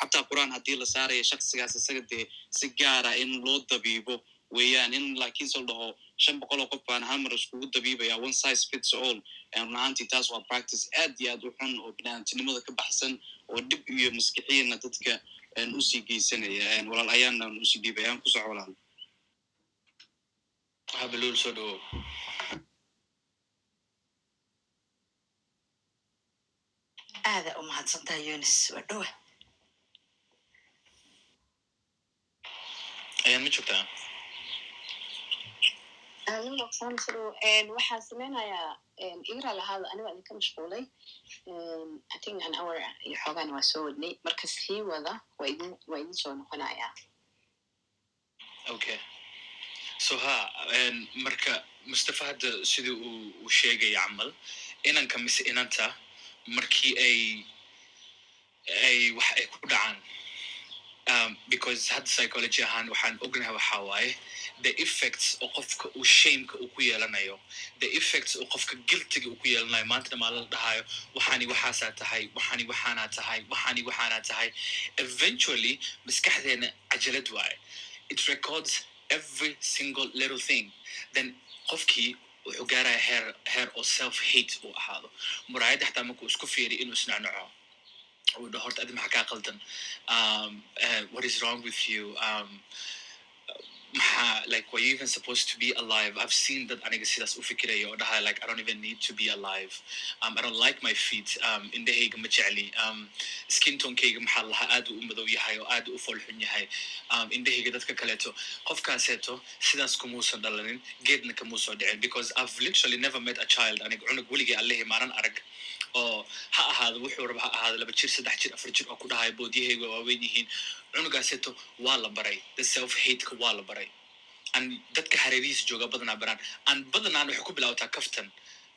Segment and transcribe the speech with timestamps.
[0.00, 2.24] xataa qur'aan haddii la saaraya shaksigaas isaga dee
[2.58, 4.14] si gaara in loo dabiibo
[4.56, 5.88] weeyaan in laakiinse la dhaho
[6.24, 9.18] shan boqol oo qof baan hal mar iskugu dabiibaya one size fits all.
[9.56, 13.12] Run ahaantii taas waa practice aad iyo aad u xun oo binaadamtinimada ka baxsan
[13.52, 15.12] oo dhib iyo maskixiina dadka
[15.78, 16.66] u sii geysanaya.
[16.90, 18.72] Walaal ayaana u sii dhiibay aan ku soco walaal.
[21.00, 21.78] Habaluul soo dhawow
[27.32, 28.54] aada u mahadsantaha yunis.
[28.74, 29.08] Waa dhowa
[33.26, 33.84] ayaan ma joogtaa
[37.74, 38.72] waxaan sameynayaa
[39.32, 40.84] igra lahaada aniga idinka mashquulay
[42.14, 45.48] i think an hour iyo xoogaan waa soo wadnay marka sii wada waa
[46.02, 46.92] idin soo noqonayaa
[48.74, 48.98] okay.
[50.06, 50.34] So ha
[51.26, 51.52] marka
[51.86, 54.30] mustafa hadda sidii uu uu sheegaya camal
[54.88, 55.86] inanka mise inanta
[56.56, 57.18] markii ay
[58.88, 59.96] ay wax ay ku dhacaan
[61.08, 64.16] um, because hadda psychology ahaan waxaan ognahay waxaa waaye
[64.62, 67.40] the effects oo qofka uu shameka uu ku yeelanayo
[67.80, 70.82] the effects oo qofka guiltiga uu ku yeelanayo maantana maa la dhahayo
[71.14, 74.48] waxaani waxaasaa tahay waxaani waxaanaa tahay waxaani waxaanaa tahay.
[75.04, 77.56] Eventually maskaxdeena cajalad waaye.
[78.12, 78.72] It records
[79.10, 80.66] every single little thing.
[81.14, 81.34] Then
[81.70, 85.08] qofkii wuxuu gaaraya heer heer oo self hate uu ahaado.
[85.48, 87.44] Muraayadda xataa markuu isku fiiri inuu isnacnaco
[88.38, 89.58] uu dhaho horta adi maxaa kaa qaldan
[90.16, 92.02] um, uh, what is wrong with you?
[92.28, 92.48] Um,
[93.94, 94.66] maxaa like
[95.46, 96.16] to be alive?
[96.18, 99.12] I've seen that aniga sidaas u fikiraya oo dhahay like i don't even need to
[99.12, 99.72] be alive.
[100.22, 101.36] Um, i don't like my feet.
[101.48, 103.08] Um, indhahayga ma jecli um,
[103.84, 105.26] tonkayga maxaa lahaa aad u madow
[105.60, 106.68] oo aad u foolxun yahay.
[107.10, 107.30] Um,
[107.76, 108.34] dadka kaleeto
[108.68, 112.00] qofkaaseeto sidaas kumuusan dhalanin geedna kamuusoo dhicin.
[112.00, 115.36] Because i've literally never met a child aniga cunug weligay allehii maanan arag.
[115.94, 116.24] Oo
[116.56, 119.32] ha ahaado wuxuu raba ha ahaado laba jir saddex jir afar jir oo ku dhahayo
[119.38, 120.46] boodyahayga waaweyn yihiin
[120.94, 122.38] cunugaaseeto waa la baray.
[122.56, 123.88] The self hateka waa la baray.
[124.54, 126.38] An dadka hareerihiisa jooga badanaa baraan.
[126.66, 128.30] An badanaan waxay ku bilaabataa kaftan.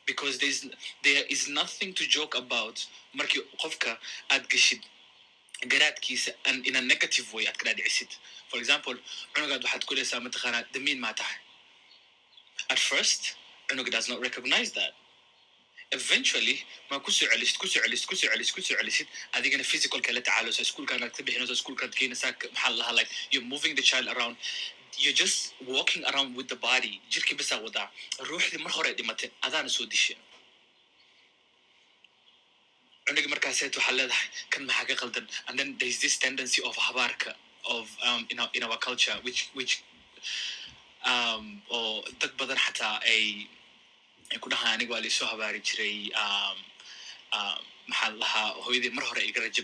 [0.06, 0.60] Because there is,
[1.02, 2.76] there is nothing to joke about
[3.18, 3.96] markii qofka
[4.30, 4.82] aad geshid
[5.72, 8.10] garaadkiisa an a negative way aad ka dhaadhicisid.
[8.50, 8.94] For example
[9.34, 11.38] cunugaad waxaad ku leysaa mataqaanaa damiin maa tahay.
[12.70, 13.22] At first
[13.68, 14.92] cunuga does not recognize that
[15.98, 16.56] eventually
[16.90, 20.00] ma ku soo celisid ku soo celisid ku soo celisid ku soo celisid adigana physical
[20.06, 24.06] kala tacaalusa iskuulkaanaad ka bixinaysa iskuulkaad keenaysaa maxaa la lahaa like you're moving the child
[24.16, 24.36] around.
[25.02, 25.38] You're just
[25.74, 26.92] walking around with the body.
[27.12, 27.86] Jirkii basaa wadaa.
[28.30, 30.16] Ruuxdii mar hore dhimatay adaana soo dishay.
[33.06, 35.26] Cunugii markaaseet waxaa leedahay kan maxaa ka qaldan?
[35.48, 37.32] And then there's this tendency of habaarka
[37.76, 39.74] of um, in, our, in our culture which which
[41.12, 41.44] um,
[41.76, 43.20] oo dad badan xataa ay
[44.42, 46.58] ku dhahaan aniga waa laisoo habaari jiray um,
[47.38, 47.58] um,
[47.90, 49.62] maxaa la lahaa hooyadii mar hore iga rajo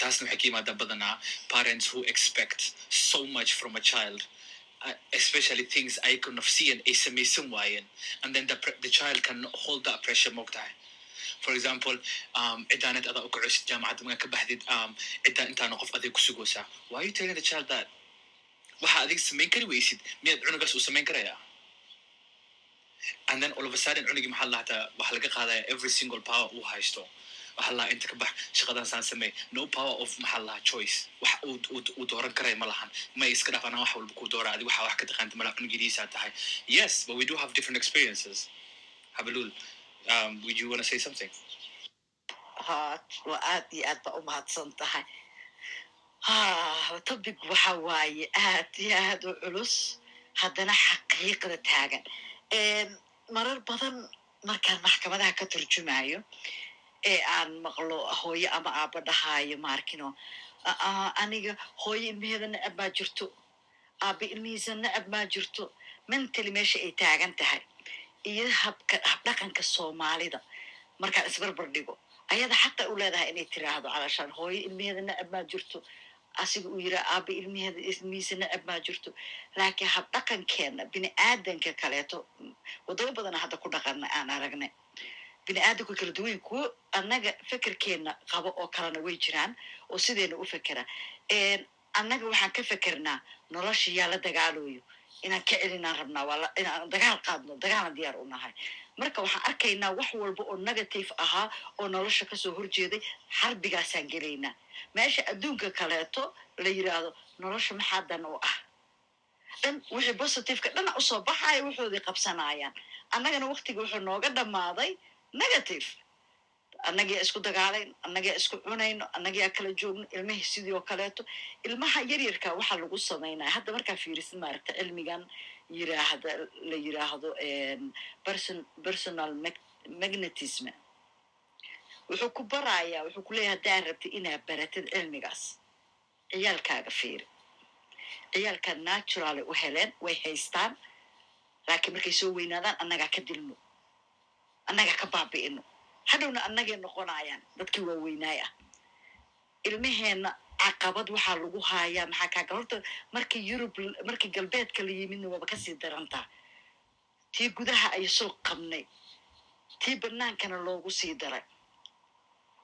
[0.00, 1.14] taasna waxay ka yimaadaa badanaa
[1.54, 4.20] parents who expect so much from a child
[4.86, 7.84] uh, especially things ayaka nafsiyan ay samaysan waayeen.
[8.22, 10.72] And then the, the child can hold that pressure moogtahay
[11.44, 11.96] for example
[12.40, 14.60] um, ciddaaneed adaa u kacosid jaamacadda magaa ka baxdid
[15.24, 17.86] ciddaan intaana qof aday ku sugoosaa why you telling the child that?
[18.82, 21.36] Waxa adig samayn kari weysid miyaad cunugaas uu samayn karayaa
[23.30, 26.48] and then all of a sudden cunugii maxaa lahataa waxaa laga qaadaya every single power
[26.56, 27.02] uu haysto.
[27.58, 29.30] Waxaa lahaa inta ka bax shaqadan saan samey.
[29.56, 30.96] No power of maxaa lahaa choice.
[31.22, 31.34] Wax
[31.98, 32.88] uu dooran karaya ma lahan.
[33.20, 34.50] May iska anaa wax walba kuu doora.
[34.54, 36.30] Adi waxaa wax ka taqaanta malaha cunugidiisaa tahay.
[36.76, 38.48] Yes but we do have different experiences.
[39.18, 39.50] Habalul
[40.12, 41.30] um, would you want say something?
[42.68, 45.04] Waa aad iyo aad baa u mahadsan tahay.
[46.26, 46.36] Ha
[47.08, 49.74] topic waxa waaye aad iyo aad u culus.
[50.42, 52.02] Haddana xaqiiqda taagan
[53.36, 53.96] marar badan
[54.48, 56.18] markaan maxkamadaha ka turjumayo
[57.10, 60.06] ee aan maqlo hooyo ama aaba dhahaayo maarkino
[60.70, 63.26] "A- a- aniga hooyo ilmaheeda nacab maa jirto
[64.06, 65.64] aaba ilmihiisa nacab maa jirto.
[66.10, 67.60] Mentally meesha ay taagan tahay.
[68.30, 70.38] Iyo habka habdhaqanka soomaalida.
[71.00, 71.94] Markaan isbarbar dhigo
[72.32, 75.78] ayada xaqa u leedahay inay tiraahdo calashaan hooyo ilmaheeda nacab maa jirto
[76.42, 79.10] asiga uu yiraa aaba ilmaheeda ilmihiisa nacab maa jirto.
[79.56, 82.18] Laakiin habdhaqankeena bini aadanka kaleeto.
[82.86, 84.70] Wadamo badana hadda ku dhaqana aan aragnay.
[85.46, 86.62] Bini aadanku kala duwan kuwo
[86.98, 89.52] annaga fekerkeena qabo oo kalena way jiraan
[89.92, 90.82] oo sideena u fekera
[91.98, 93.18] annaga waxaan ka fekernaa
[93.52, 94.82] nolosha yaa la dagaalayo
[95.26, 98.52] inaan ka celinaan rabnaa inaan dagaal qaadno dagaalan diyaar u nahay
[99.00, 101.46] marka waxaan arkaynaa wax walba oo negative ahaa
[101.80, 103.00] oo nolosha ka soo horjeeday
[103.40, 104.54] xarbigaasaan gelaynaa.
[104.94, 106.22] Meesha adduunka kaleeto
[106.64, 107.10] la yiraahdo
[107.42, 108.56] nolosha maxaa dan u ah?
[109.62, 112.74] Dhan wixii positiveka dhana u soo baxaya wuxoodii qabsanayaan
[113.14, 114.90] annagana waktiga wuxuu nooga dhammaaday
[115.42, 115.86] negative.
[116.88, 121.22] Annagaa isku dagaalayn annagaa isku cunayno annagaa kala joogno ilmihii sidii oo kaleeto.
[121.66, 125.22] Ilmaha yaryarka waxaa lagu samaynaya hadda markaa fiirisid maaragta cilmigan
[125.70, 126.30] yiraahda
[126.70, 127.28] la yiraahdo
[128.24, 129.62] person personal mag-
[130.00, 130.66] magnetism.
[132.08, 135.42] Wuxuu ku barayaa wuxuu ku leeyahay haddaa rabtid inaad baratid cilmigaas.
[136.30, 137.26] Ciyaalkaaga fiiri
[138.32, 140.72] ciyaalkaa naturally u heleen way haystaan.
[141.68, 143.54] Laakiin markay soo weynaadaan annagaa ka dilno
[144.70, 145.62] annagaa ka baabi'ino.
[146.10, 148.50] Hadhowna annagay noqonayaan dadkii waaweynaay ah
[149.68, 150.30] ilmaheenna
[150.62, 152.76] caqabad waxaa lagu haayaa maxaa kaaga horta?
[153.14, 153.72] Markii yurub
[154.08, 156.26] markii galbeedka la yimidna waaba ka sii darantaa
[157.34, 158.84] tii gudaha ay soo qabnay.
[159.82, 161.42] Tii banaankana loogu sii daray.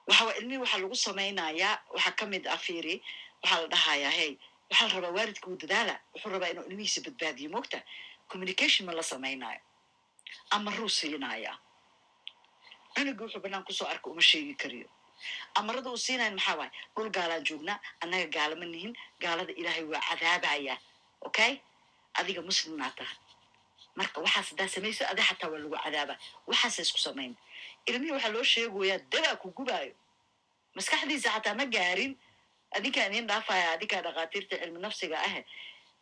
[0.07, 2.95] Waxaa ilmihii waxaa lagu samaynayaa waxaa ka mid ah fiiri
[3.43, 4.31] waxaa la dhahayaa hey
[4.69, 5.95] waxaa la rabaa waalidka uu dadaala.
[6.13, 7.49] Wuxuu rabaa inuu ilmihiisa badbaadiyo.
[7.53, 7.79] Moogta
[8.31, 9.59] communication ma la samaynayo
[10.55, 11.57] ama ruu siinayaa.
[12.95, 14.87] Cunuga wuxuu banaan ku soo arka uma sheegi kariyo
[15.59, 18.93] amarada uu siinayo maxaa waaye dhul gaalaan joognaa annaga gaalama nihin.
[19.21, 20.75] Gaalada ilaahay waa cadaabaya.
[21.27, 21.51] Okay
[22.19, 23.17] adiga muslimnaa tahay
[23.95, 26.13] marka waxaas haddaa samayso ada xataa waa lagu cadaaba.
[26.49, 27.33] Waxaasa isku samayn.
[27.89, 29.93] Ilmihii waxaa loo sheegoyaa dabaa ku gubaayo.
[30.75, 32.13] Maskaxdiisa xataa ma gaarin.
[32.75, 35.41] Adinkaa idin dhaafaya adinkaa dhakhaatiirta cilmi nafsiga ahe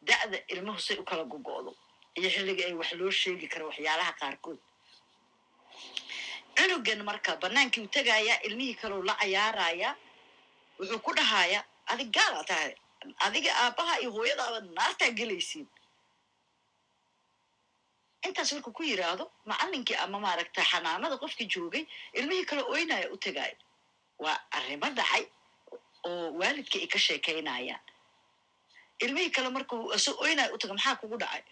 [0.08, 1.72] da'da ilmuhu say u kala gogo'do
[2.18, 4.60] iyo xilliga ay wax loo sheegi karo waxyaalaha qaarkood
[6.60, 9.90] cunugan marka banaankii u tegayaa ilmihii kaleu la cayaaraya
[10.80, 12.72] wuxuu ku dhahayaa adig gaala tahay
[13.26, 15.68] adiga aabbaha iyo hooyadaaba naartaa gelaysiin.
[18.28, 21.84] Intaas markuu ku yiraahdo macalinkii ama maaragta xanaanada qofkii joogay
[22.20, 23.58] ilmihii kale oynaya u tegaayo
[24.24, 25.24] waa arrimo dhacay
[26.10, 27.84] oo waalidkii ay ka sheekaynayaan.
[29.04, 31.44] Ilmihii kale markuu iso oynaya u taga maxaa kugu dhacay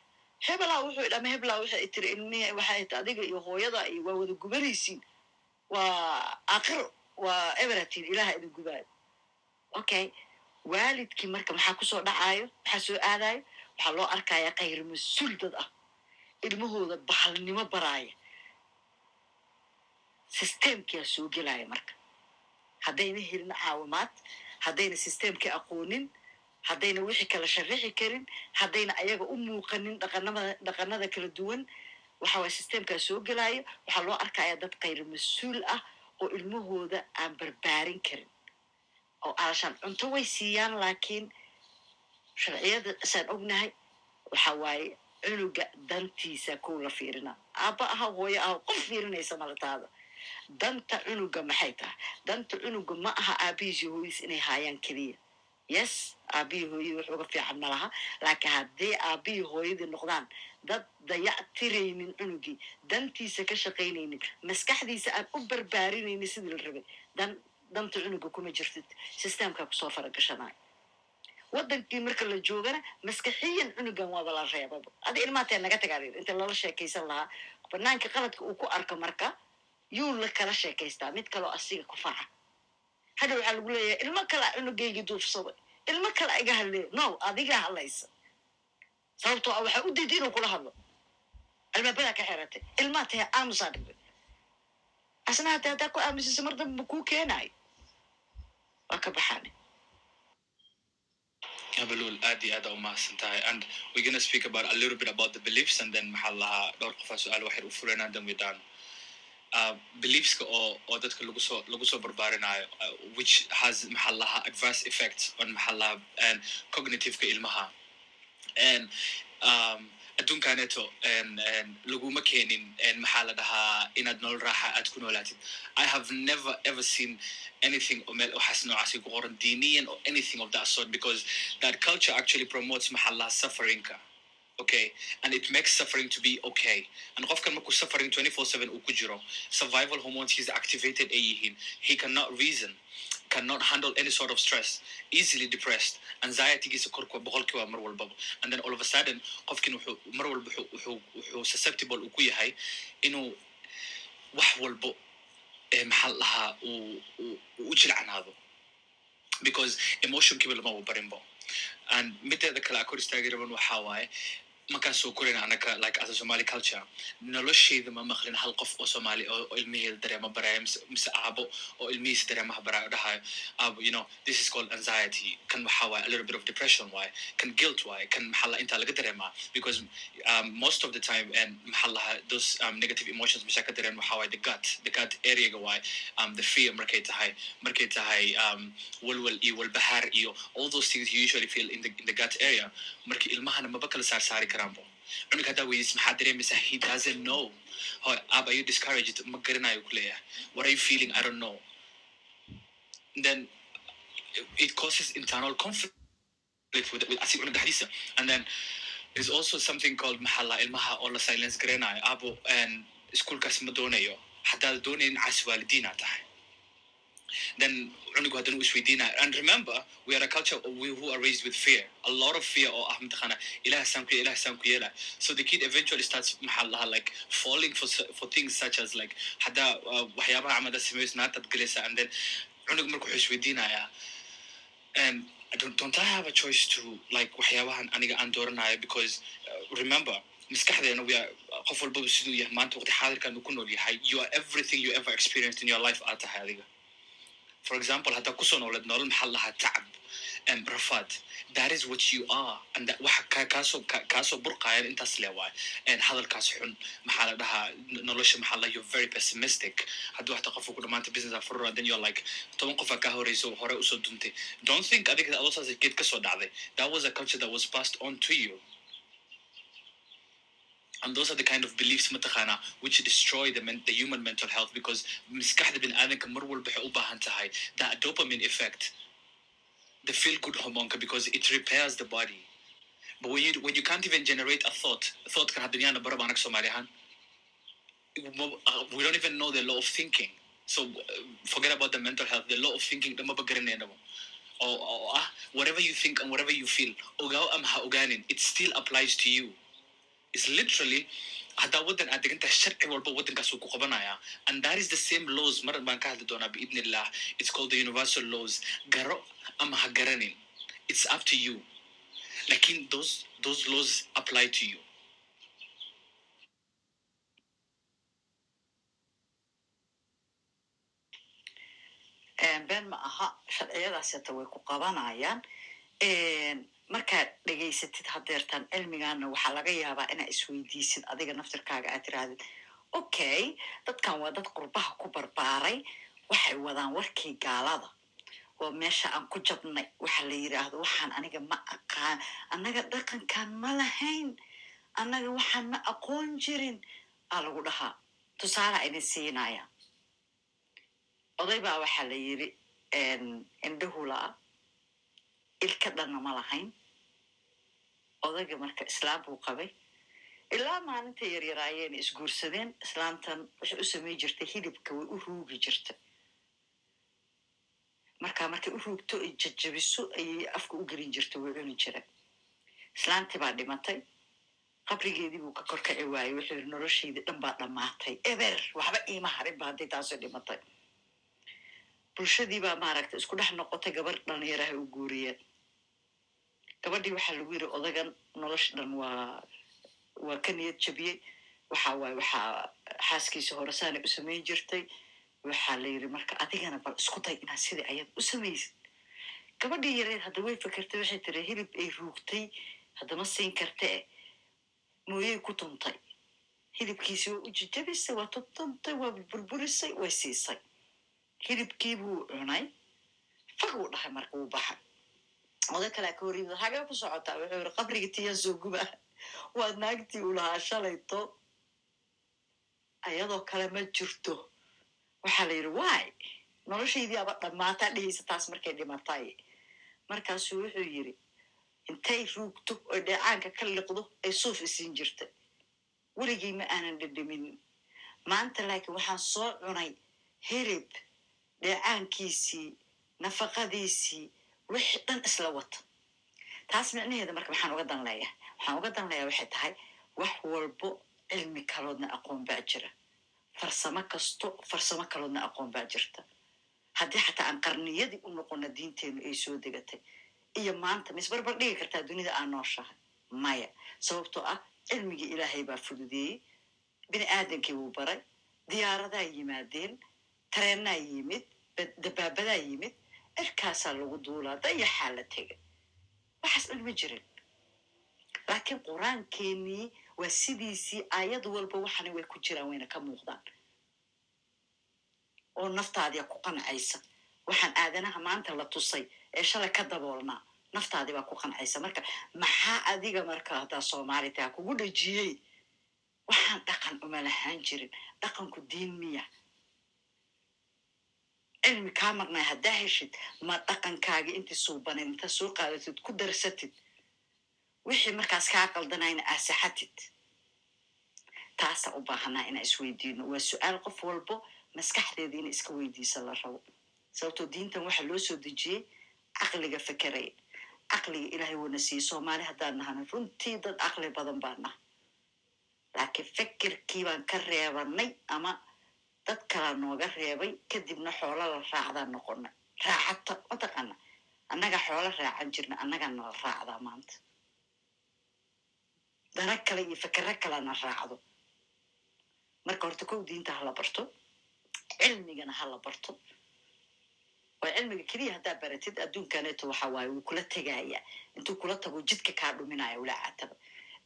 [0.46, 4.16] hebelaa wuxuu idhi ama hebelaa waxay tiri ilmihii waxay ti adiga iyo hooyada iyo waa
[4.20, 5.02] wada gubanaysiin
[5.70, 6.86] waa aakhiro
[7.26, 8.86] waa eberatin ilaha idin gubaayo
[9.80, 10.06] okay
[10.72, 13.40] waalidkii marka maxaa ku soo dhacayo maxaa soo aadayo
[13.78, 15.68] waxaa loo arkaya kayr mas'uul dad ah.
[16.48, 18.14] Ilmahooda bahalnimo baraaya
[20.38, 21.94] systemkia soo gelaya marka.
[22.86, 24.12] Haddayna helin caawimaad
[24.66, 26.06] haddayna systemkii aqoonin
[26.68, 28.26] haddayna wixii kala sharixi karin
[28.60, 29.96] haddayna ayaga u muuqanin
[30.66, 31.62] dhaqanada kala duwan.
[32.22, 35.82] Waxa waye soo gelaayo waxaa loo arkaya dad kayr mas'uul ah
[36.22, 38.30] oo ilmahooda aan barbaarin karin
[39.26, 41.26] oo alashaan cunto way siiyaan laakiin
[42.42, 43.70] sharciyada isaan ognahay
[44.32, 47.32] waxa waaye cunuga dantiisa kow la fiirina.
[47.64, 49.88] Aabba aha hooyo aha qof fiirinaysa malataada
[50.62, 51.96] danta cunuga maxay tahay?
[52.28, 55.18] Danta cunuga ma aha aabihiis iyo hooyadiis inay haayaan keliya
[55.76, 55.94] yes
[56.38, 57.90] aabihii hooyadii wax uga fiican ma
[58.22, 60.26] laakiin haddii aabihii hooyadii noqdaan
[60.70, 62.58] dad dayac tiraynin cunugii
[62.90, 66.84] dantiisa ka shaqaynaynin maskaxdiisa aan u barbaarinaynin sidii la rabay
[67.18, 67.30] dan
[67.76, 68.88] danta cunuga kuma jirtid.
[69.22, 70.56] Systemkaa ku soo faragashanayo
[71.52, 76.54] wadankii marka la joogana maskaxiyan cunugan waaba la reebaba adi ilmaatee naga tagaa inta lala
[76.62, 77.28] sheekaysan lahaa
[77.72, 79.28] banaanka qaladka uu ku arko marka
[79.92, 82.26] yuu la kala sheekaystaa mid kaloo asiga ku faca
[83.20, 85.56] hadha waxaa lagu leeyahay ilmo kalea cunugaygii duufsaday
[85.92, 88.06] ilmo kale iga hadleeya no adigaa hadlaysa.
[89.22, 90.72] Sababtoo ah waxaa u diida inuu kula hadlo.
[91.76, 93.96] Albaabadaa ka xeratay ilmaa tahe aamusaa dhigday
[95.30, 97.52] asna haddii haddaa ku aamusisa mar damba kuu keenaayo
[98.90, 99.50] waa ka baxaane
[101.82, 103.62] Abalul, aad iyo aad aa umahadsan tahay and
[103.94, 106.94] we're gonna speak about a little bit about the beliefs and then maxaa lahaa dhowr
[107.00, 108.58] qofaa su'aal waxay u fureenaan then we're done
[110.04, 114.82] beliefska oo oo dadka lagu soo lagu soo barbaarinayo uh, which has maxaa lahaa adverse
[114.92, 116.36] effects on maxaa lahaa
[116.76, 117.66] cognitiveka ilmaha.
[118.68, 118.90] Um,
[120.20, 121.40] and
[121.92, 122.64] laguma keenin
[123.04, 125.38] maxaa la dhahaa inaad nolol raaxa aad ku noolaatid.
[125.78, 127.12] I have never ever seen
[127.68, 131.20] anything oo meel waxaas noocaasi ku qoran diiniyan or anything of that sort because
[131.62, 133.96] that culture actually promotes maxaa la dhahaa sufferingka
[134.64, 134.92] okay
[135.24, 136.88] and it makes suffering to be okay.
[137.16, 139.22] And qofkan markuu suffering 24/7 uu ku jiro.
[139.50, 141.56] Survival hormones he's activated ay yihiin
[141.88, 142.74] he cannot reason
[143.30, 144.70] cannot handle any sort of stress
[145.12, 146.00] easily depressed.
[146.26, 149.74] Anxietygiisa korka boqolkiiba mar walbaba and then all of a sudden qofkin
[150.20, 152.50] mar walba wuxuu wuxuu susceptible uu ku yahay
[153.08, 153.28] inuu
[154.40, 154.92] wax walbo
[155.92, 157.02] maxaa la dhahaa uu
[157.72, 158.34] u jilcanaado
[159.48, 159.74] because
[160.08, 161.20] emotionkiiba lamaba barinbo
[161.96, 164.08] and mideeda kale a kor istaagi raban waxaa waaye
[164.70, 166.82] markaan soo korayna anaka like as a somali culture.
[167.24, 171.44] nolosheyda ma maqlin hal qof oo somali oo ilmaheeda dareema baraya mise aabo
[171.80, 173.22] oo ilmihiisa dareemaha baraya dhahayo
[173.64, 175.38] aabo you know this is called anxiety.
[175.48, 176.90] kan waxaa waaye a little bit of depression.
[176.92, 177.86] Waaye kan guilt.
[177.86, 179.78] Waaye kan maxaa la intaa laga dareemaa because
[180.32, 183.96] um, most of the time and maxaa laha those um, negative emotions mashaa ka dareen
[184.02, 185.82] waxaa waaye the gut the gut areaga waaye
[186.20, 187.32] um, the fear markay tahay
[187.64, 188.62] markay tahay um,
[189.08, 192.36] walwal iyo walbahaar iyo all those things you usually feel in the, in the gut
[192.50, 192.68] area.
[193.10, 194.20] marka ilmahana maba kala saar
[194.58, 194.84] saari karaanbo
[195.30, 197.52] cunug haddaa weydiis maxaa dareemaysaa he doesn't know
[198.06, 200.22] Hoy, ab are discouraged ma garanayo kuleeyahay
[200.56, 201.12] what are you feeling?
[201.14, 201.58] I don't know.
[203.26, 203.48] Then
[204.58, 205.94] it causes internal conflict
[206.74, 207.88] with, with asi cunug dhexdiisa
[208.18, 208.46] and then
[209.14, 212.38] there's also something called maxalla ilmaha oo la silence garanayo abo
[213.16, 214.16] iskuolkaas ma doonayo
[214.50, 216.22] haddaad doonayn cas waalidiina tahay
[217.62, 217.74] then
[218.16, 219.76] cunugu haddana uu isweydiinaya and remember
[220.08, 220.58] we are a culture
[221.00, 221.84] who are raised with fear.
[222.06, 223.36] A lot of fear oo ah mataqaana
[223.68, 224.90] ilaah saan ku ilaah saan ku yeela
[225.26, 227.10] so the kid eventually starts maxaa lahaa like
[227.42, 227.88] falling for
[228.20, 229.14] for things such as like
[229.46, 232.10] haddaa uh, waxyaabaha camada sameys naantaad gelaysa and then
[232.70, 233.86] cunug marka wuxuu isweydiinayaa
[235.60, 236.82] don't, I have a choice to
[237.18, 239.14] like waxyaabahan aniga aan dooranayo because
[239.50, 240.16] uh, remember
[240.52, 241.28] maskaxdeena we are
[241.70, 244.92] qof walbaba siduu yahay maanta waqti xaadirkan uu ku nool yahay you are everything you
[245.00, 246.66] ever experienced in your life aad tahay adiga
[247.68, 249.86] for example haddaa ku soo nooled nolol maxaa lahaa tacab
[250.76, 251.10] rafaad
[251.58, 252.60] that is what you are.
[252.76, 255.52] And waxa ka kaasoo ka- kaasoo burqayan intaas le waay
[256.08, 256.72] hadalkaas xun
[257.08, 257.66] maxaa la dhahaa
[258.10, 259.76] nolosha maxaa la you're very pessimistic.
[260.18, 262.20] haddii waxta qofka ku dhamaanta business aa furura then you're like
[262.60, 264.32] toban qof aa kaa horeyso hore u soo duntay
[264.70, 267.66] don't think adiga adoo saas geed ka soo dhacday that was a culture that was
[267.76, 268.56] passed on to you
[271.08, 274.50] and those are the kind of beliefs mataqaana which destroy the, men- the human mental
[274.56, 275.02] health because
[275.40, 277.48] maskaxda biniaadanka mar walba waxay u baahan tahay
[277.82, 278.92] that dopamine effect
[280.10, 282.40] the feel good hormone because it repairs the body.
[283.22, 286.24] But when you when you can't even generate a thought thought kan hadda miyaana baraba
[286.28, 286.88] anag soomaali ahaan
[288.96, 290.30] we don't even know the law of thinking.
[290.76, 290.88] So uh,
[291.46, 293.96] forget about the mental health the law of thinking dhamaba garaneynaba
[294.68, 295.26] oo oo ah
[295.58, 296.94] whatever you think and whatever you feel
[297.26, 299.46] ogaaw ama ha ogaanin it still applies to you
[300.34, 301.08] is literally
[301.62, 304.14] haddaa waddan aad degan tahay sharci walba waddankaas uu ku qabanaya
[304.48, 307.08] and that is the same laws mar baan ka hadli doonaa biidni illah
[307.40, 308.62] it's called the universal laws.
[308.96, 309.18] Garo
[309.60, 310.36] ama ha garanin
[310.90, 311.56] it's up to you.
[312.50, 314.80] Lakin those those laws apply to you.
[322.68, 325.40] Been ma aha sharciyadaas hata way ku qabanayaan
[326.94, 332.42] markaad dhegaysatid hadeertaan cilmigaana waxaa laga yaabaa inaa isweydiisid adiga naftirkaaga aad tirahdid
[333.00, 333.42] okay
[333.86, 335.78] dadkan waa dad qurbaha ku barbaaray
[336.32, 337.90] waxay wadaan warkii gaalada.
[338.62, 342.18] Oo meesha aan ku jabnay waxa la yidhaahdo waxaan aniga ma aqaan
[342.54, 344.30] annaga dhaqankan ma lahayn
[345.02, 346.78] annaga waxaan ma aqoon jirin.
[347.32, 347.94] Aa lagu dhahaa.
[348.40, 349.64] Tusaala idin siinaya
[351.42, 352.48] oday baa waxaa la yidhi
[353.68, 354.28] indhahulaa
[355.66, 356.70] ilka dhanna ma lahayn
[358.28, 359.70] odayga marka islaam buu qabay
[360.56, 365.94] ilaa maalinta yaryaraayeen isguursadeen islaamtan waxay u samay jirtay hilibka way u ruugi jirta
[368.24, 372.02] markaa markay u ruugto ay jajabiso ayay afka u gelin jirta way cuni jira
[372.98, 373.98] islaantii baa dhimatay
[374.90, 379.58] qabrigeedii buu ka korkaci waayey wuxuu yidhi noloshaydii dhan baa dhammaatay eber waxba iima harin
[379.60, 380.60] ba hadday taasoo dhimatay
[382.16, 385.38] bulshadii baa maaragtay isku dhex noqotay gabar dhalinyaraha u guuriyeen
[386.84, 388.10] gabadhii waxaa lagu yidhi odagan
[388.42, 389.42] nolosha dhan waa
[390.28, 391.18] waa ka niyad jabiyey.
[391.72, 392.70] Waxa waaye waxaa
[393.08, 394.84] xaaskiisa hore saanay u samayn jirtay.
[395.44, 398.74] Waxaa la yidhi marka adigana bal isku day inaad sidai ayad u samaysid.
[399.62, 402.44] Gabadhii yareed hadda way fakertay waxay tiri hilib ay ruugtay
[403.00, 403.98] haddama siin kartee
[405.08, 405.96] mooyey ku tuntay.
[406.78, 410.58] Hilibkiisi waa u jijabisay waa tutuntay waa burburisay way siisay.
[411.46, 412.64] Hilibkii buu cunay
[413.60, 414.78] fag uu dhahay marka wuu baxay
[415.76, 418.82] oday kalea ka hor yimid hagee ku socotaa wuxuu yidhi qabriga tiyaan soo guba
[419.58, 420.32] waad naagtii u
[420.68, 421.20] shalayto
[423.08, 424.34] ayadoo kale ma jirto
[425.24, 426.06] waxaa la yidhi waay
[426.70, 429.26] noloshaydii aba dhammaataa dhehaysa taas markay dhimatay
[430.10, 431.14] markaasuu wuxuu yidhi
[431.90, 435.26] intay ruugto oy dheecaanka ka liqdo ay suuf isiin jirta
[436.20, 437.58] weligii ma aanan dhedheminin
[438.30, 439.92] maanta laakiin waxaan soo cunay
[440.50, 440.90] hilib
[441.62, 442.70] dheecaankiisii
[443.24, 444.26] nafaqadiisii
[444.74, 445.78] wixii dhan isla wata
[446.72, 449.74] taas micnaheeda marka maxaan uga dan leeyahay waxaan uga dan leeyahay waxay tahay
[450.20, 450.90] wax walbo
[451.30, 452.90] cilmi kaloodna aqoon baa jira.
[453.60, 456.22] Farsamo kasto farsamo kaloodna aqoon baa jirta.
[457.00, 460.00] Haddii xataa aan qarniyadii u noqona diinteenu ay soo degatay
[460.60, 462.96] iyo maanta ma isbarbar dhigi kartaa dunida aan nooshahay.
[463.44, 463.68] Maya
[464.00, 466.36] sababtoo ah cilmigii ilaahay baa fududeeyey
[467.12, 468.20] bini aadankii wuu baray
[468.70, 469.94] diyaaradaa yimaadeen
[470.54, 471.44] tareenaa yimid
[471.76, 472.94] ba- dabaabadaa yimid
[473.38, 475.58] cirkaasaa lagu duulaa dayaxaa la tegay
[476.44, 477.24] waxaas dhan ma jirin
[478.48, 479.86] laakiin qur'aankeenii
[480.20, 483.42] waa sidiisii aayad walba waxana way ku jiraan wayna ka muuqdaan
[485.60, 486.98] oo naftaadiya ku qancaysa
[487.48, 489.04] waxaan aadanaha maanta la tusay
[489.38, 490.42] ee shalay ka daboolnaa
[490.76, 492.02] naftaadii baa ku qancaysa marka
[492.42, 495.32] maxaa adiga marka haddaa soomaali taha kugu dhajiyey
[496.30, 497.92] waxaan dhaqan uma lahaan jirin
[498.22, 499.24] dhaqanku diin miya
[501.68, 503.12] cilmi kaa maqnay haddaa heshid
[503.48, 506.74] ma dhaqankaagi intii suubanin inta soo qaadatid ku darsatid.
[507.88, 509.96] Wixii markaas kaa qaldanayna aasaxatid.
[511.60, 513.24] Taasaa u baahanaa inaan isweydiino.
[513.32, 514.36] Waa su'aal qof walbo
[514.76, 516.60] maskaxdeeda ina iska weydiisa la rabo.
[517.18, 518.80] Sababtoo diintan waxaa loo soo dejiyey
[519.40, 520.32] caqliga fekeraya
[520.92, 524.78] caqliga ilaahay wuuna siiyey soomaali haddaan nahana runtii dad caqli badan baan naha
[525.96, 528.52] laakiin fekerkii baan ka reebanay ama
[529.28, 532.54] dad kalaa nooga reebay kadibna xoola la raacdaan noqonay
[532.86, 533.96] raacata mataqaana
[534.54, 537.14] annaga xoola raacan jirna annagaa nala raacdaa maanta.
[539.36, 541.16] Dana kale iyo fekero kalena raacdo.
[542.66, 544.02] Marka horta kow diinta hala barto
[545.00, 546.12] cilmigana hala barto.
[547.62, 551.00] Waa cilmiga keliya haddaa baratid adduunkaneeto waxa waaye wuu kula tegaaya
[551.38, 553.56] intuu kula tago jidka kaa dhuminaya ula caataba.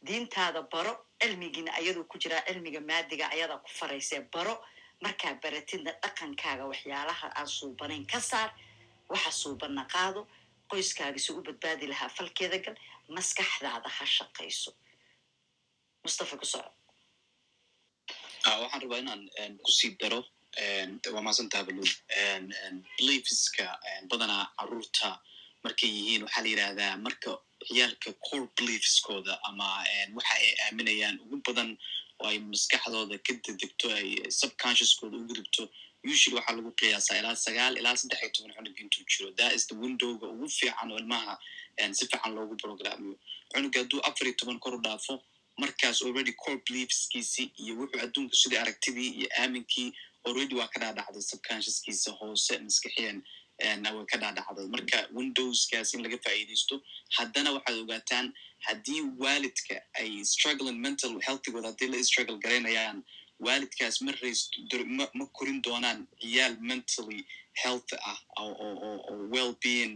[0.05, 4.55] Diintaada baro cilmigiina ayadoo ku jiraa cilmiga maadiga ayadaa ku faraysee baro
[5.03, 8.49] markaa baratidna dhaqankaaga waxyaalaha aan suubanayn ka saar
[9.13, 10.21] waxa suubanna qaado
[10.71, 12.75] qoyskaaga si u badbaadi lahaa falkeeda gal
[13.15, 14.71] maskaxdaada ha shaqayso.
[16.03, 16.71] Mustafa ku soco
[18.47, 20.19] Ah, waxaan rabaa inaan ku sii daro
[21.13, 21.91] waa mahadsantaha baluul
[22.97, 23.65] beliefska
[24.09, 25.09] badanaa carruurta
[25.63, 27.31] markay yihiin waxaa la yidhahdaa marka
[27.67, 29.67] ciyaalka core beliefskooda ama
[30.17, 31.69] waxa ay aaminayaan ugu badan
[32.21, 34.07] oo ay maskaxdooda ka dedegto ay
[34.39, 35.63] subconsciouskooda ugu gudubto
[36.13, 39.31] usually waxaa lagu qiyaasaa ilaa sagaal ilaa saddex iyo toban cunug intuu jiro.
[39.37, 41.33] The windowga ugu fiican oo ilmaha
[41.97, 43.15] si fiican loogu programmiyo
[43.53, 45.13] cunuga hadduu afar iyo toban kor u dhaafo
[45.61, 49.89] markaas already core beliefskiisii iyo wuxuu adduunka sidii aragtidii iyo aaminkii
[50.27, 53.23] already waa ka dhaadhacday subconsciouskiisa hoose maskixiyan en,
[53.65, 56.75] way ka dhaadhacday marka windowskaas in laga faa'iidaysto
[57.17, 58.27] haddana waxaad ogaataan
[58.67, 63.03] haddii waalidka ay struggling mental healthigooda haddii la struggle garaynayaan
[63.47, 64.41] waalidkaas ma rays
[65.19, 67.21] ma, korin doonaan ciyaal mentally
[67.63, 69.93] health ah oo well being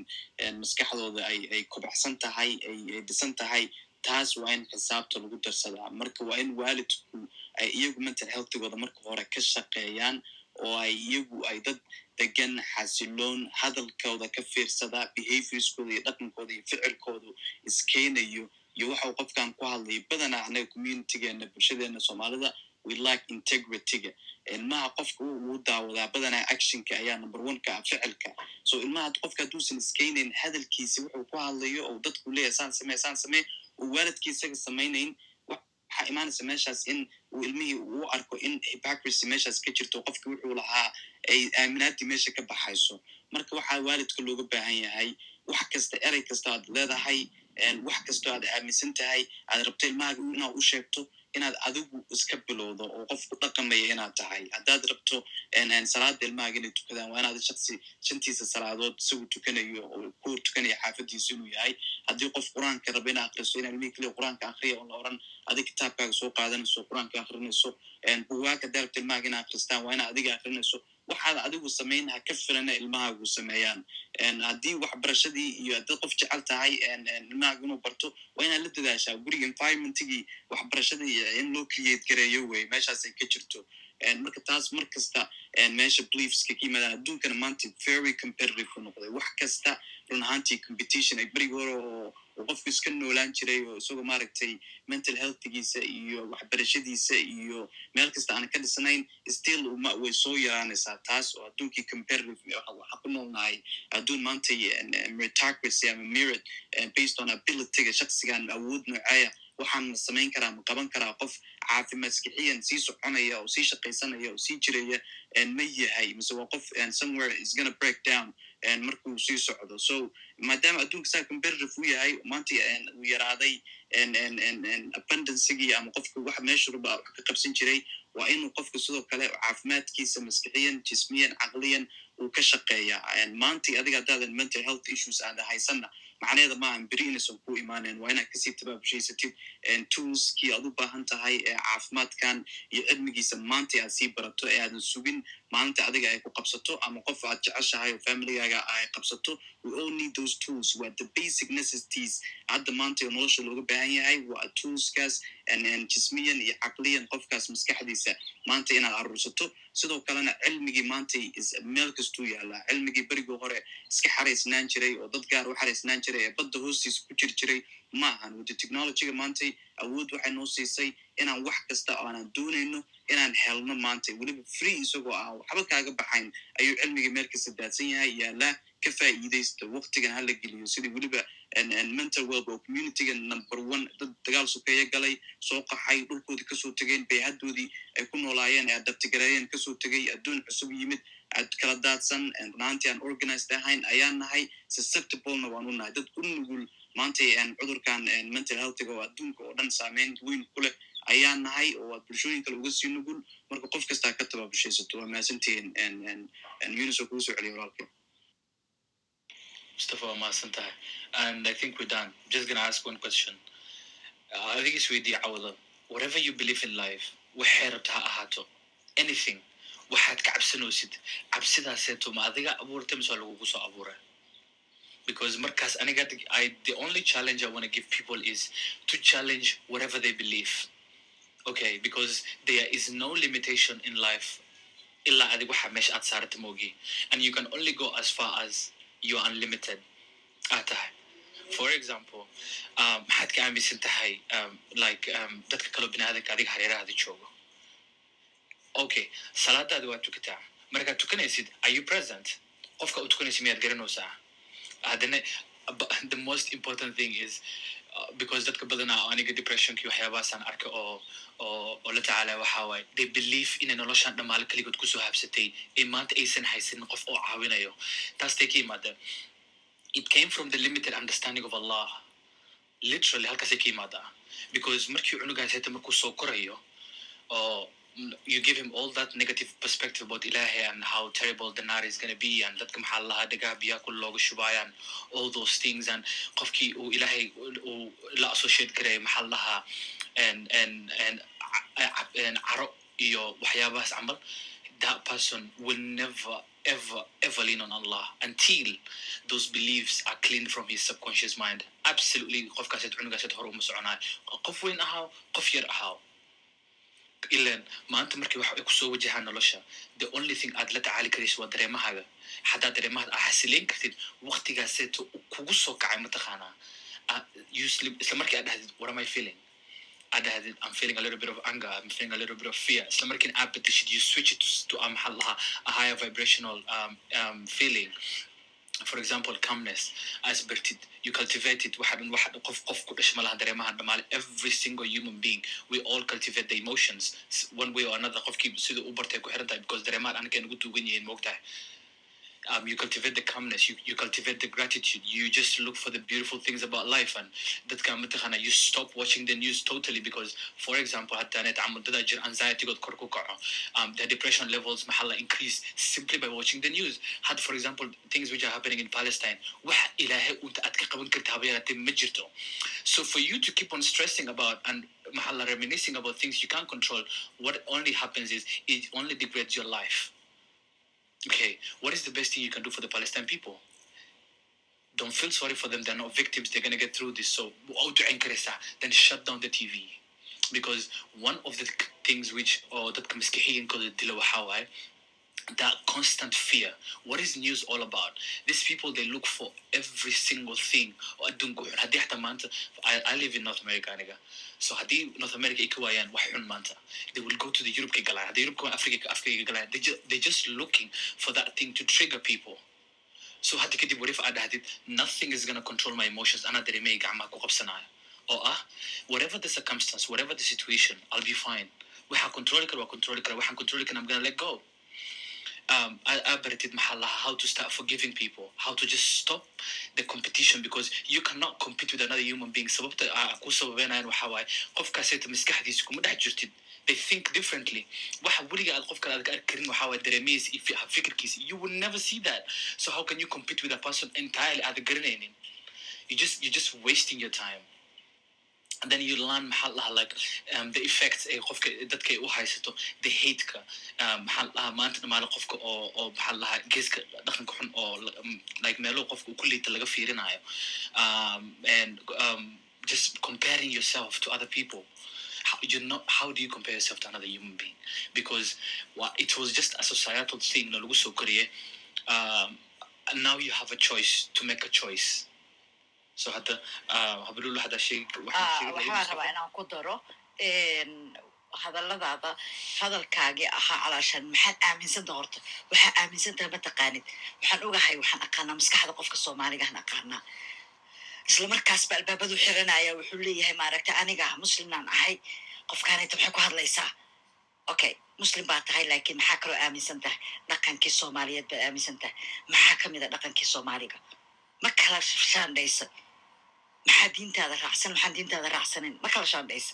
[0.61, 3.63] maskaxdooda ay ay kobacsan tahay ay ay dhisan tahay
[4.07, 5.89] taas waa in xisaabta lagu darsadaa.
[5.99, 7.17] Marka waa in waalidku
[7.61, 10.17] ay iyagu mental healthigooda marka hore ka shaqeeyaan
[10.65, 11.79] oo ay iyagu ay dad
[12.19, 17.29] degan xasiloon hadalkooda ka fiirsadaa behaviorskooda iyo dhaqankooda iyo ficilkoodu
[17.69, 18.43] iskeenayo
[18.77, 22.53] iyo waxa uu qofkan ku hadlayo badanaa anaga communitygeena bulshadeena soomaalida
[22.87, 24.11] we lack integrityga.
[24.55, 28.29] Ilmaha qofka uu daawadaa badanaa actionka ayaa number one ka ah ficilka.
[28.63, 33.17] So ilmaha qofka hadduusan iskeynayn hadalkiisi wuxuu ku hadlayo oo dadku leeyahay saan samee saan
[33.23, 33.43] samee
[33.81, 35.15] uu waalidkii isaga samaynayn
[35.51, 36.99] waxaa imaanaysa meeshaas in
[37.47, 40.89] ilmihii uu arko in hypocrisy meeshaas ka jirto qofki wuxuu lahaa
[41.33, 42.95] ay aaminaadii meesha ka baxayso
[43.33, 45.09] marka waxaa waalidka looga baahan yahay
[45.47, 47.19] wax kasta erey kasta aad leedahay
[47.87, 49.21] wax kastoo aad aaminsan tahay
[49.51, 51.01] aad rabto ilmahaaga inaad u sheegto
[51.37, 54.43] inaad adigu iska bilowdo oo qof ku dhaqamaya inaad tahay.
[54.55, 55.17] Haddaad rabto
[55.93, 57.73] salaada ilmahaaga inay tukadaan waa inaad shaksi
[58.07, 61.73] shantiisa salaadood isagu tukanayo oo ku tukanaya xaafadiisa inuu yahay.
[62.07, 65.17] Haddii qof qur'aanka raba ina akriso ina ilmihii kaliya qur'aanka akriya oo la oran
[65.51, 67.69] adig kitaabkaaga soo qaadanayso qur'aanka akrinayso
[68.29, 70.77] buwaag haddaa rabto ilmahaaga ina akristaan waa inaad adiga akrinayso
[71.11, 73.79] waxaad adigu samaynaha ka filana ilmahaagu sameeyaan.
[74.47, 76.73] Haddii waxbarashadii iyo haddaad qof jecel tahay
[77.31, 82.63] ilmahaaga inuu barto waa inaad la dadaashaa guriga environmentigii waxbarashadii in loo create gareeyo wey
[82.73, 83.59] meeshaasay ka jirto
[84.23, 85.29] marka taas mar kasta
[85.71, 89.09] meesha beliefska ka yimaadaan adduunkana maanta very competitive ku noqday.
[89.09, 89.77] Wax kasta
[90.11, 92.13] run ahaantii competition ay berigi hore oo
[92.49, 94.51] qofku iska noolaan jiray oo isagoo maaragtay
[94.87, 99.05] mental healthgiisa iyo waxbarashadiisa iyo meel kasta aan ka dhisnayn
[99.37, 100.97] still uma way soo yaraanaysaa.
[101.07, 103.63] Taas oo adduunkii competitive waxa ku noolnahay
[103.97, 104.53] adduun maanta
[105.19, 106.43] meritocracy ama merit
[106.95, 111.33] based on abilityga shaksigan awood nooceeya waxaan samayn karaa ma qaban karaa qof
[111.69, 114.99] caafimaadskixiyan sii soconaya oo sii shaqaysanaya oo sii jiraya
[115.57, 116.13] ma yahay.
[116.13, 116.65] Mise waa qof
[116.99, 118.33] somewhere is gonna break down
[118.87, 119.77] markuu sii socdo.
[119.87, 120.11] So
[120.47, 122.55] maadaama adduunka saa competitive u yahay maanta
[122.97, 123.55] uu yaraaday
[124.99, 127.79] abundancygii ama qofka wax meesha ruba wax ka qabsan jiray
[128.15, 131.87] waa inuu qofka sidoo kale caafimaadkiisa maskixiyan jismiyan caqliyan
[132.21, 135.89] uu ka shaqeeyaa maantii adiga haddaadan mental health issues aada haysanna
[136.21, 139.33] macnaheeda maahan beri inaysan ku imaaneen waa inaad ka sii tabaabushaysated
[139.95, 142.37] toolskii aad u baahan tahay ee caafimaadkan
[142.73, 145.19] iyo cilmigiisa maanta aad sii barato ee aadan sugin
[145.55, 149.33] maalinta adiga ay ku qabsato ama qof aad jeceshahay oo familigaaga ay qabsato
[149.65, 150.69] we all need those tools.
[150.79, 152.13] Waa the basic necessities.
[152.53, 155.15] Hadda maanta nolosha looga baahan yahay waa toolskaas
[155.93, 158.11] jismiyan iyo caqliyan qofkaas maskaxdiisa
[158.49, 159.45] maanta inaad aruursato
[159.81, 161.17] sidoo kalena cilmigii maanta
[161.75, 163.57] meel kastuu yaalaa cilmigii berigii hore
[163.91, 167.59] iska xaraysnaan jiray oo dad gaar u xaraysnaan jiray ee badda hoostiisa ku jir jiray
[168.01, 169.51] ma ahan wada technologyga maantay
[169.83, 170.89] awood waxay noo siisay
[171.21, 172.79] inaan wax kasta oo doonayno
[173.11, 174.11] inaan helno maanta.
[174.19, 176.31] Weliba free isagoo aan waxba kaaga baxayn.
[176.59, 178.53] Ayuu cilmigii meel kasta daadsan yahay yaalaa
[178.83, 180.65] ka faa'iidaysta waqtigan hala geliyo.
[180.73, 181.21] Sidii weliba
[181.97, 186.71] mental welb oo communityga number one dad dagaal sokeeye galay soo qaxay dhulkoodii ka soo
[186.79, 190.99] tegeen bayhadoodii ay ku noolaayeen ee adabtigareeyeen ka soo tegay adduun cusub yimid
[191.37, 194.43] aad kala daadsan runaantii aan organized ahayn ayaan nahay
[194.75, 195.91] susceptiblena waan u nahay.
[195.95, 196.63] Dad u nugul
[196.97, 197.23] maanta
[197.59, 198.01] cudurkan
[198.35, 200.73] mental healthiga oo adduunka oo dhan saameyn weyn ku leh
[201.13, 203.19] ayaan nahay oo aad bulshooyin kale uga sii nugul.
[203.49, 205.67] Marka qof kastaa ka tabaabashaysato waa mahadsantihiin
[206.81, 207.87] unis oo kugu celiya walaalkay
[209.75, 210.73] Mustafa waa mahadsan tahay
[211.23, 212.11] and I think we're done.
[212.33, 213.35] Just gonna ask one question.
[214.35, 215.51] Uh, adiga isweydiiya cawada
[215.93, 217.05] whatever you believe in life
[217.39, 218.43] waxay rabta ha ahaato.
[219.03, 219.39] Anything.
[219.93, 220.93] Waxaad ka cabsanoosid.
[221.33, 223.97] Cabsidaaseeto ma adiga abuurtay mise waa lagugu soo abuuray
[225.09, 226.03] because markaas aniga
[226.69, 228.49] the only challenge I want give people is
[228.87, 230.53] to challenge whatever they believe.
[231.51, 234.29] Okay because there is no limitation in life.
[235.09, 236.69] ilaa adig waxa meesha aad saarata moogi
[237.11, 238.53] and you can only go as far as
[239.07, 239.79] you're unlimited.
[240.55, 240.89] aad tahay
[241.57, 242.23] for example
[243.09, 244.11] maxaad ka aaminsan tahay
[244.83, 245.05] like
[245.51, 247.27] dadka kaloo biniaadanka adiga hareerahaada joogo
[248.83, 249.05] okay
[249.43, 250.39] salaadaadi waa tukataa
[250.75, 252.27] markaad tukanaysid are you present
[252.81, 254.09] qofka u tukanaysid miyaad garanaysaa
[254.91, 255.19] haddana
[256.13, 257.33] the most important thing is
[257.97, 260.95] uh, because dadka badanaa aniga depressionki waxyaabahaasaan arka oo
[261.45, 265.47] oo la tacaala waxaa waaye they believe inay noloshan dhammaale keligood ku soo habsatay
[265.79, 267.71] ee maanta aysan haysanin qof oo caawinayo
[268.19, 268.97] taas tay ka yimaadeen
[269.99, 271.87] it came from the limited understanding of allah.
[272.93, 274.07] Literally halkaasay ka yimaadaa
[274.55, 276.55] because markii cunugaas heta markuu soo korayo
[277.37, 277.69] oo
[278.25, 281.97] you give him all that negative perspective about ilahi and how terrible the nar is
[282.01, 284.69] gonna be and dadka maxaa lahaa dhagaha biyaha kul looga shubaayaan
[285.15, 286.03] all those things and
[286.41, 287.23] qofkii uu ilahay
[287.71, 289.59] uu la associate garaya maxaa lahaa
[292.49, 294.17] caro iyo waxyaabahaas camal
[294.83, 298.67] that person will never ever ever lean on Allah until
[299.29, 301.63] those beliefs are cleaned from his subconscious mind.
[301.91, 303.97] Absolutely qofkaaseed cunugaaseed hore uma soconaay
[304.45, 305.05] qof weyn ahaaw
[305.37, 305.95] qof yar ahaaw
[307.37, 307.61] ilan
[307.93, 309.59] maanta markii wax ay ku soo wajahaan nolosha
[310.01, 312.03] the only thing aad la tacaali karaysa waa dareemahaaga.
[312.51, 313.93] Haddaad dareemahaad aa xasileyn kartid
[314.29, 315.01] waktigaaseeto
[315.33, 316.53] kugu soo kacay mataqaanaa
[317.51, 319.37] isla markii aad dhahdid what am i feeling?
[320.15, 322.55] Aad dhahdid i'm feeling a little bit of anger i'm feeling a little bit of
[322.67, 322.83] fear.
[322.93, 326.57] Isla markiina aad bedeshid you switch it to, to a maxaa lahaa a higher vibrational
[326.75, 327.89] um, um, feeling
[328.83, 329.91] for example calmness
[330.25, 331.77] as bertid you cultivate it.
[331.79, 335.41] Waxaa waxa qof qof ku dhashay malaha dareemahan dhamaale every single human being.
[335.69, 337.15] We all cultivate the emotions
[337.55, 338.19] one way or another.
[338.27, 341.39] Qofkii sida u bartay ku xiran tahay because dareemahan anaga nagu duugan yihiin moogtahay
[342.53, 345.99] um, you cultivate the calmness, you, you cultivate the gratitude, you just look for the
[345.99, 347.15] beautiful things about life.
[347.17, 347.27] And
[347.69, 352.79] that kamataxana you stop watching the news totally because for example haddana tacamuddada jir anxietygood
[352.81, 353.33] kor ku kaco
[353.75, 356.99] um, the depression levels maxaa la increase simply by watching the news.
[357.21, 359.37] had for example things which are happening in palestine.
[359.65, 362.25] waxa ilaahay unta aad ka qaban karta haba yaraatee ma jirto
[362.83, 364.85] so for you to keep on stressing about and
[365.17, 367.01] maxaa la reminiscing about things you can't control
[367.39, 370.11] what only happens is it only degrades your life
[371.27, 373.57] okay, what is the best thing you can do for the Palestinian people?
[374.97, 375.81] Don't feel sorry for them.
[375.81, 376.49] They're not victims.
[376.49, 377.27] They're going to get through this.
[377.27, 377.51] So,
[378.81, 379.83] then shut down the TV.
[380.53, 381.69] Because one of the
[382.05, 383.07] things which, or that
[385.59, 386.69] that constant fear.
[387.05, 388.11] What is news all about?
[388.47, 390.93] These people, they look for every single thing.
[391.23, 393.91] I, I live in North America.
[394.59, 396.75] So haddii North America ikawayan waxun manta.
[397.13, 398.27] They will go to the Europe galaan.
[398.33, 399.71] Hadii Europe Africa Africa galaan.
[399.71, 402.57] They just looking for that thing to trigger people.
[403.41, 406.45] So haddii kadib what if I hadid nothing is gonna control my emotions.
[406.45, 407.85] Ana dareemay gacma ku qabsanayo.
[408.31, 408.59] Oo ah
[409.07, 411.67] whatever the circumstance, whatever the situation, I'll be fine.
[412.11, 413.37] Waxaan control kara waa control kara.
[413.39, 414.61] Waxaan control kara I'm gonna let go.
[415.69, 419.43] Um, aa aa baratid maxaa lahaa how to start forgiving people how to just stop
[419.95, 422.69] the competition because you cannot compete with another human being.
[422.69, 423.05] sababta
[423.39, 424.47] ku sababeynayaan waxaa waaye
[424.77, 426.51] qofkaasayta maskaxdiisa kuma dhex jirtid
[426.87, 427.87] they think differently.
[428.21, 431.55] waxa weliga aad qofkan aad ka arki karin waxaa waaye dareemihiisa iyo fi- fikirkiisa you
[431.61, 432.45] will never see that.
[432.77, 435.33] So how can you compete with a person entirely aad garanaynin
[436.09, 437.61] you just you're just wasting your time
[438.89, 440.13] then you learn maxaa la like
[440.57, 442.71] um, the effects ay qofka dadka ay u haysato
[443.03, 443.59] the hateka
[444.03, 447.69] um, maxaa la dhahaa maanta dhamaale qofka oo oo maxaa la dhahaa geeska dhaqanka xun
[447.73, 450.39] oo um, like meelo qofka uu ku liita laga fiirinayo
[451.03, 452.43] um, and um,
[452.85, 454.83] just comparing yourself to other people.
[455.49, 457.77] How, you know how do you compare yourself to another human being?
[458.13, 458.55] Because
[458.97, 461.47] well, it was just a societal thing na lagu soo koriye
[462.07, 462.57] um,
[463.27, 465.25] now you have a choice to make a choice
[466.21, 466.53] so hadda
[468.27, 469.11] waxaan Ah, Mustafa.
[469.11, 469.95] rabaa inaan ku daro
[470.39, 470.91] een,
[471.63, 472.29] hadalladaada
[472.79, 475.39] hadalkaagii ahaa calaashan maxaad aaminsantaha horta
[475.71, 477.03] waxaa aaminsantaha ma taqaanid.
[477.41, 480.21] Waxaan ogahay waxaan aqaanaa maskaxda qofka soomaaligahan aqaanaa.
[481.29, 485.15] Isla markaasba albaabadu xiranaya wuxuu leeyahay maaragta aniga muslimnaan ahay
[485.69, 486.89] qofkaanayta maxay ku hadlaysaa.
[487.73, 490.17] Okay muslim baa tahay laakiin maxaa kaloo aaminsan tahay
[490.49, 492.13] dhaqankii soomaaliyeed baad aaminsan tahay
[492.51, 493.97] maxaa ka mid a dhaqankii soomaaliga?
[494.63, 494.99] Ma kala
[495.31, 495.85] shaandhaysa
[496.87, 499.73] maxaa diintaada raacsan maxaan diintaada raacsanin ma kala shaandhaysa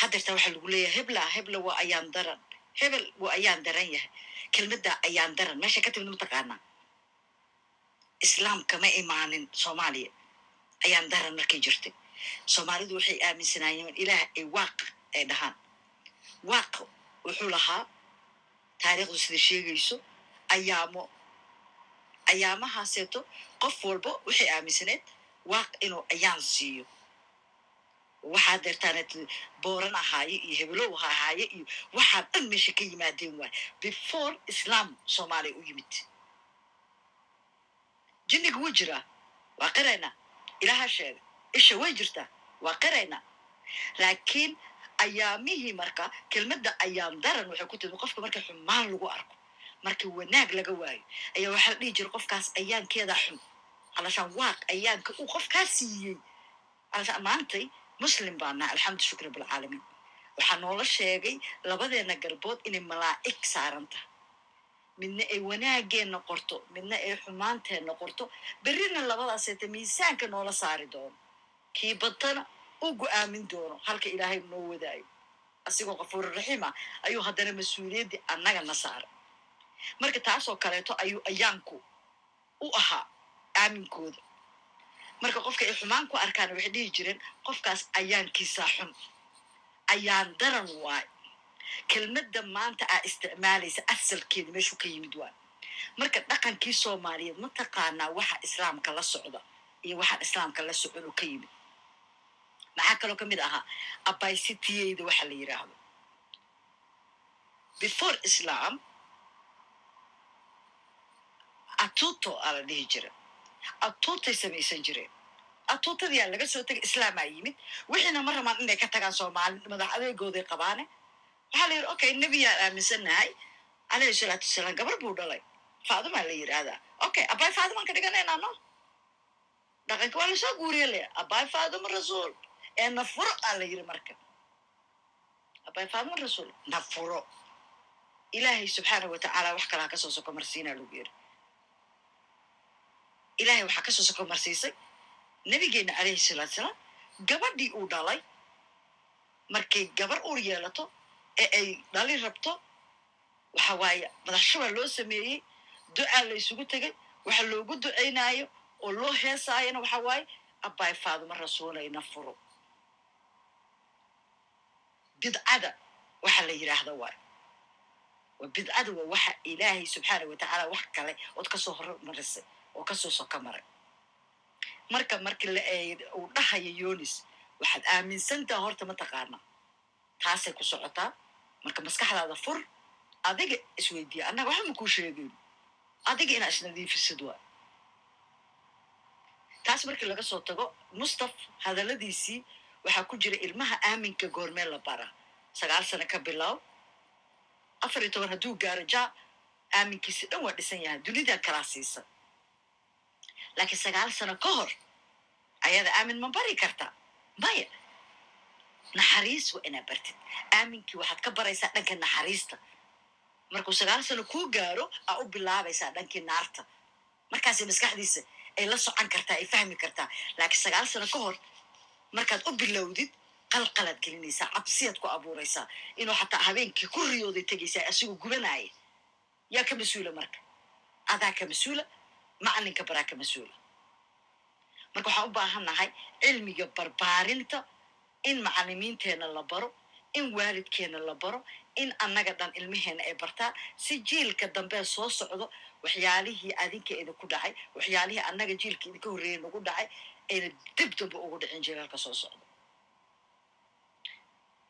[0.00, 2.40] haddeerta waxaa lagu leeyahay hebla hebla waa ayaan daran.
[2.80, 4.10] Hebel waa ayaan daran yahay.
[4.54, 5.56] Kelmadda ayaan daran.
[5.62, 6.60] Meesha ka timid mataqaanaa
[8.26, 10.10] islaamka ma imaanin soomaaliya.
[10.86, 11.92] Ayaan daran markay jirtay.
[12.52, 14.78] Soomaalidu waxay aaminsanaayeen ilaah ay waaq
[15.16, 15.54] ay dhahaan.
[16.50, 16.74] Waaq
[17.26, 17.82] wuxuu lahaa
[18.82, 19.96] taariikhdu sida sheegayso
[20.54, 21.02] ayaamo.
[22.32, 23.20] Ayaamahaaseeto
[23.62, 25.02] qof walba waxay aaminsaneed
[25.50, 26.84] waaq inuu ayaan siiyo
[28.32, 29.12] waxaa deertaaneed
[29.62, 31.64] booran ahaaye iyo hebelow ha ahaaye iyo
[31.96, 35.92] waxaa dhan meesha ka yimaadeen waay before islam soomaaliya u yimid
[38.30, 39.02] jinniga wuu jiraa
[39.60, 40.12] waa qiraynaa
[40.62, 41.20] ilaaha sheega
[41.58, 42.26] isha way jirtaa
[42.64, 43.22] waa qiraynaa
[44.00, 44.52] laakiin
[45.04, 49.34] ayaamihii marka kelmadda ayaan daran waxay ku timi qofka marka xumaan lagu arko
[49.84, 51.02] marka wanaag laga waayo
[51.36, 53.38] ayaa waxaa la dhihi jira qofkaas ayaankeeda xun
[53.98, 56.16] alashaan waaq ayaanka uu qofkaa siiyey
[57.26, 57.64] maantay
[58.02, 59.82] muslim baa nahay alxamdu shukr rabbilcaalamiin
[60.38, 61.36] waxaa noola sheegay
[61.70, 64.06] labadeena garbood inay malaa'ig saaran tahay
[65.00, 68.24] midna ay wanaageenna qorto midna ay xumaanteenna qorto
[68.64, 71.16] berrina labadaaseeta miisaanka noola saari doono
[71.76, 72.42] kii badtana
[72.84, 75.06] u go'aamin doono halka ilaahay noo wadaayo
[75.68, 76.72] asigoo qafuururaxiim ah
[77.06, 79.10] ayuu haddana mas'uuliyaddii annagana saaray
[80.00, 81.76] marka taasoo kaleeto ayuu ayaanku
[82.66, 83.04] u ahaa
[83.62, 84.20] aaminkooda
[85.22, 88.90] marka qofka ay xumaan ku arkaan waxay dhihi jireen qofkaas ayaankiisaa xun.
[89.94, 91.04] Ayaan daran waay.
[91.90, 95.34] Kelmadda maanta aa isticmaalaysa asalkeeda meeshuu ka yimid waay.
[95.98, 99.40] Marka dhaqankii soomaaliyeed ma taqaanaa waxa islaamka la socda
[99.86, 101.50] iyo waxaan islaamka la socon oo ka yimid?
[102.76, 103.62] Maxaa kaloo ka mid ahaa?
[104.10, 105.74] Abaysitiyeyda waxa la yidhaahdo
[107.80, 108.74] before islam
[111.84, 113.10] atuto aa la dhihi jira
[113.86, 115.10] atuutay samaysan jireen
[115.74, 117.56] atuutadii aa laga soo tegay islaamaa yimid
[117.90, 120.84] wixiina ma rabaan inay ka tagaan soomaali madax adeegooday qabaane
[121.52, 123.30] waxaa la yidhi okay nebiyaan aaminsannahay
[123.90, 125.40] calayhi salaatu wasalaam gabar buu dhalay
[125.88, 128.50] faadimaa la yidhaahdaa okay abaay faadimaan ka dhiganaynaa no?
[129.88, 131.46] Dhaqanka waa la soo guuriye le abaay
[131.96, 132.32] rasuul
[132.82, 134.12] ee nafuro aa la yidhi marka
[135.68, 137.20] abaay faadima rasuul nafuro
[138.36, 141.10] ilaahay subxaanahu watacaala wax kalaa ka soo soko marsiinaa lagu yidhi
[143.40, 144.72] ilaahay waxaa ka soo soko marsiisay.
[145.50, 146.76] Nabigeena calayhi salaatu salaam
[147.28, 148.20] gabadhii uu dhalay
[149.54, 150.84] markay gabar ur yeelato
[151.42, 152.52] ee ay dhali rabto
[153.56, 155.36] waxa waaye madaxshabaa loo sameeyey
[155.96, 156.92] ducaa la isugu tegay
[157.26, 158.46] waxa loogu ducaynaayo
[158.84, 160.24] oo loo heesaayana waxa waaye
[160.66, 162.34] abbaay faaduma rasuulayna furo
[165.20, 165.70] bidcada
[166.24, 167.16] waxa la yidhaahda waay.
[168.38, 172.44] Waa bidcada waa waxa ilaahay subxaanah watacaala wax kale ood ka soo hormarisay
[172.78, 173.62] oo ka soo soka maray.
[174.92, 175.62] Marka markii la
[176.18, 177.14] uu dhahayo yonis
[177.60, 179.38] waxaad aaminsantaha horta ma taqaana.
[180.22, 181.10] Taasay ku socotaa.
[181.64, 182.58] Marka maskaxdaada fur
[183.28, 185.30] adiga isweydiiya annaga waxba makuu sheegayn
[186.10, 187.38] adiga inaa isnadiifisid waa
[189.66, 190.64] taas markii laga soo tago
[190.98, 191.32] mustaf
[191.64, 192.38] hadalladiisii
[192.84, 195.06] waxaa ku jira ilmaha aaminka goormee la bara.
[195.60, 196.54] Sagaal sano ka bilow
[197.84, 199.02] afar iyo toban hadduu gaaro ja
[199.78, 200.98] aaminkiisi dhan waa dhisan yahay.
[201.06, 202.04] Dunidaa kalaa siisan
[203.58, 204.70] laakiin sagaal sano ka hor
[205.66, 206.90] ayada aamin ma bari kartaa
[207.42, 207.66] maya
[208.98, 210.16] naxariis waa inaa bartid
[210.58, 212.56] aaminkii waxaad ka baraysaa dhanka naxariista
[213.52, 216.62] markuu sagaal sano kuu gaaro aa u bilaabaysaa dhankii naarta
[217.32, 218.20] markaasay maskaxdiisa
[218.58, 221.36] ay la socon kartaa ay fahmi kartaa laakiin sagaal sano ka hor
[222.16, 223.10] markaad u bilowdid
[223.52, 225.64] qalqalaad gelinaysaa cabsiyaad ku abuuraysaa
[226.00, 228.68] inuu xataa habeenkii ku riyooday tegaysaa asigoo gubanaya
[229.54, 230.38] yaa ka mas'uula marka
[231.14, 231.84] adaa ka mas'uula
[232.44, 233.54] macalinka baraa ka mas'uula
[234.94, 235.88] marka waxaan u baahannahay
[236.22, 237.58] cilmiga barbaarinta
[238.30, 239.68] in macalimiinteenna la baro
[240.18, 241.40] in waalidkeenna la baro
[241.82, 243.52] in annaga dhan ilmaheenna ay bartaan.
[243.84, 245.46] Si jiilka dambee soo socdo
[245.84, 249.86] waxyaalihii adinka idinku dhacay waxyaalihii annaga jiilka idinka horreeyay nagu dhacay
[250.32, 252.44] ayna dib damba ugu dhicin jiilaalka soo socdo.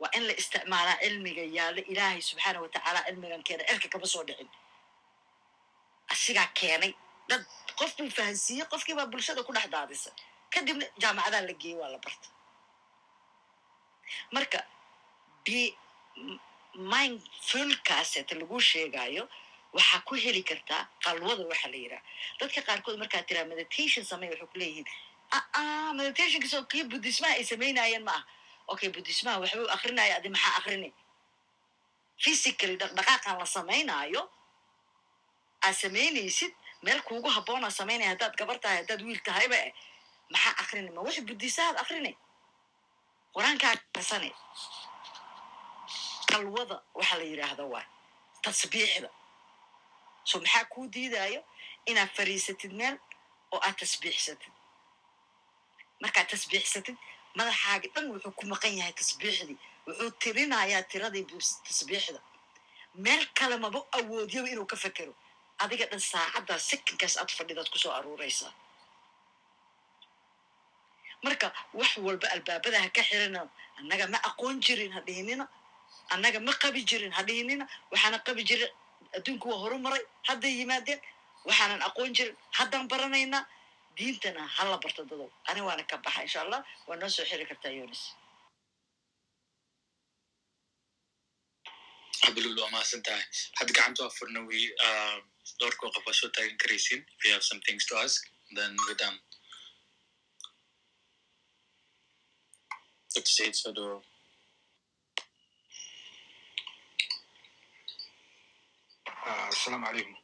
[0.00, 4.24] Waa in la isticmaalaa cilmiga yaalla ilaahay subxaana wa tacaala cilmigan keena erka kama soo
[4.28, 4.48] dhicin.
[6.12, 6.92] Asigaa keenay
[7.30, 7.42] dad
[7.78, 10.12] qof buu fahansiiyey qofkii baa bulshada ku dhex daadisay
[10.54, 12.28] kadibna jaamacadaa la geeyey waa la barta
[14.34, 14.58] marka
[15.44, 15.58] bi
[16.92, 19.24] mindfulkaaseta lagu sheegayo
[19.76, 22.02] waxaa ku heli kartaa qalwada waxa la yidhaha
[22.40, 24.86] dadka qaarkood markaa tiraa meditation samey waxay ku leeyihiin
[25.36, 28.22] aa meditationkasoo kii buddhismaha ay samaynayeen ma ah
[28.72, 30.90] okay buddhismaha waxbuu akrinaya adi maxaa akrini
[32.24, 34.22] physically dhaqdhaqaaqan la samaynaayo
[35.66, 36.52] aad samaynaysid
[36.84, 39.72] meel kuugu habboonaa samaynaya haddaad gabar tahay haddaad wiil tahayba eh
[40.32, 42.12] maxaa akrini ma wixi buddisahaad akrini
[43.34, 44.30] qur'aankaa karsane
[46.30, 47.86] qalwada waxaa la yidhaahda waay
[48.44, 49.08] tasbiixda
[50.30, 51.40] so maxaa kuu diidaayo
[51.90, 52.96] inaad fariisatid meel
[53.54, 54.52] oo aad tasbiixsatid
[56.02, 56.96] markaad tasbiixsatid
[57.38, 61.24] madaxaaga dhan wuxuu ku maqan yahay tasbiixdii wuxuu tirinayaa tiradii
[61.68, 62.20] tasbiixda
[63.04, 65.12] meel kale maba awoodyaba inuu ka fekero
[65.64, 68.52] adiga dhan saacaddaa sekinkaas aad fadhidaad ku soo aruuraysaa
[71.24, 71.46] marka
[71.80, 73.40] wax walba albaabada ha ka xirina
[73.80, 75.44] annaga ma aqoon jirin ha dhihinina
[76.14, 78.70] annaga ma qabi jirin ha dhihinina waxaana qabi jirin
[79.16, 81.00] adduunku waa horumaray hadday yimaadeen
[81.48, 83.42] waxaanan aqoon jirin haddaan baranaynaa
[83.98, 87.44] diintana ha la barto dadow ani waana ka baxa insha allah waa noo soo xiri
[87.50, 88.02] kartaa yunis
[92.28, 93.02] abulul waa mahadsan
[93.58, 94.60] hadda gacanta waa furna wi
[95.60, 98.18] dhowrkoo qof waa soo taagan karaysin if you have some things to ask
[98.58, 99.18] then we're done
[103.14, 103.32] Dr.
[103.36, 103.96] Said soo dhawo
[109.50, 110.14] asalaamu calaykum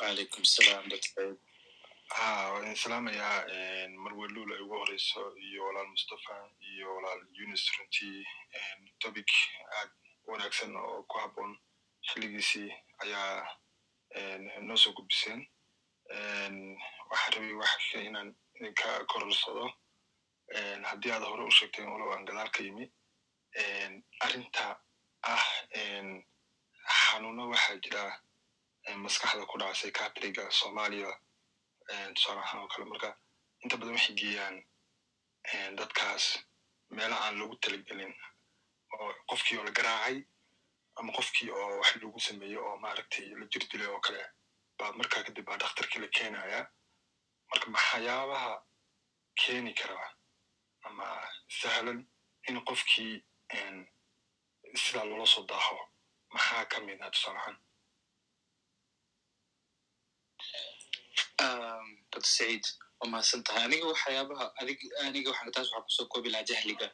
[0.00, 1.36] wacalaykum salaam dr said
[2.16, 3.36] ha idin salaamayaa
[4.04, 6.34] marweluul ay ugu horeyso iyo walaal mustafa
[6.70, 8.18] iyo walaal yunis runtii
[9.02, 9.28] topic
[9.78, 9.90] aad
[10.26, 11.52] u wanaagsan oo ku habboon
[12.08, 12.68] xilligiisii
[13.04, 13.34] ayaa
[14.66, 15.40] noo soo gudbiseen.
[17.10, 19.64] Waxaa rabay wax inaan idinka kororsado
[20.90, 22.84] haddii aad hore u sheegteen walow aan gadaal ka yimi.
[24.24, 24.64] Arrinta
[25.22, 25.44] ah
[27.02, 28.02] xanuuno waxaa jira
[29.04, 31.10] maskaxda ku dhaca psychiatriga soomaaliya
[32.14, 33.10] tusaale ahaan oo kale marka
[33.62, 34.56] inta badan waxay geeyaan
[35.78, 36.24] dadkaas
[36.96, 38.14] meela aan lagu talagelin
[38.92, 40.16] oo qofkii oo la garaacay
[40.98, 44.22] ama qofkii oo wax lagu sameeyo oo maaragtay la jir dilay oo kale
[44.78, 46.60] baa markaa kadib baa dhakhtarkii la keenaya
[47.50, 48.52] marka maxyaabaha
[49.40, 49.98] keeni kara
[50.86, 51.06] ama
[51.60, 51.98] sahlan
[52.48, 53.14] in qofkii
[54.82, 55.78] sidaa loola soo daaho?
[56.34, 57.56] Maxaa ka mid ah tusaale ahaan?
[62.12, 62.62] Dr said
[63.00, 63.62] waa mahadsan tahay?
[63.64, 64.44] Aniga waxyaabaha
[65.06, 66.88] aniga taas waxaa ku soo koobi lahaa jahliga.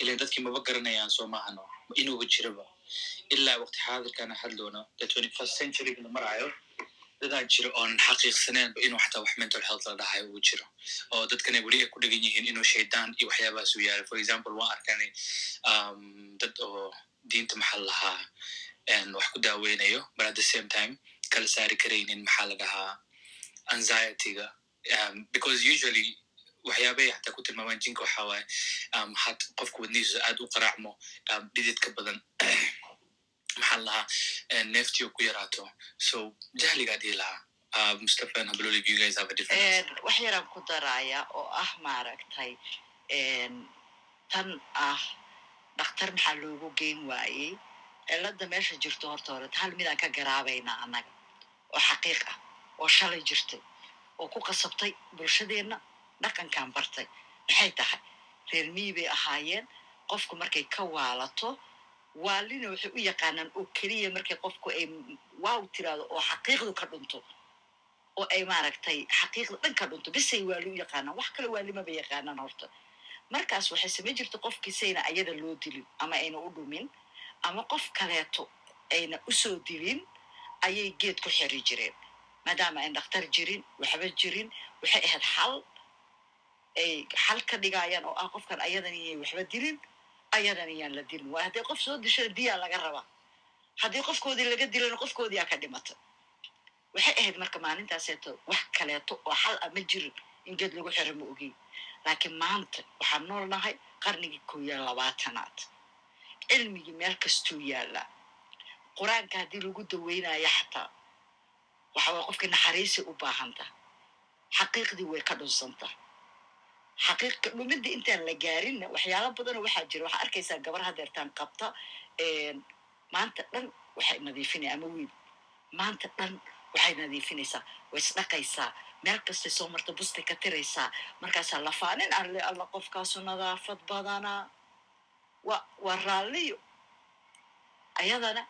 [0.00, 1.62] Ilan dadkii maba garanayaan soo maahano
[2.00, 2.64] inuuba jiraba
[3.34, 4.34] ilaa waqti xaadirkana
[5.12, 6.48] twenty first centuryga la maraayo
[7.22, 10.66] dadaa jira oonan xaqiiqsaneenba inuu xataa wax mental health la dhahayo uu jiro
[11.14, 14.52] oo dadkana weli ay ku dhegan yihiin inuu shaydaan iyo waxyaabahaas u yaalo for example
[14.60, 15.10] waan arkanay
[16.40, 16.86] dad oo
[17.30, 18.20] diinta maxaa lahaa
[19.16, 20.92] wax ku daaweynayo but at the same time
[21.32, 22.92] kala saari karaynin maxaa la dhahaa
[23.74, 24.46] anxietyga
[25.34, 26.06] because usually
[26.68, 28.44] waxyaabay xataa ku tilmaamaan jinka waxa waaye
[29.24, 30.90] had qofka wadnihiisa aad u qaraacmo
[31.54, 32.18] dhididka badan
[33.58, 35.64] maxaa lahaa neeftii oo ku yaraato.
[36.08, 36.16] So
[36.62, 37.40] jahligaa dhihi lahaa
[37.78, 41.46] uh, mustafa and Habibullah, if you guys have a different wax yaraan ku daraya oo
[41.62, 42.52] ah maaragtay
[44.32, 45.00] tan ah
[45.78, 47.50] dhakhtar maxaa loogu geyn waayey?
[48.08, 51.10] Cilada meesha jirto horta hore hal midaan ka garaabaynaa annaga
[51.74, 52.36] oo xaqiiq ah
[52.80, 53.60] oo shalay jirtay
[54.20, 55.76] oo ku qasabtay bulshadeenna
[56.22, 57.06] dhaqankan bartay.
[57.48, 58.00] Maxay tahay?
[58.52, 59.66] Reer miyi bay ahaayeen
[60.10, 61.48] qofku markay ka waalato
[62.14, 64.84] waalina waxay u yaqaanaan oo keliya markay qofku ay
[65.44, 67.18] waaw tiraado oo xaqiiqdu ka dhunto
[68.18, 71.16] oo ay maaragtay xaqiiqda dhan ka dhunto bisay waali u yaqaanaan.
[71.16, 72.66] Wax kale waalimaba yaqaanaan horta.
[73.30, 76.88] Markaas waxay samayn jirta qofkiisayna ayada loo dilin ama ayna u dhumin
[77.42, 78.48] ama qof kaleeto
[78.90, 80.00] ayna u soo dilin
[80.66, 81.94] ayay geed ku xiri jireen.
[82.46, 84.48] Maadaama aan dhakhtar jirin waxba jirin
[84.82, 85.62] waxay ahayd xal
[86.76, 89.78] ay xal ka dhigayaan oo ah qofkan ayadan iyay waxba dilin
[90.36, 93.06] ayadan iyaan la dilin waa haddii qof soo dishana diyaa laga rabaa.
[93.82, 95.94] Haddii qofkoodii laga dilana qofkoodiyaa ka dhimata
[96.94, 100.14] waxay ahayd marka maalintaaseeto wax kaleeto oo xal ah ma jirin.
[100.48, 101.54] In geed lagu xiro ma ogeyn.
[102.04, 103.74] Laakiin maanta waxaan noolnahay
[104.04, 105.56] qarnigii koo iyo labaatanaad.
[106.48, 108.06] Cilmigii meel kastuu yaallaa.
[108.98, 110.88] Qur'aanka haddii lagu daweynayo xataa
[111.94, 113.64] waxa waye qofkii naxariisay u baahanta.
[114.58, 115.92] Xaqiiqdii way ka dhunsantaa
[117.06, 120.04] xaqiiqa dhumidii intaan la gaarinna waxyaalo badanoo waxaa jira.
[120.06, 121.66] Waxaa arkaysaa gabar hadeertaan qabta
[123.14, 125.10] maanta dhan waxay nadiifinaya ama wiil.
[125.78, 126.32] Maanta dhan
[126.74, 128.68] waxay nadiifinaysaa way isdhaqaysaa.
[129.04, 130.88] Meel kastay soo marta bustay ka tiraysaa.
[131.22, 134.42] Markaasaa lafaanin alle alla qofkaasu nadaafad badanaa
[135.48, 136.56] wa waa raalliyo
[138.02, 138.42] ayadana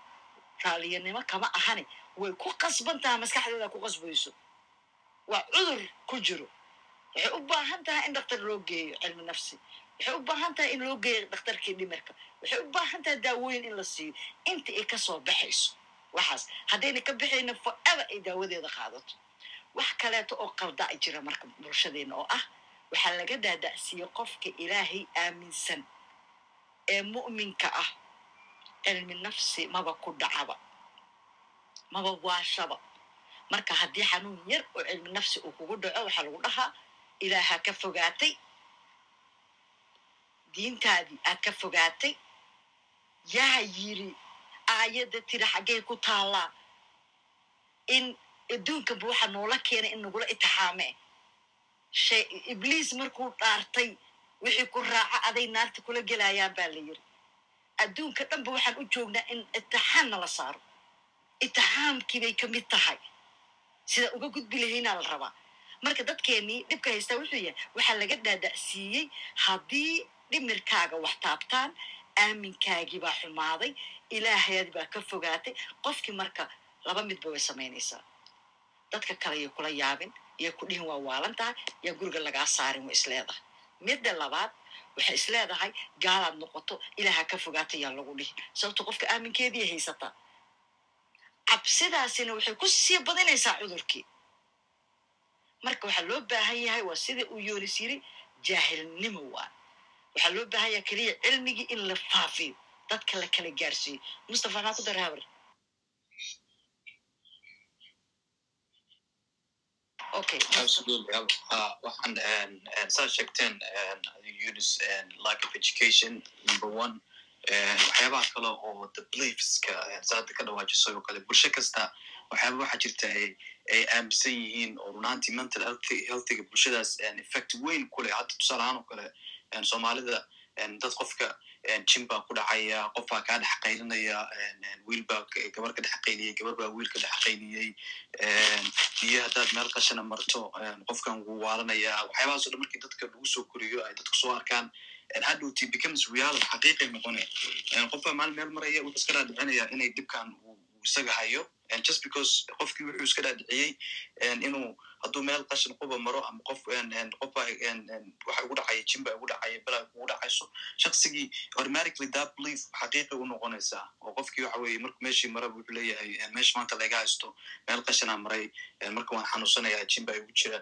[0.64, 1.84] raalliyanimo kama ahani.
[2.20, 4.30] Way ku qasban tahay maskaxdeeda ku qasbayso.
[5.30, 6.46] Waa cudur ku jiro
[7.14, 9.54] waxay u baahan tahay in dhakhtar loo geeyo cilmi nafsi.
[9.98, 12.12] Waxay u baahan tahay in loo geeyo dhakhtarkii dhimirka.
[12.42, 14.12] Waxay u baahan tahay daawooyin in la siiyo.
[14.50, 15.72] Inta ay ka soo baxayso
[16.16, 19.14] waxaas haddayna ka baxayna forever ay daawadeeda qaadato.
[19.74, 22.44] Wax kaleeto oo qalda a jira marka bulshadeena oo ah
[22.92, 25.80] waxaa laga daadacsiiyey qofka ilaahay aaminsan
[26.92, 27.90] ee mu'minka ah.
[28.84, 30.56] Cilmi nafsi maba ku dhacaba
[31.92, 32.76] maba waashaba.
[33.50, 36.72] Marka haddii xanuun yar oo cilmi nafsi uu kugu dhaco waxaa lagu dhahaa
[37.24, 38.32] ilaahaa ka fogaatay
[40.54, 42.12] diintaadii aad ka fogaatay
[43.34, 44.10] yaa yiri.
[44.76, 46.48] Aayadda tiri xaggay ku taallaa
[47.96, 48.04] in
[48.54, 50.86] adduunkanba waxaa noola keenay in nagula itixaame
[52.52, 53.88] ibliis markuu dhaartay
[54.42, 57.02] wixii ku raaca aday naarta kula gelayaan baa la yiri.
[57.82, 60.60] Adduunka dhanba waxaan u joognaa in itixaan nala saaro.
[61.44, 62.98] Itixaamkii bay ka mid tahay.
[63.90, 65.32] Sida uga gudbi lahaynaa la rabaa
[65.84, 69.04] marka dadkeenii dhibka haystaa wuxuu yahay waxaa laga daadacsiiyey
[69.44, 69.94] haddii
[70.30, 71.70] dhimirkaaga wax taabtaan
[72.24, 73.72] aaminkaagii baa xumaaday
[74.16, 75.54] ilaahayadii baa ka fogaatay.
[75.84, 76.42] Qofkii marka
[76.86, 78.02] laba midba way samaynaysaa.
[78.92, 81.54] Dadka kale yay kula yaabin iyo ku dhihin waa waalan tahay
[81.84, 83.40] yaa guriga lagaa saarin way isleedahay
[83.86, 84.50] midda labaad
[84.96, 85.70] waxay isleedahay
[86.04, 88.32] gaalaad noqoto ilaaha ka fogaata yaa lagu dhihi.
[88.58, 90.12] Sababto qofka aaminkeedii haysataa
[91.50, 94.04] cabsidaasina waxay ku sii badinaysaa cudurkii
[95.64, 97.96] marka waxaa loo baahan yahay waa sida uu yoonis yiri
[98.46, 99.48] jaahilnimo waa.
[100.14, 102.54] Waxaa loo baahan yahay keliya cilmigii in la faafiyo
[102.90, 103.98] dadka la kala gaarsiiyo.
[104.28, 105.22] Mustafa maxaa ku dara habar.
[110.10, 113.54] Uh, waxaan saa sheegteen
[114.48, 114.78] unis
[115.24, 116.94] lack of education number one.
[117.50, 119.72] Waxyaabaha kale oo the beliefska
[120.10, 121.82] saada ka dhawaajiso oo kale bulsho kasta
[122.30, 123.06] waxyaaba waxaa jirta
[123.74, 126.90] ay aaminsan yihiin oo runaantii mental health healthiga bulshadaas
[127.24, 128.12] effect weyn ku leh.
[128.18, 129.06] Hadda tusaale ahaan oo kale
[129.70, 130.18] soomaalida
[130.82, 131.26] dad qofka
[131.90, 134.18] jim baa ku dhacaya qof kaa dhex qaylinaya
[134.86, 135.22] wiil baa
[135.56, 137.68] gabar ka dhex qayliyey gabar baa wiil ka dhex qayliyey
[139.08, 140.40] iyo haddaad meel qashana marto
[140.88, 141.92] qofkan wuu waalanaya.
[142.08, 144.70] Waxyaabahaas o dhan markii dadka lagu soo koriyo ay dadku soo arkaan
[145.28, 146.46] hadhowti becomes reality?
[146.52, 147.26] Xaqiiqay noqonaya
[147.92, 151.42] qof maalin meel maraya wuxuu iska dhaadhicinaya inay dhibkan uu isaga hayo
[151.86, 153.74] just because qofkii wuxuu iska dhaadhiciyey
[154.46, 156.60] inuu hadduu meel qashin quba maro ama qof
[157.20, 157.40] qofba
[158.26, 163.26] waxa ugu dhacaya jimba ugu dhacaya bela ugu dhacayso shaksigii automatically that belief xaqiiqi u
[163.26, 163.84] noqonaysaa.
[164.02, 167.34] Oo qofkii waxa weeye marku meeshii maraba wuxuu leeyahay meesha maanta laga haysto
[167.68, 168.50] meel qashinaa maray
[168.96, 170.60] marka waan xanuunsanayaa jimba ugu jira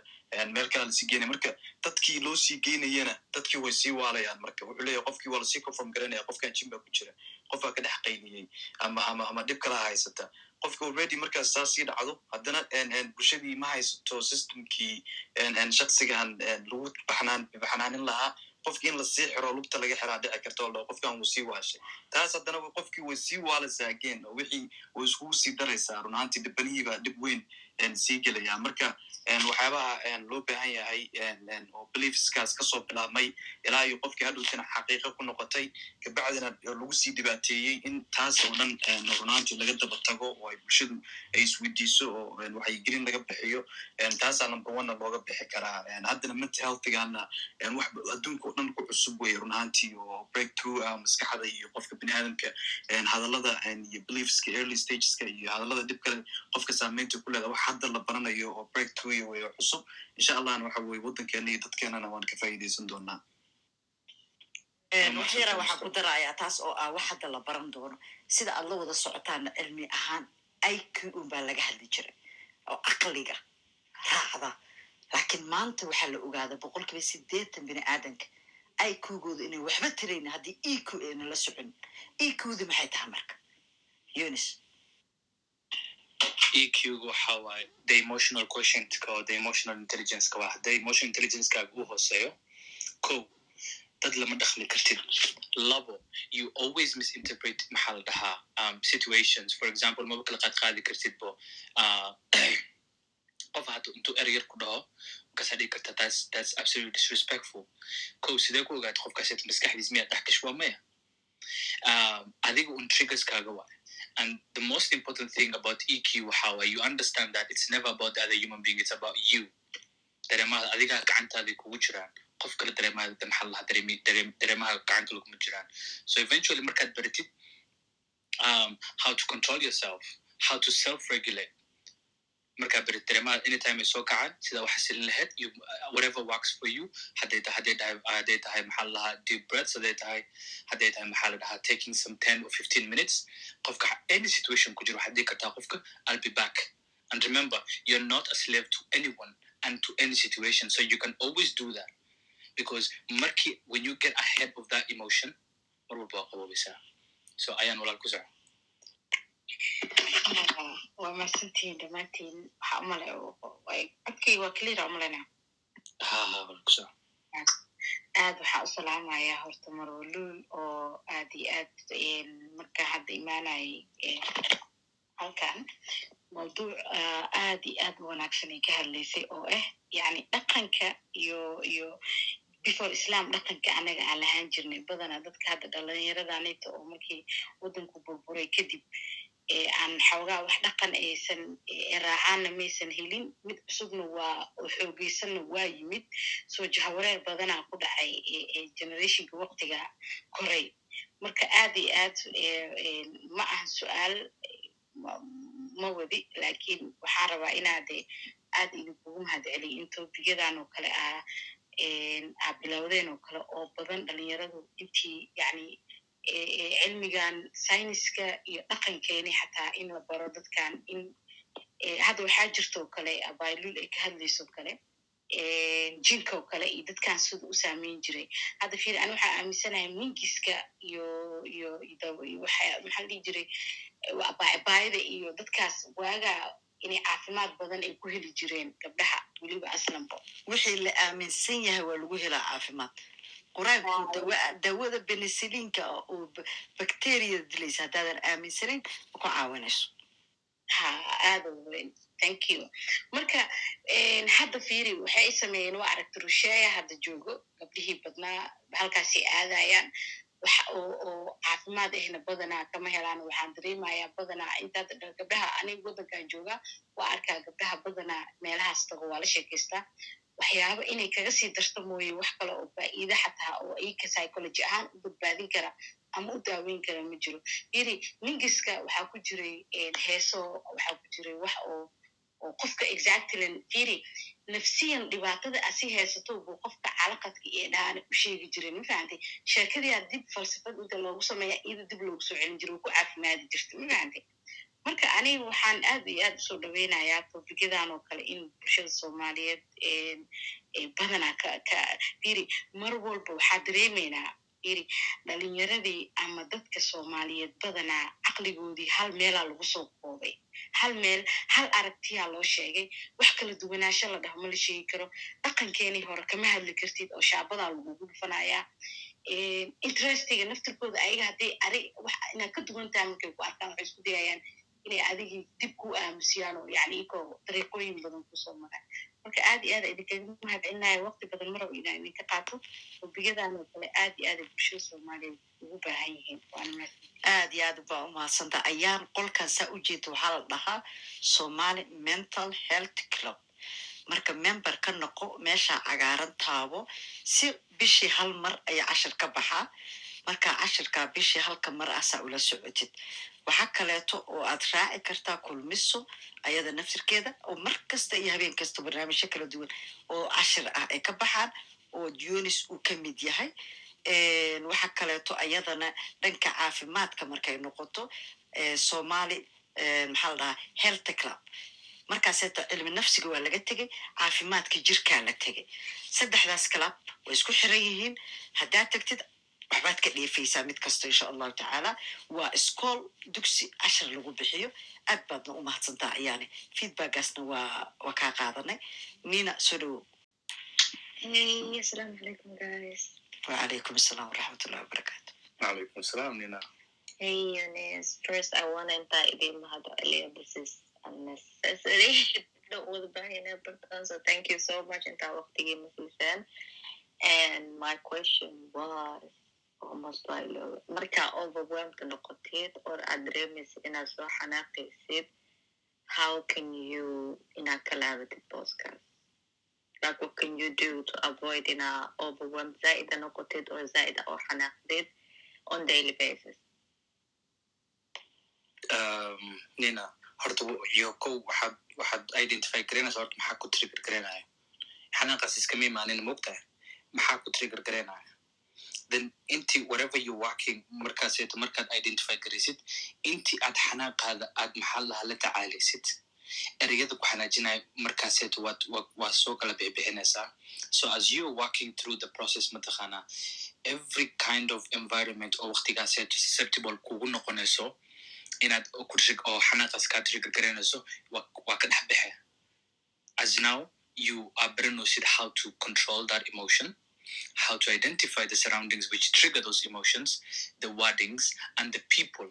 [0.55, 1.51] meel kalaa la sii geynaya marka
[1.85, 4.67] dadkii loo sii geynayana dadkii way sii waalayaan marka.
[4.67, 7.13] Wuxuu leeyahay qofkii waa la sii confirm garanaya qofkan jimba ku jira
[7.51, 8.47] qofbaa ka dhex qayliyey
[8.79, 10.31] ama ama ama dhib kala haysata
[10.63, 12.61] qofka already markaas saa sii dhacdo haddana
[13.17, 15.05] bulshadii ma haysato systemkii
[15.79, 16.37] shaksigan
[16.71, 18.35] lagu baxnaan baxnaanin lahaa
[18.67, 21.81] qofkii in la sii xiro lugta laga xiraa dhici karta oo qofkan wuu sii waashay.
[22.11, 26.43] Taas haddana qofkii way sii waalaysaa again oo wixii way iskugu sii daraysaa run ahaantii
[26.43, 27.41] dhibanihii baa dhib weyn
[27.95, 28.97] sii gelaya marka
[29.29, 31.11] waxyaabaha loo baahan yahay
[31.75, 33.33] oo beliefskaas ka soo bilaabmay
[33.69, 35.67] ilaa iyo qofkii hadhowtina xaqiiqa ku noqotay
[36.05, 38.73] kabacdina lagu sii dhibaateeyey in taas oo dhan
[39.21, 40.97] runaantii laga daba tago oo ay bulshadu
[41.35, 43.65] ay isweydiiso oo waxyigelin laga bixiyo
[44.21, 45.85] taasaa number one looga bixi karaa.
[46.09, 47.29] Haddana mental healthigana
[47.77, 51.97] wax adduunka oo dhan ku cusub weye runaantii oo break through ah maskaxda iyo qofka
[52.01, 52.49] bini aadamka
[53.13, 53.53] hadallada
[53.93, 56.25] iyo beliefska early stageska iyo hadallada dhib kale
[56.55, 59.83] qofka saameynta ku leeda wax hadda la baranayo oo break through wey oo cusub
[60.19, 63.21] insha allahna waxa weye waddankeena iyo dadkeenana waan ka faa'iidaysan doonaa
[65.19, 67.97] wax yara waxaa ku darayaa taas oo ah wax hadda la baran doono.
[68.27, 70.25] Sida aad la wada socotaana cilmi ahaan
[70.75, 72.15] iq un baa laga hadli jiray
[72.71, 73.37] oo aqliga
[74.11, 74.51] raacda.
[75.13, 78.27] Laakiin maanta waxaa la ogaada boqolkiiba sideetan bini aadanka
[78.91, 81.69] iqgooda inay waxba tirayna haddii eq ayna la socon.
[82.27, 83.35] Eqda maxay tahay marka?
[84.19, 84.47] Yunis
[86.55, 91.09] EQ waxa waaye the emotional quotient ka oo the emotional intelligence ka waa hadday emotional
[91.13, 92.33] intelligence kaaga u hooseeyo
[93.01, 93.29] ko
[94.03, 94.99] dad lama dhaqmi kartid.
[95.57, 95.99] Labo
[96.31, 99.55] you always misinterpret maxaa la dhahaa um, situations.
[99.59, 101.37] For example maba kala qaad qaadi kartid bo
[103.55, 104.79] qof hadda intuu yar ku dhaho
[105.31, 107.67] markaasaa dhigi karta that's, that's absolutely disrespectful.
[108.21, 110.77] Ko sidee ku ogaata qofkaas maskaxdiis miyaa dhex gash waa maya.
[111.91, 113.78] Um, adiga un triggerskaaga waay
[114.21, 118.23] And the most important thing about EQ, how you understand that it's never about the
[118.23, 119.47] other human being, it's about you.
[120.31, 122.11] dareemaha adigaa gacantaadii kugu jiraan.
[122.43, 123.67] Qof kale dareemaha maxaa lahaa
[124.43, 125.67] dareemaha gacanta laguma jiraan.
[126.13, 127.29] So eventually markaad baratid
[128.45, 130.03] um, how to control yourself
[130.49, 131.53] how to self regulate
[132.63, 135.51] markaa barid dareemaha anytime ay soo kacaan sida waxa silin lahayd uh,
[135.95, 136.85] whatever works for you.
[137.21, 137.75] hadday hadday
[138.47, 140.21] tahay maxaa la dhahaa deep breaths hadday tahay
[140.71, 143.15] hadday tahay maxaa la dhahaa taking some ten or fifteen minutes.
[143.67, 145.77] qofka any situation ku jiro waxaad dhihi kartaa qofka
[146.09, 146.57] i'll be back.
[147.13, 149.33] And remember you're not a slave to anyone
[149.65, 150.67] and to any situation.
[150.75, 151.91] So you can always do that.
[152.61, 152.87] Because
[153.23, 155.31] marki when you get ahead of that emotion
[155.91, 156.77] mar walba waa qaboobaysaa
[157.45, 158.29] so ayaan walaal ku soco
[160.99, 163.07] waa mahadsantihiin dhammaantiin waxaa umale
[164.07, 165.21] codkayga waa clear umalena
[168.23, 171.71] aad waxaa u salaamayaa horta marwaluul oo aad iyo aad
[172.59, 173.73] marka hadda imaanayay
[175.21, 175.59] halkan
[176.35, 176.75] mawduuc
[177.43, 179.65] aad iyo aad wanaagsan ay ka hadlaysay oo ah
[179.99, 180.89] yani dhaqanka
[181.23, 181.39] iyo
[181.73, 181.87] iyo
[182.65, 187.21] before islam dhaqanka anaga aan lahaan jirnay badanaa dadka hadda dhalinyaradaaneeta oo markii
[187.63, 188.83] waddanku burburay kadib
[189.81, 191.41] aan xoogaa wax dhaqan aysan
[192.05, 193.25] raacaanna maysan helin.
[193.47, 196.05] Mid cusubna waa oo xoogeysanna waa yimid.
[196.53, 198.13] Soo jahawareer badanaa ku dhacay
[198.79, 199.81] generationka waktiga
[200.37, 200.65] koray.
[201.23, 202.17] Marka aad iyo aad
[203.37, 204.15] ma ahan su'aal
[205.81, 207.97] ma wadi laakiin waxaan rabaa inaade
[208.59, 211.23] aad idinkugu mahad celiy in tobiyadan oo kale ah
[212.45, 215.67] aa bilowdeen oo kale oo badan dhalinyaradu intii yani
[216.29, 221.01] cilmigan sayniska iyo dhaqankeeni xataa in la baro dadkan in
[222.07, 224.73] hadda waxaa jirta oo kale abaylul ay ka hadlayso kale
[226.07, 228.27] jinka oo kale iyo dadkan sida u saameyn jiray.
[228.61, 230.55] Hadda fir ani waxaa aaminsanahay mingiska
[230.89, 231.05] iyo
[231.45, 231.71] iyo
[232.85, 233.47] maxaa dhihi jiray
[234.67, 240.17] baayada iyo dadkaas waagaa inay caafimaad badan ay ku heli jireen gabdhaha weliba aslanbo.
[240.47, 242.91] Wixii la aaminsan yahay waa lagu helaa caafimaad
[243.57, 244.19] quraanku
[244.65, 246.19] dawada benesiliinka oo
[246.79, 248.83] bacteriada dilaysa haddaadan aaminsanayn
[249.13, 249.85] ma ku caawinayso
[250.77, 250.89] ha
[251.31, 251.89] aada weyn
[252.23, 252.61] thank you.
[253.17, 253.41] marka
[254.39, 258.41] hadda fiiri waxay sameeyeen waa aragti rusheeya hadda joogo gabdhihii badnaa
[258.81, 259.89] halkaasay aadayaan
[260.45, 261.15] wax oo
[261.47, 266.55] caafimaad ahna badanaa kama helaan waxaan dareemayaa badanaa intaad gabdhaha aniga waddankan jooga
[266.99, 269.83] waa arkaa gabdhaha badanaa meelahaas tago waa la sheekaystaa
[270.41, 274.87] waxyaaba inay kaga sii darto mooye wax kale oo faa'iida xataa oo iyka psychology ahaan
[274.95, 275.71] u badbaadin kara
[276.17, 277.39] ama u daaweyn kara ma jiro.
[277.75, 279.55] Yiri mingiska waxaa ku jiray
[280.07, 280.41] heeso
[280.73, 281.83] waxaa ku jiray wax oo
[282.45, 283.97] oo qofka exactly firi
[284.55, 289.19] nafsiyan dhibaatada asi haysato buu qofka calaqadka iyo dhaana u sheegi jiray ma fahantay
[289.53, 293.73] sheekadiyaa dib falsafad inta loogu sameeya iyada dib loogu soo celin jiray ku caafimaadi jirta
[293.81, 294.23] ma fahantay
[294.85, 299.63] marka aniga waxaan aad iyo aad u soo dhaweynayaa tobigyadan oo kale in bulshada soomaaliyeed
[300.99, 301.35] badanaa
[302.23, 302.45] firi
[302.81, 304.31] mar walba waxaa dareemaynaa
[304.63, 304.83] firi
[305.27, 310.35] dhalinyaradii ama dadka soomaaliyeed badanaa caqligoodii hal meelaa lagu soo koobay.
[310.81, 311.23] Hal meel
[311.55, 312.87] hal aragtiyaa loo sheegay.
[313.19, 315.07] Wax kala duwanaansho la dhaho ma la sheegi karo.
[315.45, 318.65] Dhaqankeenii hore kama hadli kartid oo shaabadaa lagugu dhufanayaa
[319.89, 321.81] interestiga naftirkooda ayaga hadday ari
[322.35, 324.41] inaad ka duwan tahay markay ku arkaan waxay isku dayayaan
[324.89, 328.85] inay adigii dib ku aamusiyaan oo yani ikoo dariiqooyin badan ku soo maraan
[329.25, 332.55] marka aad iyo aad idinkaga mahad celinaya waqti badan maraba inaa idinka qaato
[333.05, 336.41] obiyadan oo kale aad iyo aad bulshada soomaaliyeed ugu baahan yihiin
[337.35, 340.81] aad iyo aad baa umahadsanta ayaan qolkan saa u jeeda waxaa la dhahaa
[341.35, 343.39] somali mental health club.
[344.11, 346.79] marka member ka noqo meesha cagaaran taabo
[347.35, 347.47] si
[347.79, 349.65] bishii hal mar ayaa cashir ka baxaa
[350.27, 352.91] marka cashirkaa bishii halka mar asaa ula socotid
[353.49, 355.99] waxaa kaleeto oo aad raaci kartaa kulmiso
[356.49, 359.71] ayada naftirkeeda oo mar kasta iyo habeen kasta barnaamijyo kala duwan
[360.15, 361.51] oo cashir ah ay ka baxaan
[361.97, 363.51] oo yunis uu ka mid yahay
[364.71, 365.89] waxa kaleeto ayadana
[366.23, 368.03] dhanka caafimaadka markay noqoto
[368.89, 369.39] somali
[370.13, 371.41] maxaa la dhahaa health club
[372.11, 373.89] markaaseeto cilmi nafsiga waa laga tegey
[374.19, 375.65] caafimaadka jirkaa la tegey
[376.17, 376.95] saddexdaas club
[377.27, 378.15] way isku xiran yihiin
[378.61, 379.21] haddaad tagtid
[379.71, 381.91] waxbaad ka dheefaysaa mid kasto insha allahu tacaala
[382.37, 382.99] waa iskool
[383.35, 384.71] dugsi cashar lagu bixiyo
[385.11, 386.47] aad baadna u mahadsantaa ayaane
[386.77, 388.79] feedbackgaasna waa waa kaa qaadanay
[389.31, 390.03] nina soo dhawow
[393.49, 396.61] wacalaykum asalaam waraxmatullahi wabarakaatu wacalaykum asalaam nina
[398.29, 399.61] first I want to thank them
[400.37, 402.27] this is unnecessary.
[402.71, 403.45] Don't want to buy in
[404.27, 405.05] thank you so much.
[405.07, 406.45] and that was the
[407.25, 409.23] And my question was
[410.97, 415.27] markaa overwelmka noqotid or aad dareemaysid inaad soo xanaaqaysid
[416.17, 417.07] how can you
[417.61, 419.01] inaad ka laabatid booskaas
[420.03, 425.07] like what can you do to avoid inaa overwelm zaaida noqotid oo zaaida oo xanaaqdid
[425.73, 426.57] on daily basis
[429.79, 430.05] nina
[430.43, 430.65] horta
[430.97, 434.43] iyo kow waxaad waxaad identify garaynaysa horta maxaa ku trigger garaynaya
[435.19, 436.61] xanaaqaas iskama imaanin mogtahay
[437.17, 438.28] maxaa ku trigger garaynaya
[439.11, 442.79] then inti whatever you working markaaseeto markaad identify garaysid
[443.33, 446.05] intii aad xanaaqaada aad maxaa laha la tacaalaysid
[446.85, 450.47] ereyada ku xanaajinaya markaaseeto waad wa- waa soo kala bixbixinaysaa
[450.99, 453.23] so as you are working through the process mataqaanaa
[453.95, 457.87] every kind of environment oo waqtigaaseeto susceptible kugu noqonayso
[458.67, 460.99] inaad oo xanaaqaas kaa trigger garaynayso
[461.67, 462.33] waa ka dhex baxe
[463.45, 463.79] as now
[464.27, 466.95] you are baranaysid how to control that emotion
[467.69, 470.41] how to identify the surroundings which trigger those emotions
[470.81, 471.45] the wordings
[471.81, 472.49] and the people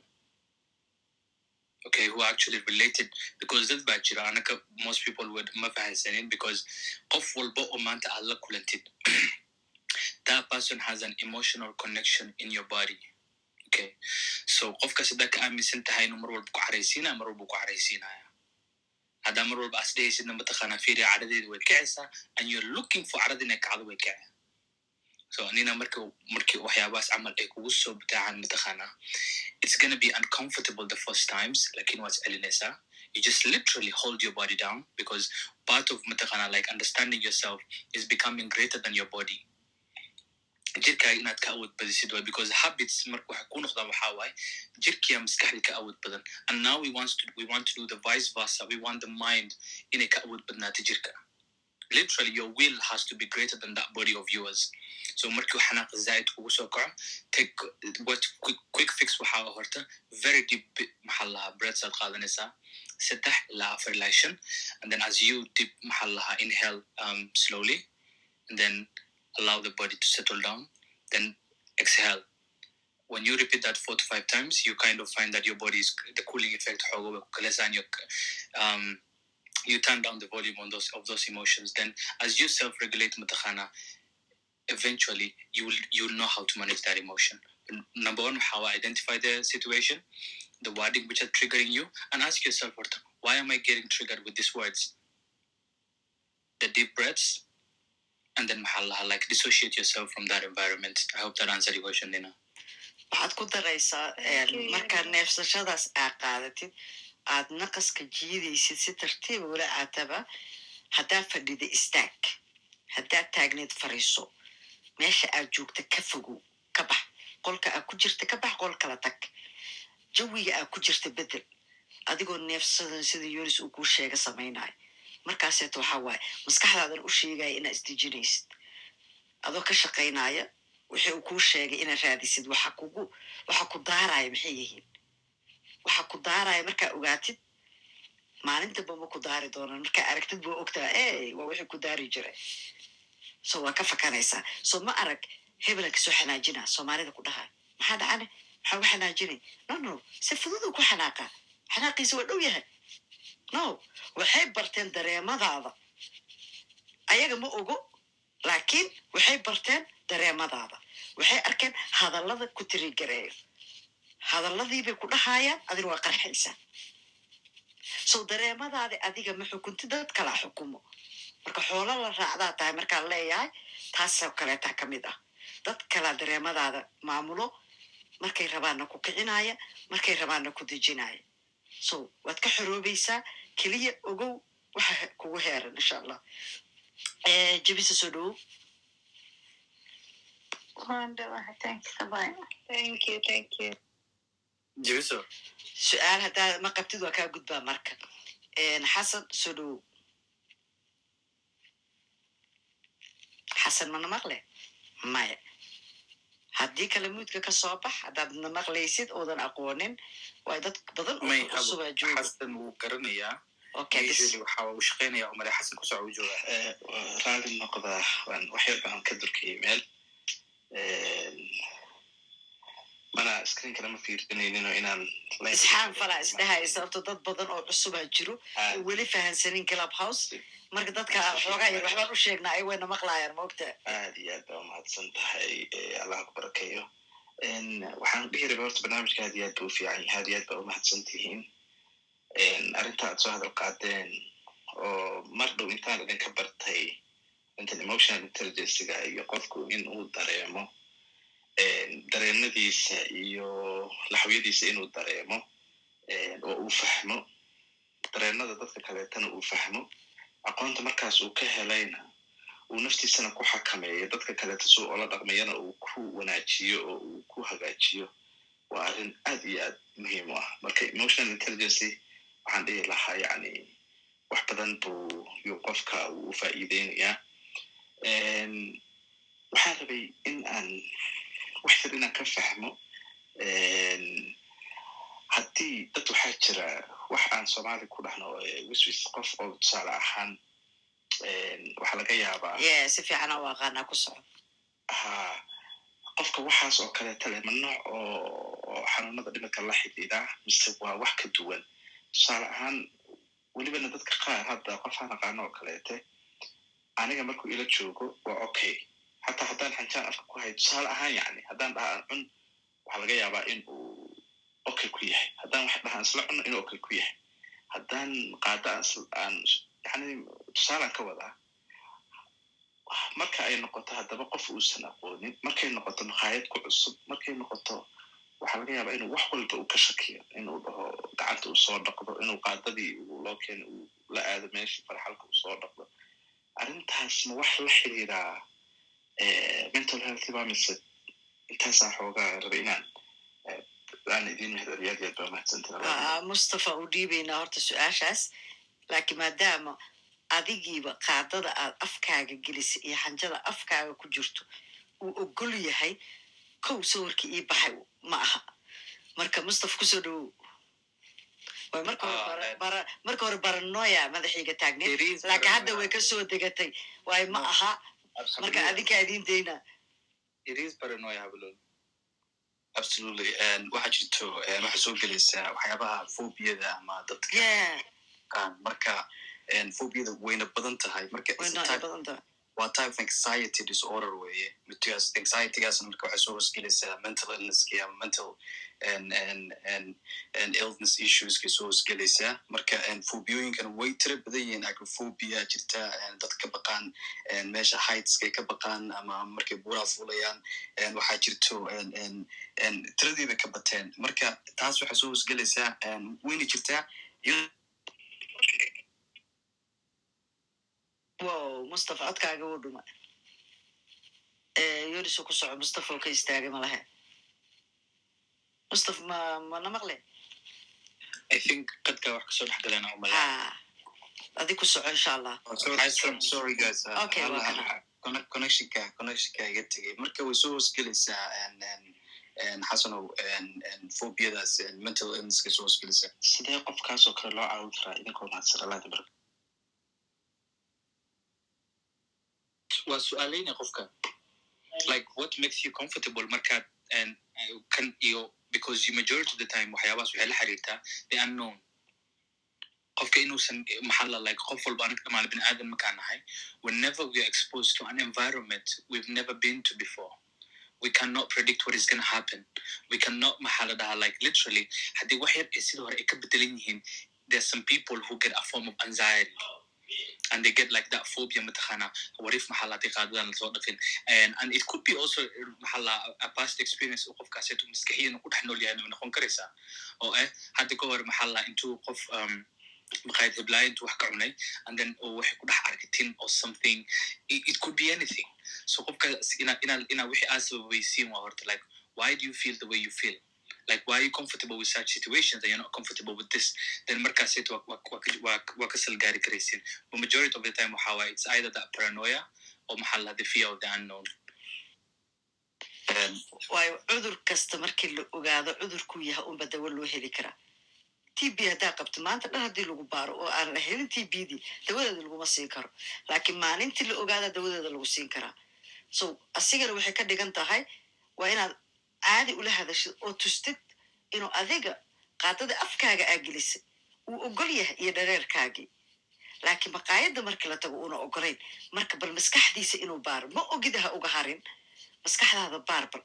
[1.88, 3.10] okay who are actually related.
[3.40, 6.66] Because dad baa jira most people would ma fahansanin because
[10.28, 13.00] that person has an emotional connection in your body
[13.68, 13.94] okay?
[14.48, 18.26] So qofkaas haddaa ka aaminsan tahay inuu mar walba ku caraysiinaya mar walba ku caraysiinaya
[19.28, 22.10] haddaa mar walba as dhehaysidna mataqaanaa fiiriya caradeeda
[22.40, 23.60] and you're looking for carada inay
[25.38, 26.02] so nina marka
[26.36, 28.92] markii waxyaabahaas camal ay kugu soo bataacaan mataqaanaa
[29.64, 32.74] it's gonna be uncomfortable the first times laakiin waad celinaysaa
[33.16, 35.26] you just literally hold your body down because
[35.72, 37.62] part of mataqaanaa like understanding yourself
[37.98, 39.38] is becoming greater than your body.
[40.86, 44.34] Jirkaaga inaad ka awood badisid way because habits marka waxay ku noqdaan waxaa waaye
[44.86, 46.22] jirkiya maskaxda ka awood badan.
[46.50, 48.68] And now we want to we want to do the vice versa.
[48.74, 49.56] We want the mind
[49.96, 51.12] inay ka awood badnaato jirka
[51.94, 54.72] literally your will has to be greater than that body of yours.
[55.16, 56.92] So markii xanaaqa zaid kugu soo kaco
[57.32, 57.54] take
[58.04, 59.86] what quick, quick fix waxaa horta
[60.24, 60.66] very deep
[61.08, 62.50] maxaa lahaa breaths aad qaadanaysaa
[63.08, 64.40] saddex ilaa afar ilaa shan
[64.82, 67.80] and then as you deep maxaa lahaa inhale um, slowly
[68.50, 68.88] and then
[69.40, 70.70] allow the body to settle down
[71.12, 71.36] then
[71.82, 72.24] exhale.
[73.10, 75.80] When you repeat that four to five times you kind of find that your body
[75.80, 77.42] is the cooling effect xoogo way ku
[78.64, 79.00] um,
[79.70, 81.94] you turn down the volume on those of those emotions then
[82.24, 83.68] as you self-regulate mutakhana
[84.70, 87.40] eventually you will you will know how to manage that emotion.
[87.98, 90.00] Number one how I identify the situation
[90.64, 94.24] the wording which are triggering you and ask yourself "What- why am i getting triggered
[94.26, 94.96] with these words?
[96.62, 97.46] The deep breaths
[98.38, 101.00] and then mahallaha, like dissociate yourself from that environment.
[101.16, 102.36] I hope that answered your question nina.
[103.14, 104.06] Waxaad ku daraysaa
[104.76, 106.72] markaad neefsashadaas aa qaadatid
[107.36, 110.18] aad naqaska jiidaysid si tartiiba ula aataba
[110.98, 112.20] haddaa fadhida istaag
[112.96, 114.24] haddaa taagneed fariiso
[115.00, 116.40] meesha aad joogta ka fogow
[116.76, 117.02] ka bax
[117.46, 119.18] qolka aad ku jirta ka bax qol kala tag
[120.16, 121.44] jawiga aad ku jirta bedel
[122.12, 124.74] adigoo neefsadan sida yunis uu kuu sheega samaynayo
[125.28, 128.46] markaaseeto waxaa waaye maskaxdaadan u sheegaya inaad isdejinaysid
[129.48, 130.44] adoo ka shaqaynaya
[130.92, 133.04] wixii uu kuu sheegay inaad raadisid waxa kugu
[133.48, 134.86] waxa ku daaraya maxay yihiin
[135.88, 137.38] waxa ku daaraya markaa ogaatid
[138.48, 139.82] maalin damba ma ku daari doonaan.
[139.86, 142.32] Markaa aragtid buu ogtaa ey waa wixii ku daari jira
[143.50, 144.44] so waa ka fakanaysaa.
[144.70, 145.22] So ma arag
[145.66, 147.48] hebelanka soo xanaajina soomaalida ku dhahay
[147.80, 148.26] maxaa dhacane
[148.64, 149.40] maxaa u xanaajinay.
[149.70, 149.92] No no
[150.26, 151.26] si fududuu ku xanaaqa.
[151.74, 152.64] Xanaaqiisa waa dhow yahay.
[153.54, 153.64] No
[154.20, 155.72] waxay barteen dareemadaada.
[157.12, 157.76] Ayaga ma ogo
[158.48, 160.78] laakiin waxay barteen dareemadaada.
[161.18, 163.32] Waxay arkeen hadallada ku tirigareeyo
[164.32, 166.56] hadalladiibay ku dhahayaan adina waa qarxaysaa
[168.10, 170.80] so dareemadaadi adiga ma xukunti dad kala xukumo.
[171.46, 173.50] Marka xoolo la raacdaa tahay markaan leeyahay
[173.96, 175.18] taasoo kaleeta ka mid ah.
[175.66, 177.46] Dad kala dareemadaada maamulo
[178.24, 179.54] markay rabaanna ku kicinaya
[179.92, 181.22] markay rabaanna ku dejinaya.
[181.88, 183.20] So waad ka xoroobaysaa
[183.60, 184.34] keliya ogow
[184.76, 186.20] waxa kugu heeran insha allah
[187.66, 188.36] jebisa soo dhowow
[195.90, 197.92] su'aal haddaa ma qabtid waa kaa gudbaa marka
[198.94, 199.80] xasan soo dhowow
[203.62, 204.38] xasan mana maqle
[205.14, 205.38] maya
[206.60, 209.94] haddii kale muudka ka soo bax haddaad na maqlaysid oodan aqoonin
[210.48, 213.36] waay dad badan oo may cusubaa jooga xasan wuu garanayaa
[213.82, 216.42] okay bis usually waxa uu shaqeynaya umale xasan kusoco uu joogaa
[217.26, 217.92] raali noqda
[218.28, 219.82] waan waxyar baan ka durkayay meel
[223.18, 225.02] mana screenkana ma fiirsanayninoo inaan
[225.56, 230.24] isxaan falaa isdhahaya sababto dad badan oo cusubaa jiro oo weli fahansanin club house
[230.76, 233.66] marka dadka xoogaa yar waxbaan u sheegnaa ay wayna maqlaayaan maogta
[233.96, 235.52] aad iyo aad baa umahadsan tahay
[236.04, 236.84] allah ku barakeeyo
[238.02, 240.48] waxaan dhihi rabaa horta barnaamijka aad iyo aad buu u fiican yahay aad iyo aad
[240.50, 241.42] baa umahadsan tihiin.
[242.80, 244.10] Arrinta aad soo hadal qaadeen
[244.86, 246.82] oo mar dhow intaan idinka bartay
[247.62, 250.64] intan emotional intelligencega iyo qofku in uu dareemo
[252.12, 253.48] dareenadiisa iyo
[254.12, 255.38] laxwyadiisa inuu dareemo
[256.44, 257.18] oo uu fahmo.
[258.14, 259.90] Dareenada dadka kaleetana uu fahmo.
[260.50, 262.00] Aqoonta markaas uu ka helayna
[262.70, 264.08] uu naftiisana ku xakameeyo.
[264.08, 268.08] Dadka kaleeta si oola dhaqmayana uu ku wanaajiyo oo uu ku hagaajiyo.
[268.70, 270.48] Waa arrin aad iyo aad muhiim u ah.
[270.62, 271.90] Marka emotional intelligency
[272.46, 273.52] waxaan dhihi lahaa yani
[274.30, 277.16] wax badan buu yuu qofka uu u faa'iideynayaa.
[279.52, 280.68] Waxaan rabay in aan
[281.64, 282.70] wax yar inaan ka fahmo
[285.36, 286.68] haddii dad waxaa jira
[287.10, 288.28] wax aan soomaali ku dhahno
[288.70, 290.32] wiswis qof oo tusaale ahaan
[291.80, 292.58] waxaa laga yaabaa
[292.94, 294.22] si fiicana u aqaanaa ku soco
[295.00, 295.12] ha
[296.18, 301.12] qofka waxaas oo kaleeta leh ma nooc oo xanuunada dhimirka la xidhiidha mise waa wax
[301.20, 301.64] ka duwan
[302.14, 302.78] tusaale ahaan
[303.56, 305.96] welibana dadka qaar hadda qof aan aqaano oo kaleete
[307.02, 308.76] aniga markuu ila joogo waa okay
[309.28, 312.22] hataa haddaan xanjaan afka ku hayo tusaale ahaan yani haddaan dhaha aan cun
[312.86, 314.16] waxaa laga yaabaa in uu
[314.70, 315.30] okay ku yahay.
[315.42, 317.16] Haddaan wax dhahaan isla cunno inuu okay ku yahay.
[317.74, 318.12] Haddaan
[318.46, 318.70] qaado
[319.22, 319.36] aan
[319.88, 320.08] yani
[320.56, 321.34] tusaalaan ka wadaa
[323.20, 327.76] marka ay noqoto haddaba qof uusan aqoonin markay noqoto makhaayad ku cusub markay noqoto
[328.40, 330.84] waxaa laga yaabaa inuu wax walba uu ka shakiyo inuu dhaho
[331.20, 333.84] gacanta uu soo dhaqdo inuu qaadadii uu loo keeno uu
[334.16, 335.84] la aado meeshii farxalka uu soo dhaqdo.
[336.62, 338.34] Arrintaas ma wax la xiriiraa
[339.74, 340.74] mental health baa mise
[341.52, 342.84] intaasaa xoogaa raba inaan
[344.14, 348.22] aan idin mahadceliyo aad iyo aad baa mahadsantahay mustafa u dhiibaynaa horta su'aashaas
[348.92, 349.74] laakiin maadaama
[350.38, 354.42] adigiiba qaadada aad afkaaga gelisay iyo xanjada afkaaga ku jirto
[355.04, 355.94] uu ogol yahay
[356.66, 357.74] kow sawirkii ii baxay
[358.12, 358.40] ma aha
[359.18, 360.28] marka mustafa ku soo dhowow
[361.74, 361.84] way
[363.08, 366.70] marka hore baranoya madaxiiga taagneed laakiin hadda way ka soo degatay
[367.08, 367.72] waayo ma aha
[368.44, 369.24] marka adinkaa idin
[371.24, 371.58] hablood
[372.80, 373.30] absolutely.
[373.74, 374.26] Waxaa jirto
[374.64, 377.44] waxaa soo gelaysaa waxyaabaha phobiyada ama dadka
[378.66, 378.94] marka
[379.78, 381.06] phobiyada wayna badan tahay.
[381.14, 381.32] Marka
[382.58, 388.30] waa type anxiety disorder weye because anxietygaasna marka waxay soo hosgelaysaa mental illnesski ama mental
[388.92, 389.14] and
[390.44, 392.78] and illness issueskay soo hosgelaysaa marka
[393.10, 396.86] phobiyooyinkana way tira badan yihiin agrophobia jirta and dad ka baqaan
[397.54, 400.40] meesha heightskay ka baqaan ama markay buuraa fuulayaan
[401.00, 401.56] waxaa jirto
[403.28, 403.94] bay ka bateen.
[403.98, 404.28] Marka
[404.60, 406.82] taas waxay soo hosgelaysaa and wayna jirtaa
[411.26, 412.84] wow mustafa codkaaga wuu dhuma
[414.94, 416.80] yorisu ku soco mustafa oo ka istaagay ma lahe.
[418.72, 419.96] Mustafa ma mana maqle
[421.36, 423.54] i think qadka wax ka soo dhex galeen umala ha
[424.42, 425.36] adi ku soco insha allah
[427.02, 427.08] Oh,
[427.48, 431.86] hala- conne- connectionka connectionka iga tegay marka way soo hosgelaysaa and and
[432.48, 433.04] and xasanow
[433.36, 438.28] and and phobiyadaas and mental illnesska soo hosgelaysaa sidee qofkaasoo kale loo caawin karaa idinkoo
[438.32, 439.12] mahadsan barka
[442.90, 443.84] waa su'aaleyna qofka
[444.92, 446.66] like what makes you comfortable markaad
[447.00, 448.22] and uh, kan iyo
[448.52, 450.78] because you majority of the time waxyaabahaas waxay la xiriirtaa
[451.12, 451.58] the unknown.
[453.00, 453.58] Qofka inuusan
[453.90, 456.20] maxalla like qof walba anaga dhamaale bini aadan markaan nahay
[456.68, 460.12] whenever we are exposed to an environment we've never been to before
[460.82, 462.46] we cannot predict what is to happen.
[462.92, 464.64] We cannot maxaa la dhahaa like literally
[465.02, 466.82] haddii wax yar ee sida hore ay ka bedelan yihiin
[467.32, 469.36] there's some people who get a form of anxiety
[470.32, 471.88] and they get like that phobia mataqana
[472.26, 473.78] warif maxaa la qaadadan la soo dhaqin
[474.42, 475.22] and it could be also
[475.64, 475.96] maxaa la
[476.28, 479.50] a past experience oo qofkaaseetu maskaxiyan ku dhex nool yahay noqon karaysaa
[480.04, 480.28] oo eh
[480.60, 482.46] hadda ka hor maxaa la intuu qof um,
[483.08, 484.32] maqaayad heblaaya intuu wax ka cunay
[484.68, 486.86] and then waxay ku dhex arkitin or something.
[487.30, 488.30] It, could be anything.
[488.66, 491.64] So qofkaas ina ina ina wixii aa sababaysiin waa horta like
[492.00, 493.16] why do you feel the way you feel
[493.70, 496.54] like why are you comfortable with such situations and you're not comfortable with this?
[496.88, 499.62] Then markaasit waa ka salgaari karaysin
[499.92, 502.22] but majority of the time waxa it's either that paranoia
[502.70, 504.04] or maxaa la the fear of the unknown.
[506.54, 510.36] Waayo cudur kasta markii la ogaado cudurkuu yahay unba dawo loo heli karaa
[511.18, 514.26] t b haddaa qabto maanta dhan haddii lagu baaro oo aan la helin t b
[514.30, 515.70] dii dawadeeda laguma siin karo.
[516.10, 518.34] Laakiin maalintii la ogaada dawadeeda lagu siin karaa
[518.98, 519.06] so
[519.40, 520.62] asigana waxay ka dhigan tahay
[521.20, 521.54] waa inaad
[522.06, 523.58] caadi ula hadashid oo tustid
[524.16, 524.74] inuu adiga
[525.22, 526.62] qaadada afkaaga aa gelisay.
[527.10, 528.68] Uu ogol yahay iyo dhareerkaagii
[529.46, 531.38] laakiin maqaayadda markii la tago uuna ogolayn
[531.76, 534.42] marka bal maskaxdiisa inuu baaro ma ogida ha uga harin.
[535.06, 536.04] Maskaxdaada baar bal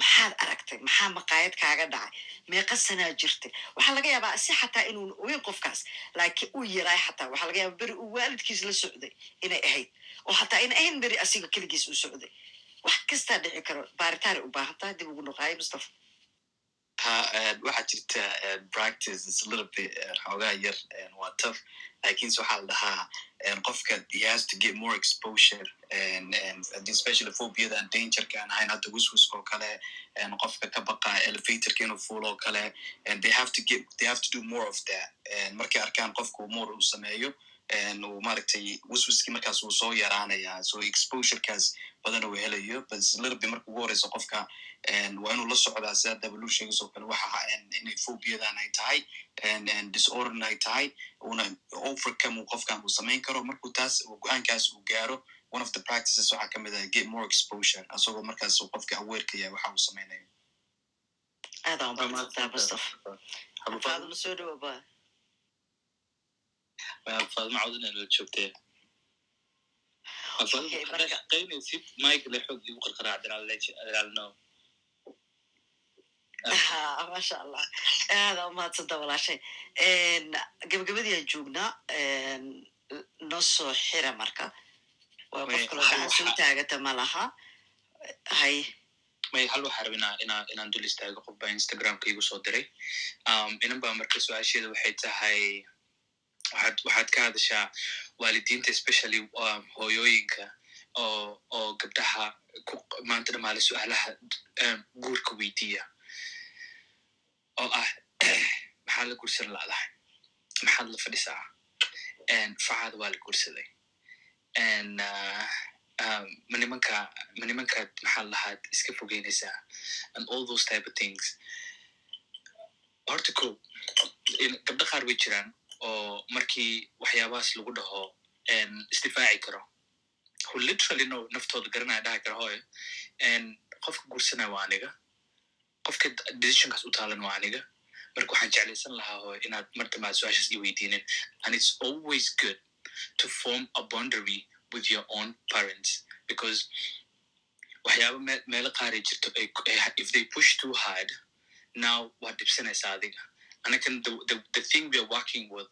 [0.00, 0.78] maxaad aragtay?
[0.86, 2.12] Maxaa maqaayad kaaga dhacay?
[2.50, 3.50] Meeqa sanaa jirtay?
[3.76, 5.80] Waxaa laga yaabaa si xataa inuuna ogeyn qofkaas
[6.18, 7.28] laakiin uu yaraay xataa.
[7.32, 9.12] Waxaa laga yaabaa beri uu waalidkiis la socday
[9.44, 9.88] inay ahayd
[10.28, 12.30] oo xataa in ahayn beri asiga keligiis uu socday
[12.88, 15.88] wax kastaa dhici karo baaritaanay u baahan tahay dib ugu noqaayo mustafa.
[17.04, 17.14] Ha
[17.66, 18.22] waxaa jirta
[18.76, 19.92] practice is a little bit
[20.24, 20.76] xoogaa yar
[21.20, 21.58] waa tough.
[22.04, 23.08] Lakinse waxaa la dhahaa
[23.66, 25.66] qofka he has to get more exposure
[26.00, 26.34] and
[27.94, 29.70] dangerka aan ahayn hadda wiswiska oo kale
[30.42, 32.64] qofka ka baqa elevatorka inuu fuulo oo kale
[33.22, 35.08] they have to get they have to do more of that.
[35.60, 37.30] Markay arkaan qofka more uu sameeyo
[38.04, 41.64] uu maaragtay wiswiskii markaas uu soo yaraanaya so exposurekaas
[42.04, 44.48] badan uu helayo but little bit marka ugu horeysa qofka.
[45.22, 47.40] Waa inuu la socdaa sida dablu sheegays oo kale waxa
[47.80, 48.98] inay phobiadan ay tahay
[49.90, 50.86] disorderna ay tahay
[51.20, 51.44] una
[51.90, 53.44] overcome uu qofkan uu samayn karo.
[53.44, 55.16] Markuu taas go'aankaas uu gaaro
[55.50, 57.84] one of the practices waxaa ka mid ah get more exposure.
[57.88, 60.26] Asagoo markaas uu qofka aweerka yahay waxa uu samaynayo
[61.64, 63.18] aadaan mustafa
[63.84, 64.72] faaduma soo dhawo ba
[67.34, 68.48] faadma cawdin aa loo joogtee
[71.32, 74.24] qaynaysid mike le xoog igu qarqaraa adilaalno
[76.66, 76.80] ha
[77.12, 77.62] maasha allah
[78.18, 79.38] aada umahadsantaa walaashay
[80.70, 81.70] gabagabadiaan joognaa
[83.30, 84.44] noo soo xira marka
[85.32, 87.24] waa qof kaloo soo taagata ma laha
[88.40, 88.56] hay
[89.32, 92.64] may hal waxaa rab inaa inaa inaan dul istaago qof baa instagramka igu soo diray
[93.64, 95.40] inan baa marka su'aasheeda waxay tahay
[96.52, 97.66] waxaad waxaad ka hadashaa
[98.20, 99.20] waalidiinta especially
[99.76, 100.44] hooyooyinka
[101.02, 102.24] oo oo gabdhaha
[102.68, 102.74] ku
[103.10, 104.10] maanta dhamaale su'aalaha
[105.02, 105.84] guurka weydiiya.
[107.60, 107.88] Oo ah
[108.86, 109.90] maxaa la guursan ladahay
[110.64, 111.42] maxaad la fadhisaa?
[112.66, 113.68] Facaada waa la guursaday.
[116.50, 116.96] Ma nimanka
[117.38, 119.56] ma nimankaad maxaa lahaad iska fogeynaysaa
[120.14, 121.24] and all those type of things.
[123.08, 123.46] Horta ko
[124.66, 125.48] gabdho qaar way jiraan
[125.80, 128.02] oo markii waxyaabahaas lagu dhaho
[128.94, 129.60] isdifaaci karo.
[130.52, 132.56] Who literally no naftooda garanaya dhaha kara hooy
[133.84, 134.90] qofka guursanaya waa aniga.
[135.86, 136.08] Qofka
[136.42, 137.60] decisionkaas u taalan waa aniga.
[138.16, 141.02] Marka waxaan jeclaysan lahaa hooy inaad martamaad su'aashaas i weydiinin
[141.44, 142.58] and it's always good
[143.18, 144.38] to form a boundary
[144.74, 145.90] with your own parents
[146.30, 146.58] because
[147.86, 149.28] waxyaaba me meelo qaaray jirto
[150.02, 151.10] if they push too hard
[151.84, 153.22] now waad dhibsanaysaa adiga
[153.66, 155.68] anakan the, thing we are working with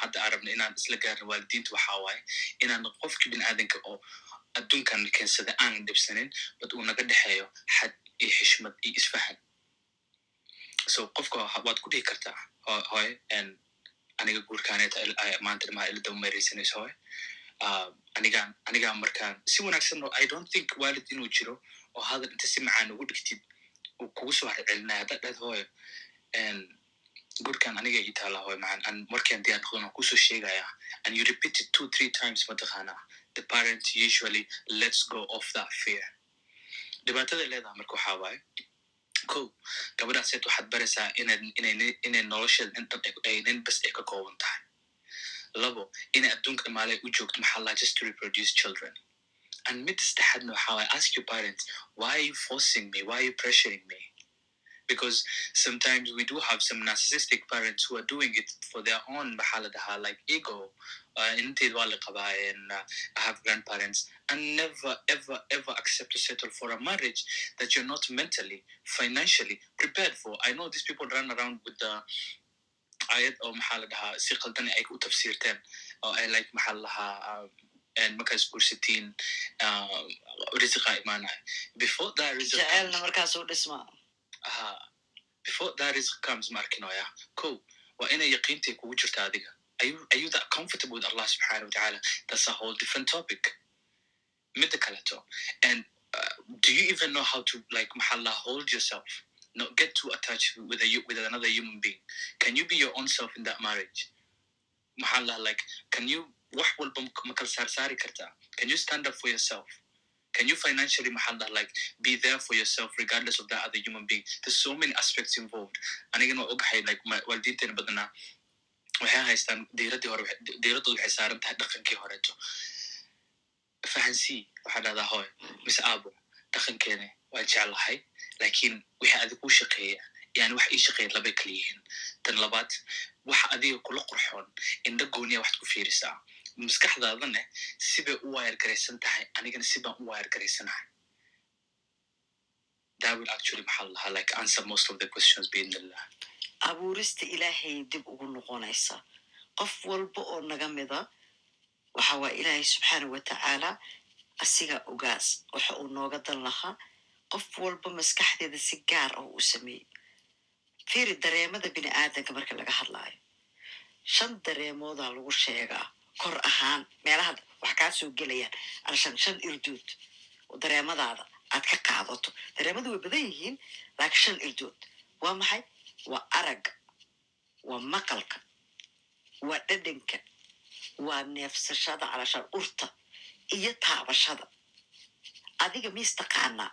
[0.00, 2.20] hadda arabna inaan isla gaarin waalidiinta waxaa waaye
[2.64, 3.96] inaan qofka bin aadanka oo
[4.58, 6.28] adduunkan keensada aanan dhibsanin
[6.60, 9.36] bad uu naga dhexeeyo xad iyo xishmad iyo isfahan
[10.94, 12.36] so qofka waad ku dhihi kartaa
[12.92, 13.08] hoy
[14.20, 14.98] aniga guurkaaneeta
[15.46, 16.92] maanta dhamaa ila dabamaraysanayso hoy
[18.18, 21.54] anigaan anigaa markaan si wanaagsan i don't think waalid inuu jiro
[21.94, 23.40] oo hadal inta si macaan ugu dhigtid
[24.02, 25.66] uu kugu soo harcelinaya haddaad dhad hooyo
[27.46, 30.66] gurkan aniga ii taala hoy macan an markaan diyaar noqdona ku soo sheegaya
[31.04, 32.94] and you repeat it two three times mataqaana
[33.36, 34.42] the parent usually
[34.82, 36.04] let's go off that fear.
[37.06, 38.38] Dhibaatada leedaha marka waxaa waaye
[39.32, 39.40] ko
[39.98, 41.08] gabadhaaseed waxaad baraysaa
[42.06, 44.62] inay nolosheeda ay nin bas ay ka kooban tahay
[45.62, 45.82] labo
[46.16, 48.92] inay adduunka imaale u joogto maxaa laa just to reproduce children.
[49.68, 51.62] And mid saddexaadna waxaa waaye ask your parents
[52.00, 53.00] why are you forcing me?
[53.08, 54.00] Why are you pressuring me
[54.88, 55.24] because
[55.54, 60.02] sometimes we do have some narcissistic parents who are doing it for their own mahaladaha
[60.02, 60.70] like ego
[61.16, 62.82] uh, indeed and uh,
[63.16, 64.08] I have grandparents.
[64.30, 67.24] And never ever ever accept to settle for a marriage
[67.58, 70.36] that you're not mentally financially prepared for.
[70.44, 72.02] I know these people run around with the
[73.16, 75.56] ayad oo maxaa si qaldani ay u tafsiirteen
[76.04, 77.48] oo ay like maxaa ladahaa
[78.18, 79.06] markaas guursatiin
[80.60, 81.38] risiqa imaanaya
[81.76, 83.97] before that jecelna markaasuu dhismaa ha
[85.44, 87.04] before that risk comes markinoya
[87.36, 87.60] ko
[88.00, 89.50] waa inay yaqiintay kugu jirta adiga?
[89.82, 91.98] Are you, that comfortable with allah subhanahu wa ta'ala?
[92.28, 93.52] That's a whole different topic.
[94.58, 95.22] Midda kaleto
[95.64, 95.84] and
[96.14, 99.04] uh, do you even know how to like mahalla hold yourself?
[99.56, 102.00] Not get too attached with a with another human being.
[102.40, 104.12] Can you be your own self in that marriage?
[105.02, 109.06] Maxaa la like can you wax walba ma- ma kala saarsaari kartaa can you stand
[109.06, 109.66] up for yourself
[110.36, 111.10] can you financially
[111.58, 111.70] like
[112.06, 115.76] be there for yourself regardless of that other human being there's so many aspects involved
[116.12, 118.08] anigana waa ogahay like waalidiinteena badanaa
[119.00, 120.24] waxay haystaan diiraddii hore
[120.62, 122.32] diiraddooda waxay saaran tahay dhaqankii horeeto
[123.94, 125.26] fahansii waxaa dhahdaa hooy
[125.66, 126.10] mise aabo
[126.52, 127.96] dhaqankeena waan jeclahay
[128.40, 130.02] laakiin wixii adig kuu shaqeeya
[130.38, 131.80] yani wax ii shaqeeya labay kala yihiin
[132.22, 132.70] tan labaad
[133.30, 134.46] waxa adiga kula qurxoon
[134.88, 136.14] indha gooniya waxaad ku fiirisaa
[136.66, 137.40] maskaxdaadana
[137.90, 140.86] sibay u wayar garaysan tahay anigana sibaan u wayar garaysanahay
[146.70, 148.96] abuurista ilaahay dib ugu noqonaysa.
[149.58, 151.00] Qof walba oo naga mida
[151.96, 153.70] waxa waa ilaahay subxaana wa tacaala
[154.44, 156.74] asiga ogaas waxa uu nooga dan lahaa.
[157.32, 159.84] Qof walba maskaxdeeda si gaar ah u sameeyey
[160.90, 163.18] fiiri dareemada bini aadanka marka laga hadlaayo.
[164.14, 165.86] Shan dareemoodaa lagu sheegaa
[166.22, 168.52] kor ahaan meelaha wax kaa soo gelayaan.
[168.86, 169.88] Aan shan shan irdood
[170.50, 171.22] oo dareemadaada
[171.54, 172.30] aad ka qaadato.
[172.56, 173.56] Dareemadu way badan yihiin
[173.98, 174.76] laakiin shan irdood
[175.22, 175.62] waa maxay?
[176.12, 176.72] Waa aragga.
[177.68, 178.38] Waa maqalka.
[179.48, 180.18] Waa dhadhanka.
[181.06, 182.86] Waa neefsashada calashaan urta
[183.56, 184.44] iyo taabashada.
[185.64, 186.70] Adiga miis taqaanaa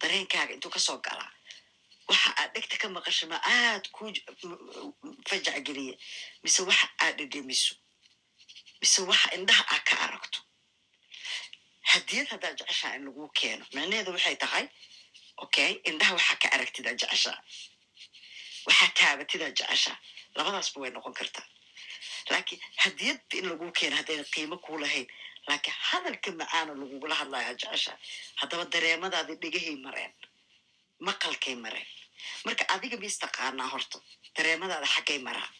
[0.00, 1.30] dareenkaaga intuu ka soo galaa.
[2.08, 4.02] Waxa aad dhegta ka maqasho ma aad ku
[5.28, 5.94] fajac geliya
[6.42, 7.74] mise waxa aad dhedhemiso
[8.84, 10.38] mise waxa indhaha aad ka aragto.
[11.92, 14.64] Hadiyad haddaad jeceshaa in lagu keeno micnaheedu waxay tahay
[15.44, 17.38] okay indhaha waxaa ka aragtidaa jeceshaa
[18.66, 19.96] waxaa taabatidaa jeceshaa
[20.36, 21.46] labadaasba way noqon kartaa.
[22.30, 25.06] Laakiin hadiyadba in lagu keeno haddayna qiimo kuu lahayn
[25.48, 27.96] laakiin hadalka macaana lagugula hadlayaa jeceshaa
[28.40, 30.12] haddaba dareemadaadi dhegahay mareen
[31.06, 31.88] maqalkay mareen.
[32.46, 33.98] Marka adiga mis taqaanaa horta
[34.36, 35.52] dareemadaada xaggay maraan.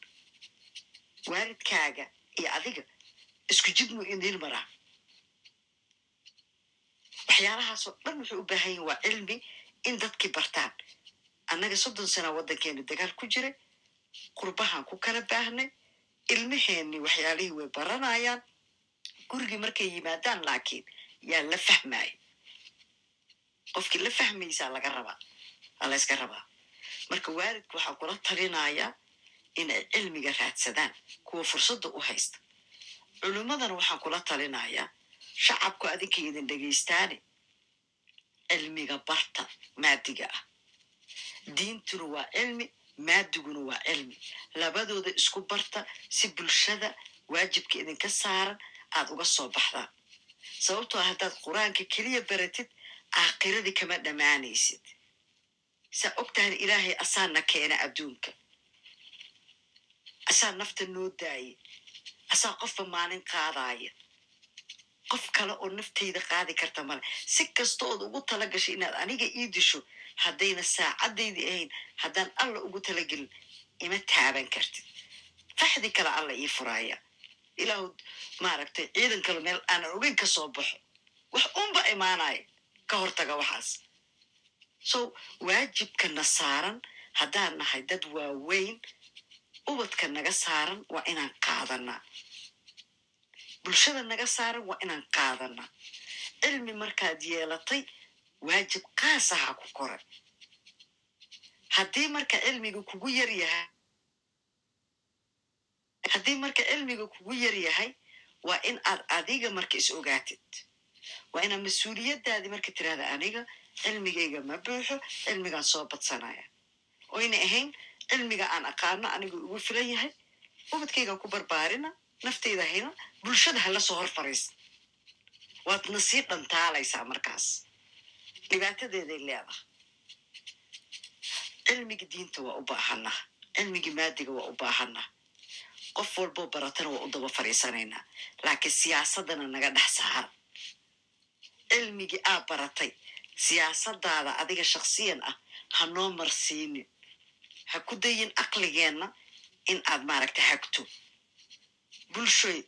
[1.31, 2.05] Waalidkaaga
[2.41, 2.83] iyo adiga
[3.53, 4.66] isku jid muu idiin maraa
[7.28, 9.36] waxyaalahaasoo dhan wuxuu u baahan yahin waa cilmi
[9.88, 10.72] in dadkii bartaan.
[11.53, 13.55] Annaga soddon sana waddankeenu dagaal ku jiray
[14.38, 15.68] qurbahan ku kala baahnay
[16.34, 18.40] ilmaheenni waxyaalihii way baranayaan.
[19.30, 20.84] Gurigii markay yimaadaan laakiin
[21.30, 22.12] yaa la fahmaya
[23.74, 25.18] qofkii la fahmaysaa laga rabaa
[25.80, 26.45] aa la yska rabaa.
[27.11, 28.90] Marka waalidku waxaa kula talinayaa
[29.61, 30.92] inay cilmiga raadsadaan
[31.26, 32.38] kuwa fursadda u haysta
[33.25, 34.87] culimmadana waxaan kula talinayaa
[35.45, 37.16] shacabku adinka idin dhegaystaane
[38.51, 39.43] cilmiga barta
[39.83, 40.43] maadiga ah.
[41.57, 42.66] Diintuna waa cilmi
[43.07, 44.16] maadiguna waa cilmi.
[44.61, 45.81] Labadooda isku barta
[46.16, 46.89] si bulshada
[47.33, 48.59] waajibka idinka saaran
[48.97, 49.89] aad uga soo baxdaan
[50.64, 52.68] sababtoo ah haddaad qur'aanka keliya baratid
[53.20, 54.83] aakiradii kama dhammaanaysid.
[55.99, 58.31] Saa ogtahan ilaahay asaana keena adduunka.
[60.31, 61.55] Asaa nafta noo daaya
[62.33, 63.91] asaa qofba maalin qaadaaya
[65.11, 67.03] qof kale oo naftayda qaadi karta male
[67.35, 69.79] si kasta ood ugu tala gashay inaad aniga ii disho
[70.25, 71.70] haddayna saacaddaydii ahayn
[72.03, 73.29] haddaan alla ugu talagelin
[73.85, 74.87] ima taaban kartid.
[75.59, 76.97] Faxdi kale alla ii furaaya
[77.62, 77.87] ilaahu
[78.45, 80.77] maaragtay ciidan kale meel aanan ogeyn ka soo baxo.
[81.35, 82.43] Wax unba imaanaya
[82.91, 83.68] ka hortaga waxaas.
[84.91, 84.99] So
[85.47, 86.79] waajibkana saaran
[87.18, 88.77] haddaan nahay dad waaweyn
[89.71, 92.01] ubadka naga saaran waa inaan qaadanaa
[93.65, 95.69] bulshada naga saaran waa inaan qaadanaa
[96.43, 97.83] cilmi markaad yeelatay
[98.47, 100.03] waajib kaasahaa ku koray
[101.77, 103.67] haddii marka cilmiga kugu yar yahay
[106.12, 107.91] haddii marka cilmiga kugu yar yahay
[108.49, 110.45] waa in aad adiga marka is ogaatid.
[111.33, 113.41] Waa inaad mas'uuliyaddaadii marka tirahda aniga
[113.81, 116.45] cilmigayga ma buuxo cilmigaan soo badsanaya
[117.17, 117.69] oyna ahayn
[118.11, 120.11] cilmiga aan aqaano aniga ugu filan yahay.
[120.75, 121.91] Ubadkaygaan ku barbaarina
[122.25, 122.91] naftayda hayna
[123.25, 124.51] bulshada hala soo hor fariisa
[125.67, 127.45] waadna sii dhantaalaysaa markaas.
[128.51, 129.61] Dhibaatadeeday leedahay.
[131.67, 133.19] Cilmiga diinta waa u baahanaa
[133.57, 135.07] cilmiga maadiga waa u baahanaa
[135.97, 138.03] qof walboo baratana waa u daba fadhiisanaynaa
[138.45, 140.29] laakiin siyaasadana naga dhex saara
[141.71, 142.91] cilmigii aa baratay.
[143.47, 145.35] Siyaasadaada adiga shaksiyan ah
[145.77, 146.87] ha noo marsiinin
[147.71, 149.07] ha ku dayin aqligeenna
[149.71, 150.83] in aad maaragta hagto
[152.15, 152.59] bulshoy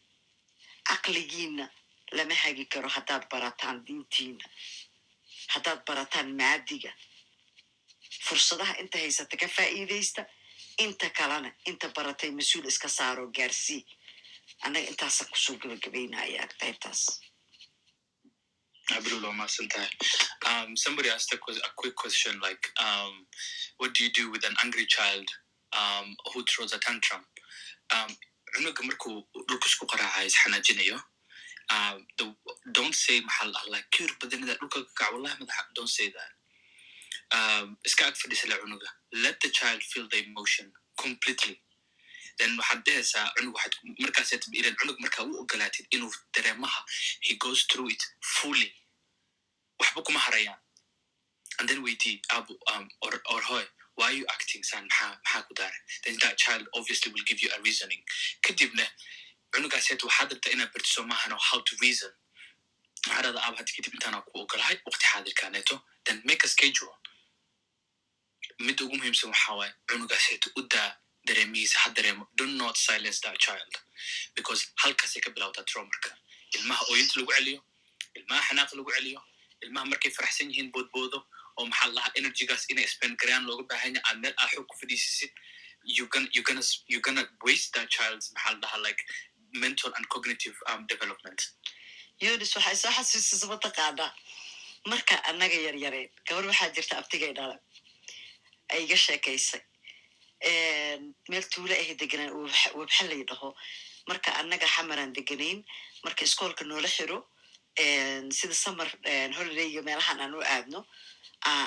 [0.94, 1.66] aqligiinna
[2.16, 4.44] lama hagi karo haddaad barataan diintiina
[5.54, 6.92] haddaad barataan maadiga
[8.26, 10.22] fursadaha inta haysata ka faa'iidaysta
[10.84, 13.82] inta kalena inta baratay mas'uul iska saaroo gaarsii
[14.64, 17.00] annaga intaasaan ku soo gebagabaynayaa qaybtaas
[18.94, 19.88] Abdul Masantai.
[20.48, 23.26] Um, somebody asked a, a quick question like, um,
[23.78, 25.24] what do you do with an angry child
[25.72, 27.22] um, who throws a tantrum?
[27.94, 28.16] Um,
[28.54, 30.98] cunuga markuu dhulka isku qaraacayo isxanaajinayo
[32.72, 36.32] don't say maxaa la like kir badanida dhulka ka kac wallahi madaxa don't say that.
[37.36, 38.88] Um, iska ag fadhisala cunuga
[39.24, 41.60] let the child feel the emotion completely
[42.38, 43.74] then waxaad dhehaysaa cunug waxaad
[44.04, 46.80] markaasaad ilan cunug markaa u ogolaatid inuu dareemaha
[47.26, 48.68] he goes through it fully.
[49.80, 50.60] Waxba kuma harayaan
[51.58, 53.64] and then weydii abu um, or, or hoy
[53.98, 57.50] why you acting san maxaa maxaa ku daaray then that child obviously will give you
[57.56, 58.02] a reasoning.
[58.46, 58.86] Kadibna
[59.52, 62.12] cunugaaseet waxaad rabtaa inaad bartiso maahano how to reason.
[63.08, 66.94] Waxaa dhahda aab hadda kadib intaanaa ku ogolahay waqti xaadirkaaneeto then make a schedule.
[68.66, 70.90] Midda ugu muhiimsan waxaa waaye cunugaaseeto u daa
[71.28, 73.72] dareemihiisa ha dareemo do not silence that child.
[74.36, 76.10] Because halkaasay ka bilowdaa traumarka
[76.58, 77.60] ilmaha ooyinta lagu celiyo
[78.18, 79.20] ilmaha xanaaqa lagu celiyo
[79.64, 81.18] ilmaha markay faraxsan yihiin boodboodo
[81.58, 84.76] oo maxaa lahaa energygaas inay spend garayaan looga baahan yahay aad meel aa xoog ku
[84.82, 85.32] fadhiisisid
[85.96, 89.00] you gonna you gonna you gonna waste that child's maxaa la dhahaa like
[89.64, 90.56] mental and cognitive
[90.92, 91.40] development.
[92.24, 94.10] yunis waxay soo xasuusisa mataqaanaa
[94.92, 97.56] marka annaga yaryareen gabar waxaa jirta abtigay dhala
[98.72, 99.62] ay iga sheekaysay
[101.28, 102.32] meel tuule ahay deganaan
[102.78, 103.54] webxa lay dhaho
[104.08, 105.64] marka annaga xamaraan deganayn
[106.04, 107.18] marka iskoolka noola xiro
[108.38, 108.88] sida summer
[109.36, 110.80] holidayga meelahan aan u aadno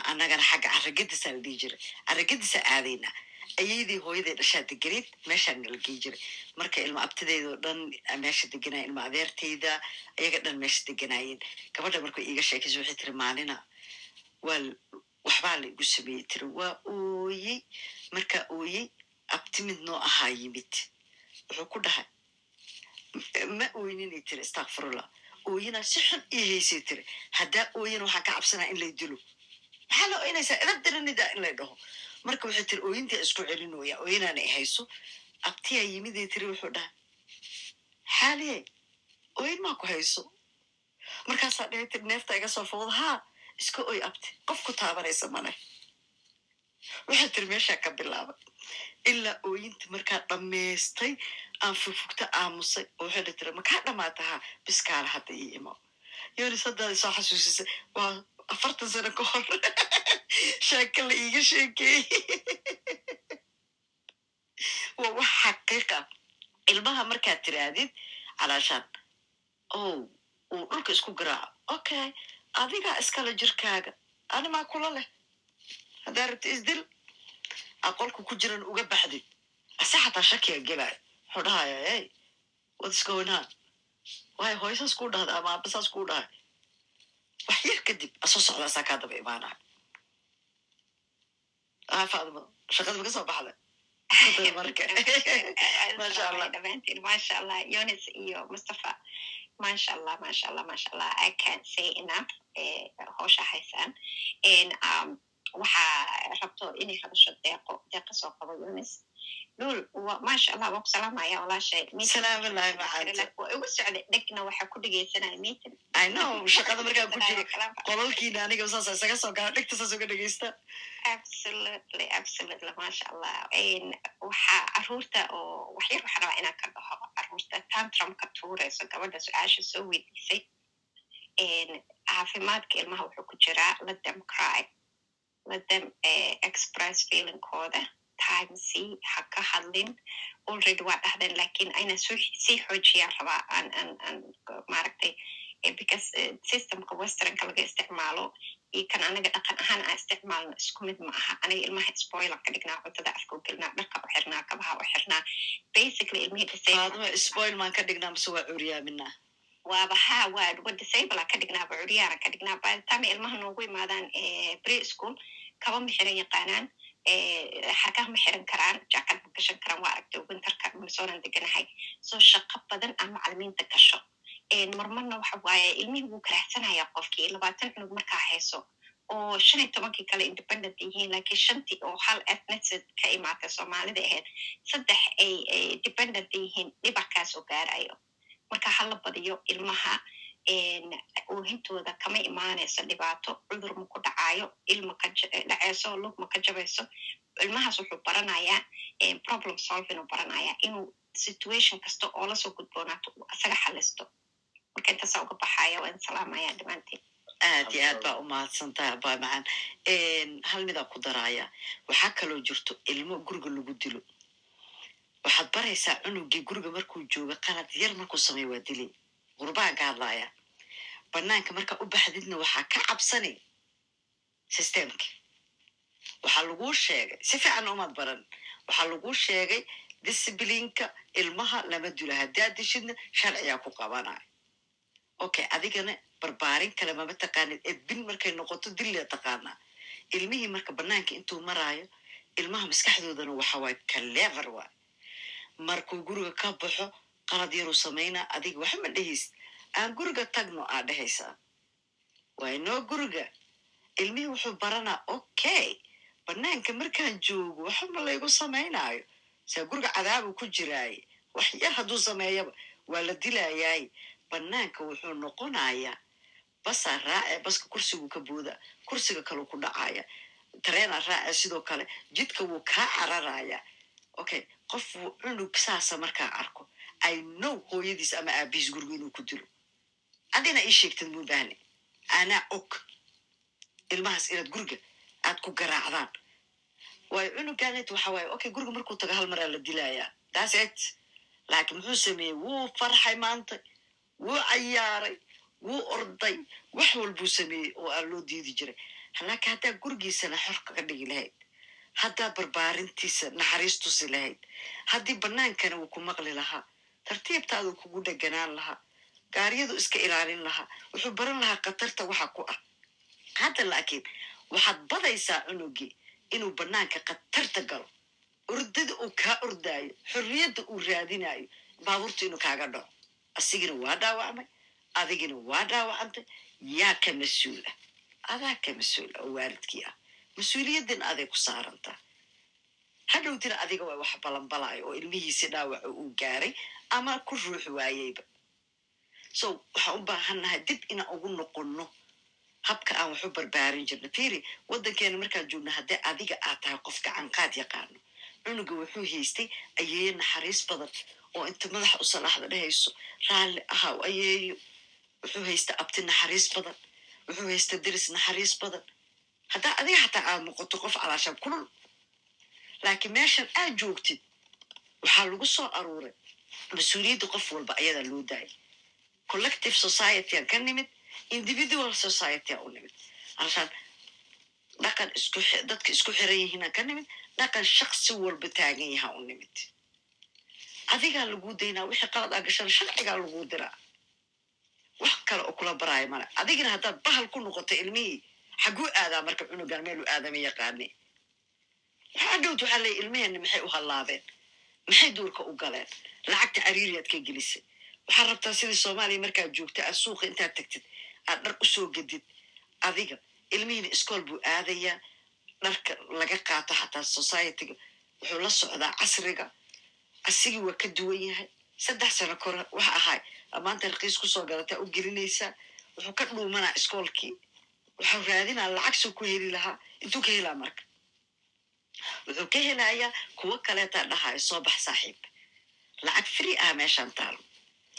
[0.10, 1.80] annagana xagga caragadisaa la dhihi jiray.
[2.08, 3.10] Caragadisaa aadayna
[3.62, 6.20] ayaydii hooyaday dhashaa deganayd meeshaan nala gey jiray.
[6.60, 7.80] Marka ilma abtideydoo dhan
[8.24, 9.72] meesha deganaya ilma adeertayda
[10.20, 11.40] ayaga dhan meesha deganaayeen
[11.76, 13.56] gabadha markuu iiga sheekaysa waxay tiri maalina
[14.46, 14.60] waa
[15.28, 17.58] waxbaa la igu sameeyey tiri waa ooyey
[18.16, 18.86] markaa ooyey
[19.36, 20.72] abti mid noo ahaa yimid
[21.48, 22.06] wuxuu ku dhahay
[23.60, 25.08] ma ooyninay tiri astakfirullah
[25.50, 27.04] ooyinaa si xun ii haysay tiri.
[27.38, 29.18] Haddaa ooyin waxaan ka cabsanaa in lay dilo
[29.90, 31.74] maxaa la ooynaysaa idab diranidaa in lay dhaho.
[32.26, 34.84] Marka waxay tiri ooyintaa isku celinooya ooyinaana i hayso.
[35.50, 36.92] Abtiyaa yimiday tiri wuxuu dhahay
[38.18, 38.58] xaaliye
[39.42, 40.22] ooyin maa ku hayso?
[41.28, 43.18] Markaasaa dhahay tiri neefta iga soo fowda haa
[43.62, 45.52] iska oy abti qof ku taabanaysa mane
[47.08, 48.38] waxay tiri meeshaa ka bilaabay
[49.12, 51.12] ilaa ooyinta markaa dhammaystay
[51.64, 55.74] aan fugfugta aamusay oo waxay dha tiri makaa dhamaata haa biskaala hadda ii imo.
[56.38, 58.12] Yonis haddaada soo xasuusisay waa
[58.54, 59.44] afartan sano ka hor
[60.68, 62.04] sheeka la iiga sheekeeyey
[65.02, 65.98] waa wax xaqiiqa
[66.72, 67.90] ilmaha markaad tiraadid
[68.40, 68.84] calaashaan
[69.78, 69.80] o
[70.54, 72.08] uu dhulka isku garaaco okay
[72.62, 73.92] adigaa iskale jirkaaga
[74.38, 75.08] animaa kula leh
[76.10, 76.82] haddaa rabta isdil
[77.90, 79.24] aqolku ku jiran uga baxdid
[79.82, 82.10] ase xataa shakiga gelaayo wuxuu dhahaya
[83.08, 83.46] going on
[84.40, 86.28] waayo hooysaas kuu dhahda ama aabasaas kuu dhahay
[87.50, 89.56] wax yar kadib asoo socdaasaa kaa daba imaanaya
[92.14, 92.42] faadimo
[92.76, 93.52] shaqada ma ka soo baxda
[94.58, 94.84] marka
[97.08, 98.92] masha allah yonis iyo mustafa
[99.64, 102.30] masha allah masha allah masha allah i can't say enough.
[103.20, 103.92] howsha haysaan
[105.54, 108.92] waxaa rabto inay hadasho deeqo deeqa soo qabo yonis
[109.60, 109.80] lul
[110.28, 111.84] masha allah waan ku salaamaya walaashay
[113.38, 116.46] waa igu socday dhegna waxaa ku dhegeysanaya meeting i know.
[116.56, 117.44] shaqada markaa ku jiro
[117.88, 120.48] qololkiina aniga saasa isaga soo gala dhegta saas uga dhegeysta
[121.16, 122.06] absolutely.
[122.20, 122.72] Absolutely.
[122.78, 123.36] masha allah
[124.30, 129.84] waxaa carruurta oo waxyar waxaa rabaa inaan ka dhaho carruurta tantrumka tuurayso gabadha su'aasha soo
[129.92, 130.42] weydiisay
[132.10, 133.74] caafimaadka ilmaha wuxuu ku jiraa
[134.04, 134.62] them cry
[135.52, 135.86] let them
[136.50, 137.82] express feelingkooda
[138.28, 139.90] time c ha ka hadlin
[140.52, 141.96] already waa dhahdeen laakiin ayna
[142.44, 143.42] sii xoojiyaan rabaa
[144.74, 145.14] maaragtay
[145.80, 146.08] because
[146.50, 148.26] systemka westernka laga isticmaalo
[148.78, 152.52] iyo kan anaga dhaqan ahaan aan isticmaalno isku mid ma aha aniga ilmaha spoiler ka
[152.56, 155.22] dhignaa cuntada afka u gelinaa dharka u xirnaa kabaha u xirnaa
[155.78, 159.12] basically ilmihii spoil maan ka dhignaa mase waa curyaaminaa
[159.72, 163.62] waaba ha waa wa disable ka dhignaaba curyaana ka dhignaa by the time ilmaha noogu
[163.70, 164.06] imaadaan
[164.64, 165.14] pre school
[165.64, 166.66] kaba ma xiran yaqaanaan
[167.82, 171.66] xarkaha ma xiran karaan jaakad ma gashan karaan waa aragtay winterka minnesotan deganahay
[172.08, 174.00] so shaqo badan aan macalimiinta gasho
[174.78, 178.60] marmarna waxa waaye ilmihii wuu karaahsanaya qofkii labaatan cunug markaa hayso
[179.14, 184.02] oo shan iyo tobankii kale independent yihiin lakiin shantii oo hal ethnicid ka imaatay soomaalida
[184.08, 184.26] ahayd
[184.72, 185.34] saddex ay
[185.86, 187.94] dependent yihiin dhibackaas oo gaarayo
[188.52, 189.94] marka hala badiyo ilmaha
[191.34, 195.08] oohintooda kama imaanayso dhibaato cudur ma ku dhacayo ilma ka
[195.50, 196.84] dhaceyso lug ma ka jabayso
[197.44, 198.62] ilmahaas wuxuu baranayaa
[199.28, 200.86] problem solving uu baranayaa inuu
[201.26, 204.04] situation kasta oo la soo gudboonaato uu asaga xalisto
[204.76, 207.02] marka intaasaa uga baxaya waa in salaamaya dhammaantiin
[207.50, 211.46] aad iyo aad baa u mahadsantahay abaa macaan hal midaa ku daraaya
[211.88, 214.02] waxaa kaloo jirto ilmo guriga lagu dilo
[215.24, 218.90] waxaad baraysaa cunugii guriga markuu jooga qalad yar markuu sameeyo waa dilay
[219.40, 220.28] qurbaan ka hadlaaya
[221.14, 223.36] banaanka markaa u baxdidna waxaa ka cabsanay
[224.56, 225.10] systemki
[226.24, 228.22] waxaa laguu sheegay si fiicanna umaad baran
[228.68, 229.62] waxaa laguu sheegay
[230.06, 230.86] disciplineka
[231.22, 234.22] ilmaha lama dilo haddaad dishidna sharcigaa ku qabanaya.
[235.26, 239.58] Okay adigana barbaarin kale mama taqaanid edbin markay noqoto dilla taqaanaa.
[240.16, 241.86] Ilmihii marka banaanka intuu maraayo
[242.40, 244.72] ilmaha maskaxdoodana waxa waaye clever waay.
[245.68, 246.86] Markuu guriga ka baxo
[247.30, 249.28] qalad yaruu samaynaa adiga waxa ma dhehaysa
[249.78, 251.36] aan guriga tagno aa dhehaysaa
[252.40, 253.26] waa inoo guriga.
[254.02, 255.76] Ilmihii wuxuu baranaa okay
[256.28, 259.04] banaanka markaan joogo waxa ma laygu samaynaayo.
[259.46, 262.52] Saa guriga cadaabu ku jiraaye wax yar hadduu sameeyaba
[262.88, 263.90] waa la dilayaay
[264.32, 265.98] banaanka wuxuu noqonayaa
[266.64, 270.04] basaa raace baska kursigu ka booda kursiga kaleu ku dhacaya
[270.64, 273.60] tareena raace sidoo kale jidka wuu kaa cararaya
[274.18, 274.42] okay
[274.72, 276.70] qof cunug saasa markaa arko.
[277.04, 279.48] I know hooyadiis ama aabihiis guriga inuu ku dilo
[280.38, 281.56] adina ii sheegtad muu baahne
[282.20, 282.70] anaa og
[283.94, 284.78] ilmahaas inaad guriga
[285.28, 286.10] aad ku garaacdaan
[287.14, 290.78] waayo cunuganet waxa waaye okay guriga markuu tago hal maraa la dilayaa that's it
[291.52, 293.56] laakiin muxuu sameeyey wuu farxay maanta
[294.26, 295.16] wuu cayaaray
[295.68, 296.36] wuu orday
[296.78, 298.76] wax walbuu sameeyey oo aan loo diidi jiray
[299.28, 301.34] laakiin haddaa gurigiisana xor kaga dhigi lahayd
[302.02, 304.40] haddaa barbaarintiisa naxariis tusi lahayd
[304.92, 306.64] haddii banaankana wuu ku maqli lahaa
[307.08, 308.78] tartiibtaaduu kugu dheganaan lahaa
[309.36, 310.68] gaariyadu iska ilaalin lahaa.
[310.94, 312.58] Wuxuu baran lahaa khatarta waxa ku ah.
[313.40, 314.04] Hadda laakiin
[314.54, 315.92] waxaad badaysaa cunugii
[316.36, 317.88] inuu banaanka khatarta galo.
[318.54, 321.46] Ordada uu kaa ordaayo xorriyadda uu raadinayo
[321.86, 322.90] baabuurta inuu kaaga dhaco.
[323.40, 324.48] Asigina waa dhaawacmay
[325.00, 326.26] adigina waa dhaawacantay.
[326.80, 327.76] Yaa ka mas'uul ah.
[328.34, 329.94] Adaa ka mas'uul ah oo waalidkii ah.
[330.38, 331.98] Mas'uuliyaddan aday ku saarantaa
[333.14, 336.54] hadhowdina adiga waa wax balanbalaayo oo ilmihiisi dhaawaca uu gaaray
[336.98, 338.24] ama ku ruux waayeyba
[339.40, 341.86] so waxaan u baahannahay dib inaan ugu noqonno.
[342.70, 344.10] Habka aan wax u barbaarin jirna.
[344.16, 344.40] Firi
[344.70, 347.98] waddankeena markaan joogna haddii adiga aad tahay qof gacanqaad yaqaano.
[348.44, 349.48] Cunuga wuxuu haystay
[349.82, 350.92] ayeeyo naxariis badan
[351.36, 352.90] oo inta madaxa u salaaxda dhehayso
[353.30, 354.56] raalli ahaw ayeeyo.
[355.24, 356.76] Wuxuu haysta abti naxariis badan.
[357.28, 358.84] Wuxuu haysta deris naxariis badan.
[359.54, 361.66] Haddaa adiga xataa aad noqoto qof calaashaan kulul
[362.84, 364.20] laakiin meeshan aad joogtid
[365.04, 366.14] waxaa lagu soo aruuray.
[366.76, 368.52] Mas'uuliyadda qof walba ayadaa loo daayay
[369.32, 370.88] collective societyan ka nimid
[371.38, 372.94] individual societya u nimid.
[373.40, 373.70] Alashaan
[374.84, 375.10] dhaqan
[375.70, 377.06] dadka isku xiran yihiinaan ka nimid
[377.40, 379.54] dhaqan shaqsi walba taagan yahaa u nimid.
[380.94, 383.76] Adigaa laguu daynaa wixii qalad aa gashana sharcigaa laguu diraa.
[385.02, 386.26] Wax kale oo kula baraayo male.
[386.42, 388.18] Adigina haddaad bahal ku noqoto ilmihii
[388.64, 390.88] xaguu aadaa marka cunugan meelu aadama yaqaane.
[392.16, 394.24] Waxaa dhowt waxaa leeya ilmaheenna maxay u hallaabeen?
[394.88, 395.88] Maxay duurka u galeen?
[396.32, 397.64] Lacagta cariiriyaad ka gelisay
[398.10, 400.84] waxaad rabtaa sidii soomaaliya markaad joogta aad suuqa intaad tagtid
[401.30, 402.24] aad dhar u soo gedid
[402.88, 403.16] adiga
[403.56, 404.98] ilmihiina iskool buu aadayaa
[405.64, 407.74] dharka laga qaato xataa societyga
[408.22, 409.46] wuxuu la socdaa casriga
[410.30, 411.48] asigii waa ka duwan yahay.
[411.86, 413.20] Saddex sano kore waxa ahay
[413.66, 415.52] maanta raqiis ku soo galataa u gelinaysaa.
[415.96, 417.34] Wuxuu ka dhuumanaa iskoolkii
[418.00, 420.84] wuxuu raadinaa lacagsuu ku heli lahaa intuu ka helaa marka.
[422.28, 425.18] Wuxuu ka helayaa kuwo kaleetaa dhahayo soo bax saaxiib.
[426.06, 427.40] Lacag free ah meeshaan taalo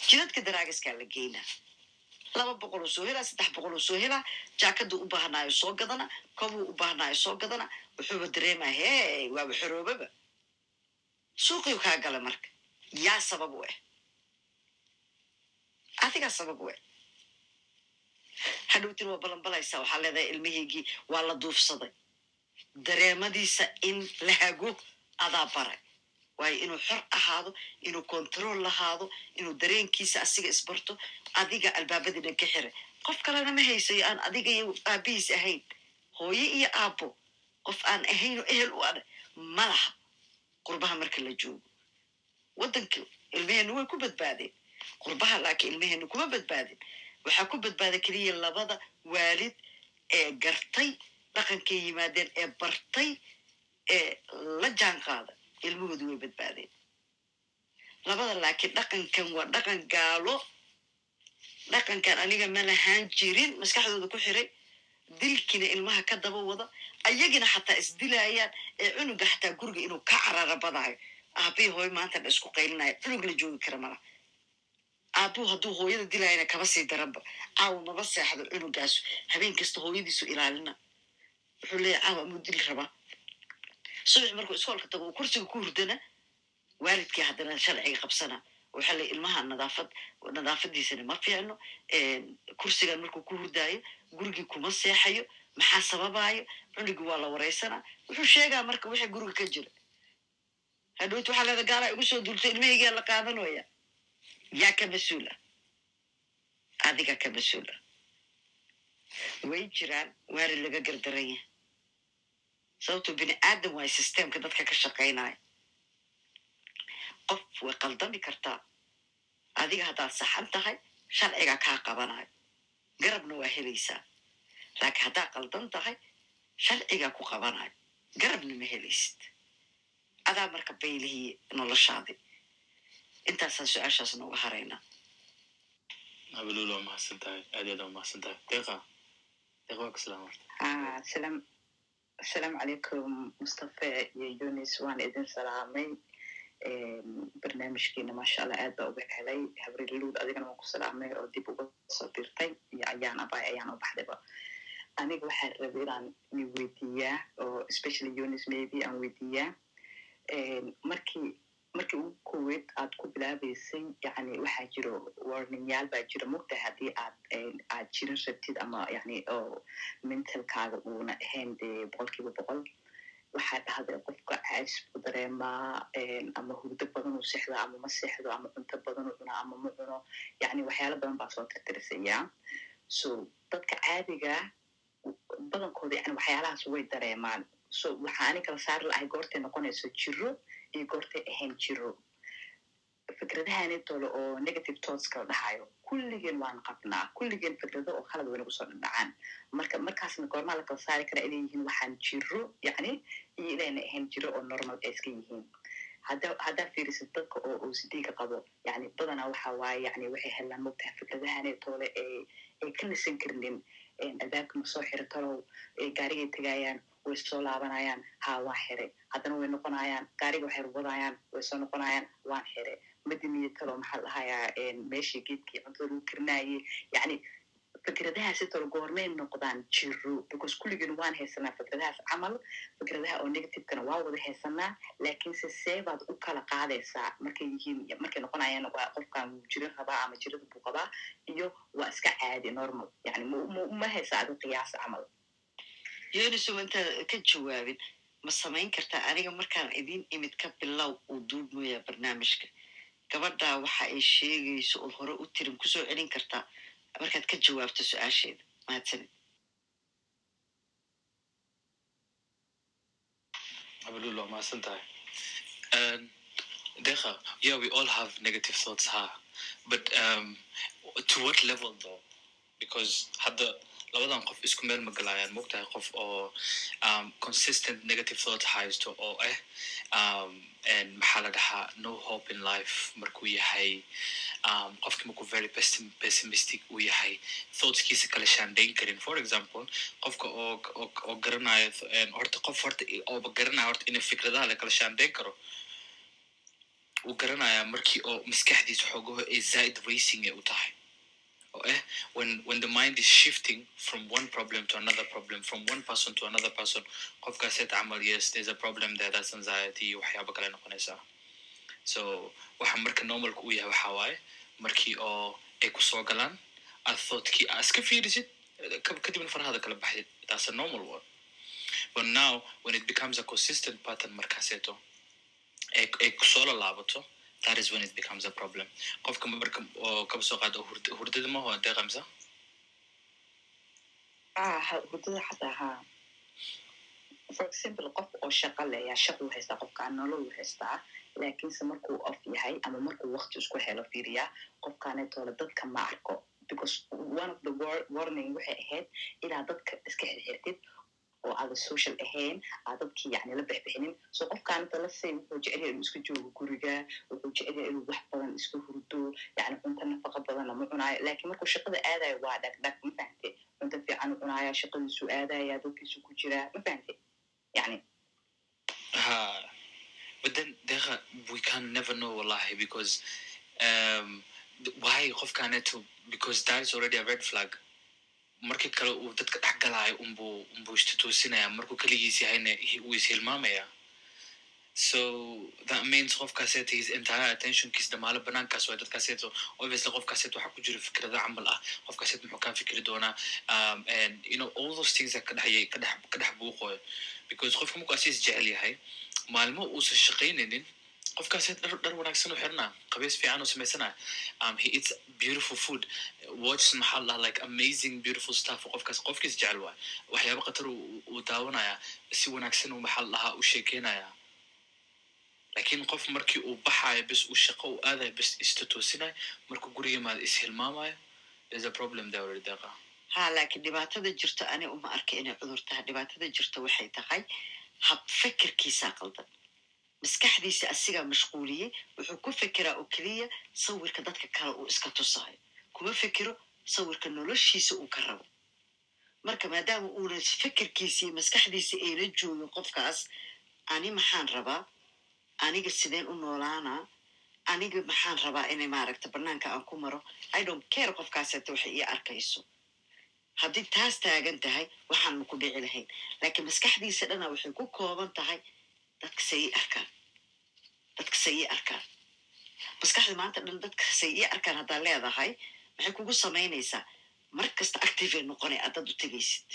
[0.08, 1.46] jidadka daraagiskaa la geynaa
[2.38, 4.22] laba boqol oo soo helaa saddex boqol oo soo helaa
[4.60, 6.04] jaakaduu u baahnaayo soo gadana
[6.38, 7.66] kobuu u baahnaayo soo gadana
[7.98, 10.06] wuxuuba dareemaa hey waaba xoroobaba
[11.44, 12.48] suuqiu kaa gala marka
[13.06, 13.74] yaa sabab u ah
[16.06, 16.78] adigaa sabab u ah
[18.72, 21.92] hadhowtin waa balanbalaysaa waxaa leedahay ilmihiigii waa la duufsaday
[22.86, 24.70] dareemadiisa in la hago
[25.26, 25.78] adaa baray
[26.40, 27.50] waayo inuu xor ahaado
[27.88, 29.06] inuu control lahaado
[29.38, 30.92] inuu dareenkiisa asiga isbarto
[31.40, 32.72] adiga albaabadiina ka xiray.
[33.06, 35.60] Qof kalena ma haysayo aan adiga iyo aabihiis ahayn
[36.18, 37.08] hooye iyo aabbo
[37.66, 39.02] qof aan ahaynoo ehel u adha
[39.56, 39.90] malaha
[40.66, 41.66] qurbaha marka la joogo
[42.60, 43.00] waddanka
[43.36, 44.52] ilmaheennu way ku badbaadeen.
[45.04, 46.78] Qurbaha laakiin ilmaheennu kuma badbaadin.
[47.24, 48.76] Waxaa ku badbaada keliya labada
[49.12, 49.54] waalid
[50.18, 50.90] ee gartay
[51.34, 53.10] dhaqankay yimaadeen ee bartay
[53.96, 54.08] ee
[54.60, 55.32] la jaan qaada
[55.68, 56.70] ilmahoodu way badbaadeen
[58.08, 60.34] labada laakiin dhaqankan waa dhaqan gaalo
[61.72, 64.46] dhaqankan aniga ma lahaan jirin maskaxdooda ku xiray
[65.20, 66.64] dilkiina ilmaha ka daba wada
[67.08, 68.50] ayagina xataa isdilayaan
[68.82, 70.96] ee cunuga xataa guriga inuu ka carara badaayo.
[71.42, 73.96] Aabii hooy maanta dha isku qaylinayo cunug la joogi kara mala.
[75.20, 77.20] Aabuhu hadduu hooyada dilayana kama sii daranba.
[77.58, 78.98] Caawa maba seexdo cunugaasu
[79.32, 80.72] habeen kasta hooyadiisu ilaalina.
[81.60, 82.88] Wuxuu leeyahy caawa amuu dili rabaa
[84.04, 85.96] subax markuu iskoolka tago uu kursiga ku hurdana
[86.80, 88.36] waalidkii haddana sharciga qabsana
[88.72, 89.88] waxaa le ilmaha nadaafad
[90.36, 91.54] nadaafadiisana ma fiicno.
[92.60, 93.82] Kursigan markuu ku hurdaayo
[94.12, 95.24] gurigii kuma seexayo
[95.58, 96.42] maxaa sababaayo
[96.74, 97.82] cunugii waa la wareysanaa.
[98.08, 99.70] Wuxuu sheegaa marka wixii guriga ka jira.
[101.00, 103.64] Hadhowt waxaa leeda gaalaa igu soo duultay ilmahaygaa la qaadanaya
[104.52, 105.32] yaa ka mas'uula
[106.88, 107.74] adiga ka mas'uula
[109.50, 111.49] way jiraan waari laga gardaran yahay
[112.84, 115.36] sababtoo bini aadam waay systemka dadka ka shaqaynaya
[117.28, 118.58] qof way qaldami kartaa
[119.62, 120.76] adiga haddaad saxan tahay
[121.18, 122.28] sharcigaa kaa qabanayo
[123.02, 124.00] garabna waa helaysaa
[124.80, 125.94] laakiin haddaad qaldan tahay
[126.66, 127.72] sharcigaa ku qabanayo
[128.22, 129.18] garabna ma helaysid
[130.30, 132.14] adaa marka baylihii noloshaadi
[133.30, 134.80] intaasaan su'aashaas nooga haraynaa
[136.38, 138.74] abalul waa mahadsan tahay aad aad waa mahadsan tahay deeqa
[139.68, 141.34] deeqa waa kasalaam horta Ah, salam
[142.20, 145.88] asalaamu calaykum mustafe iyo yunis waan idin salaamay
[147.42, 151.64] barnaamijkiina maasha allah aad baa uga helay habriluud adigana waan ku salaamay oo dib uga
[151.96, 154.16] soo dirtay iyo ayaan abay ayaan u baxdayba
[155.00, 156.06] aniga waxaan rabay inaan
[156.36, 159.48] ni weydiiyaa oo especially yunis maybe aan weydiiyaa
[160.90, 161.28] markii
[161.76, 164.92] markii ugu koweyd aad ku bilaabeysay yani waxaa jiro
[165.30, 166.26] warningyaal baa jira.
[166.34, 167.14] Mogta haddii aad
[167.76, 169.62] aad jirin rabtid ama yani oo
[170.02, 172.62] mentalkaaga uuna ahayn dee boqolkiiba boqol
[173.34, 175.86] waxaa dhahday qofka caajis buu dareemaa
[176.40, 179.70] ama hurdo badan uu sexdaa ama ma sexdo ama cunto badan u cunaa ama ma
[179.78, 180.02] cuno.
[180.42, 182.18] Yani waxyaalo badan baa soo tirtirisaya
[182.88, 183.08] so
[183.52, 184.34] dadka caadiga
[185.52, 187.46] badankooda yani waxyaalahaas way dareemaan.
[187.80, 190.30] So waxaa ani kala saari lahay goortay noqonayso jiro
[190.74, 191.90] iyo goortay ahayn jiro
[193.18, 195.64] fikradahani tole oo negative thoughts kala dhahayo.
[195.88, 199.08] Kulligeen waan qabnaa kulligeen fikrado oo khalad waynagu soo dhadhacaan.
[199.52, 202.92] Marka markaasna goormaa la kala saari karaa inay yihiin waxaan jiro yacni
[203.38, 205.42] iyo inayna ahayn jiro oo normal ay iska yihiin.
[206.08, 208.38] Hadda haddaa fiirisid dadka oo ocd-ga qabo
[208.68, 212.12] yani badanaa waxa waaye yani waxay helaan mogtaha fikradahani tole ay
[212.62, 213.58] ay ka lisan karnin
[214.22, 215.36] albaabka ma soo xiro talow
[215.98, 221.42] gaarigay tegayaan way soo laabanayaan ha waan xire haddana way noqonayaan gaariga waxay wadayaan way
[221.48, 222.74] soo noqonayaan waan xire
[223.10, 226.60] madiniya talo maxaa dhahayaa meeshii geedkii cuntada lagu karinaayey
[226.96, 227.16] yani
[227.86, 232.34] fikradahaasi talo goormay noqdaan jiro because kulligeen waan haysanaa fikradahaas camal
[232.78, 234.70] fikradaha oo negativekana waa wada haysanaa
[235.04, 240.00] laakiinse see baad u kala qaadaysaa markay yihiin markay noqonayaan waa qofkan wuu jirin rabaa
[240.04, 240.88] ama jirada buu qabaa
[241.32, 241.46] iyo
[241.78, 242.88] waa iska caadi normal.
[243.04, 243.24] yani
[243.80, 245.04] ma haysa adi qiyaas camal
[246.18, 247.78] yoniso intaad ka jawaabin
[248.24, 252.46] ma samayn kartaa aniga markaan idin imid ka bilow uu duubmooyaa barnaamijka
[253.12, 256.42] gabadhaa waxa ay sheegayso ood hore u tirin ku soo celin kartaa
[257.00, 259.10] markaad ka jawaabto su'aasheeda mahadsanid
[263.86, 264.84] abalul waa mahadsan tahay
[266.86, 267.12] deeqa
[267.42, 269.04] yeah we all have negative thoughts ha.
[269.68, 270.36] But um,
[271.06, 272.00] to what level though?
[272.58, 273.48] Because hadda
[273.92, 276.32] labadan qof isku meel ma galayaan mogtahay qof oo
[277.26, 280.26] consistent negative thought haysto oo ah
[281.00, 283.70] maxaa la dhahaa no hope in life markuu yahay
[284.84, 287.12] qofki markuu very pessim- pessimistic uu yahay
[287.58, 289.64] thoughtskiisa kala shaandayn karin for example
[290.04, 291.68] qofka oo garanaya
[292.18, 295.32] horta qof horta ooba garanaya horta inay fikradaha la kala shaandayn karo
[297.08, 300.70] uu garanaya markii oo maskaxdiisa xoogaho ee zaid racing ee u tahay
[301.52, 301.80] Oh, eh?
[302.14, 306.14] when when the mind is shifting from one problem to another problem, from one person
[306.14, 306.82] to another person,
[307.24, 310.98] qofka said amal yes, there's a problem there, that's anxiety, waxyaaba kale noqonaysaa.
[311.84, 314.16] So waxa marka normalka u yahay waxa waaye
[314.62, 316.38] markii oo ay ku soo galaan
[316.86, 318.26] aad thougtkii aa iska fiirisid
[318.86, 321.02] ka- kadibna farahada kala baxdid that's a normal one
[321.94, 324.76] but now when it becomes a consistent pattern markaaseeto
[325.76, 327.04] ay ku soo lalaabato
[327.58, 328.66] is when it becomes a problem.
[329.04, 329.60] Qofka marka
[330.08, 332.02] kaba soo qaado hurd- hurdada ma ho deeqamsa
[334.36, 334.60] ah
[334.90, 335.68] hurdada xataa ha.
[337.36, 340.76] For example qof oo shaqa leeyaa shaquu haystaa qofkaan nolol haystaa
[341.20, 344.28] laakiinse markuu off yahay ama markuu wakti isku helo fiiriyaa
[344.64, 346.14] qofkaanetoole dadka ma arko.
[346.48, 346.74] Because
[347.22, 348.86] one of the war- warning waxay ahayd
[349.24, 350.56] inaad dadka iska xirxirtid
[351.26, 352.36] oo aada social ahayn
[352.66, 356.74] aad dadkii yani la bixbixinin so qofkaanita lasay wuxuu jecel yahay inuu iska joogo guriga
[357.10, 359.00] wuxuu jecel yahay inuu wax badan iska hurdo
[359.38, 363.28] yani cunto nafaqa badanna ma cunaayo laakiin markuu shaqada aadayo waa dhagdhag ma fahante
[363.60, 366.92] cunto fiican u cunaaya shaqadiisu aadaya dadkiisu ku jiraa ma fahante
[367.58, 367.76] yani
[369.04, 369.18] ha
[370.22, 370.94] but then deeqa
[371.32, 372.92] we can never know wallahi because
[373.68, 374.22] um,
[374.84, 375.84] why qofkaneeto
[376.14, 377.50] because that is already a red flag
[378.48, 383.64] markii kale uu dadka dhex galaayo unbuu unbuu istotoosinaya markuu keligiis yahayna hi- wuu ishilmaamaya
[384.74, 385.00] so
[385.66, 390.78] that means qofkaaseeto his entire attentionkiis dhamaalo banaankaas waay dadkaaseeto obviously qofkaaseeto waxaa ku jira
[390.86, 391.58] fikrado camal ah.
[391.86, 393.14] Qofkaaseeto muxuu kaa fikri doonaa
[393.54, 396.78] um, and you know all those things ka dhexyay ka dhex ka dhex buuqooyo.
[397.28, 398.72] Because qofka markuu asiis jecel yahay
[399.34, 400.64] maalmo uusan shaqaynaynin
[401.18, 403.88] qofkaasi dhar wanaagsan u xirnaa qabeys fiican u samaysana
[404.44, 404.68] um, he
[405.22, 405.82] beautiful food.
[406.44, 408.60] Watches maxaa la like amazing beautiful stuff.
[408.74, 409.76] Qofkaas qofkiis jecel waay
[410.14, 411.74] waxyaaba khatar uu daawanaya
[412.18, 414.08] si wanaagsan uu maxaa la dhahaa u sheekeynaya
[415.56, 419.14] laakiin qof markii uu baxayo bis uu shaqo u aadayo bis istatoosinayo
[419.48, 420.94] markuu guriga imaado ishilmaamayo
[421.50, 422.70] there's a problem there already deeqa
[423.14, 427.20] ha laakiin dhibaatada jirto ani uma arka inay cudur tahay dhibaatada jirto waxay tahay
[427.88, 429.26] hab fikirkiisaa qaldan
[430.02, 433.26] maskaxdiisa asigaa mashquuliyey wuxuu ku fekeraa oo keliya
[433.64, 435.38] sawirka dadka kale uu iska tusaayo
[435.74, 436.32] kuma fekero
[436.74, 438.24] sawirka noloshiisa uu ka rabo.
[439.26, 442.98] Marka maadaama uuna fikirkiisa iyo maskaxdiisa ayna joogin qofkaas
[443.74, 444.60] ani maxaan rabaa?
[445.46, 446.80] Aniga sideen u noolaanaa
[447.52, 450.00] aniga maxaan rabaa inay maaragta banaanka aan ku maro?
[450.38, 452.40] I don't care qofkaaseta waxay ii arkayso.
[453.40, 455.86] Haddii taas taagan tahay waxaan maku dhici lahayn.
[456.22, 458.38] Laakiin maskaxdiisa dhana waxay ku kooban tahay
[459.02, 459.86] dadka say ii arkaan
[460.98, 461.82] dadka say ii arkaan
[462.82, 465.30] maskaxda maanta dhan dadka say ii arkaan haddaad leedahay
[465.76, 466.82] maxay kugu samaynaysaa
[467.38, 469.48] mar kasta activey noqonay aadaad u tegaysid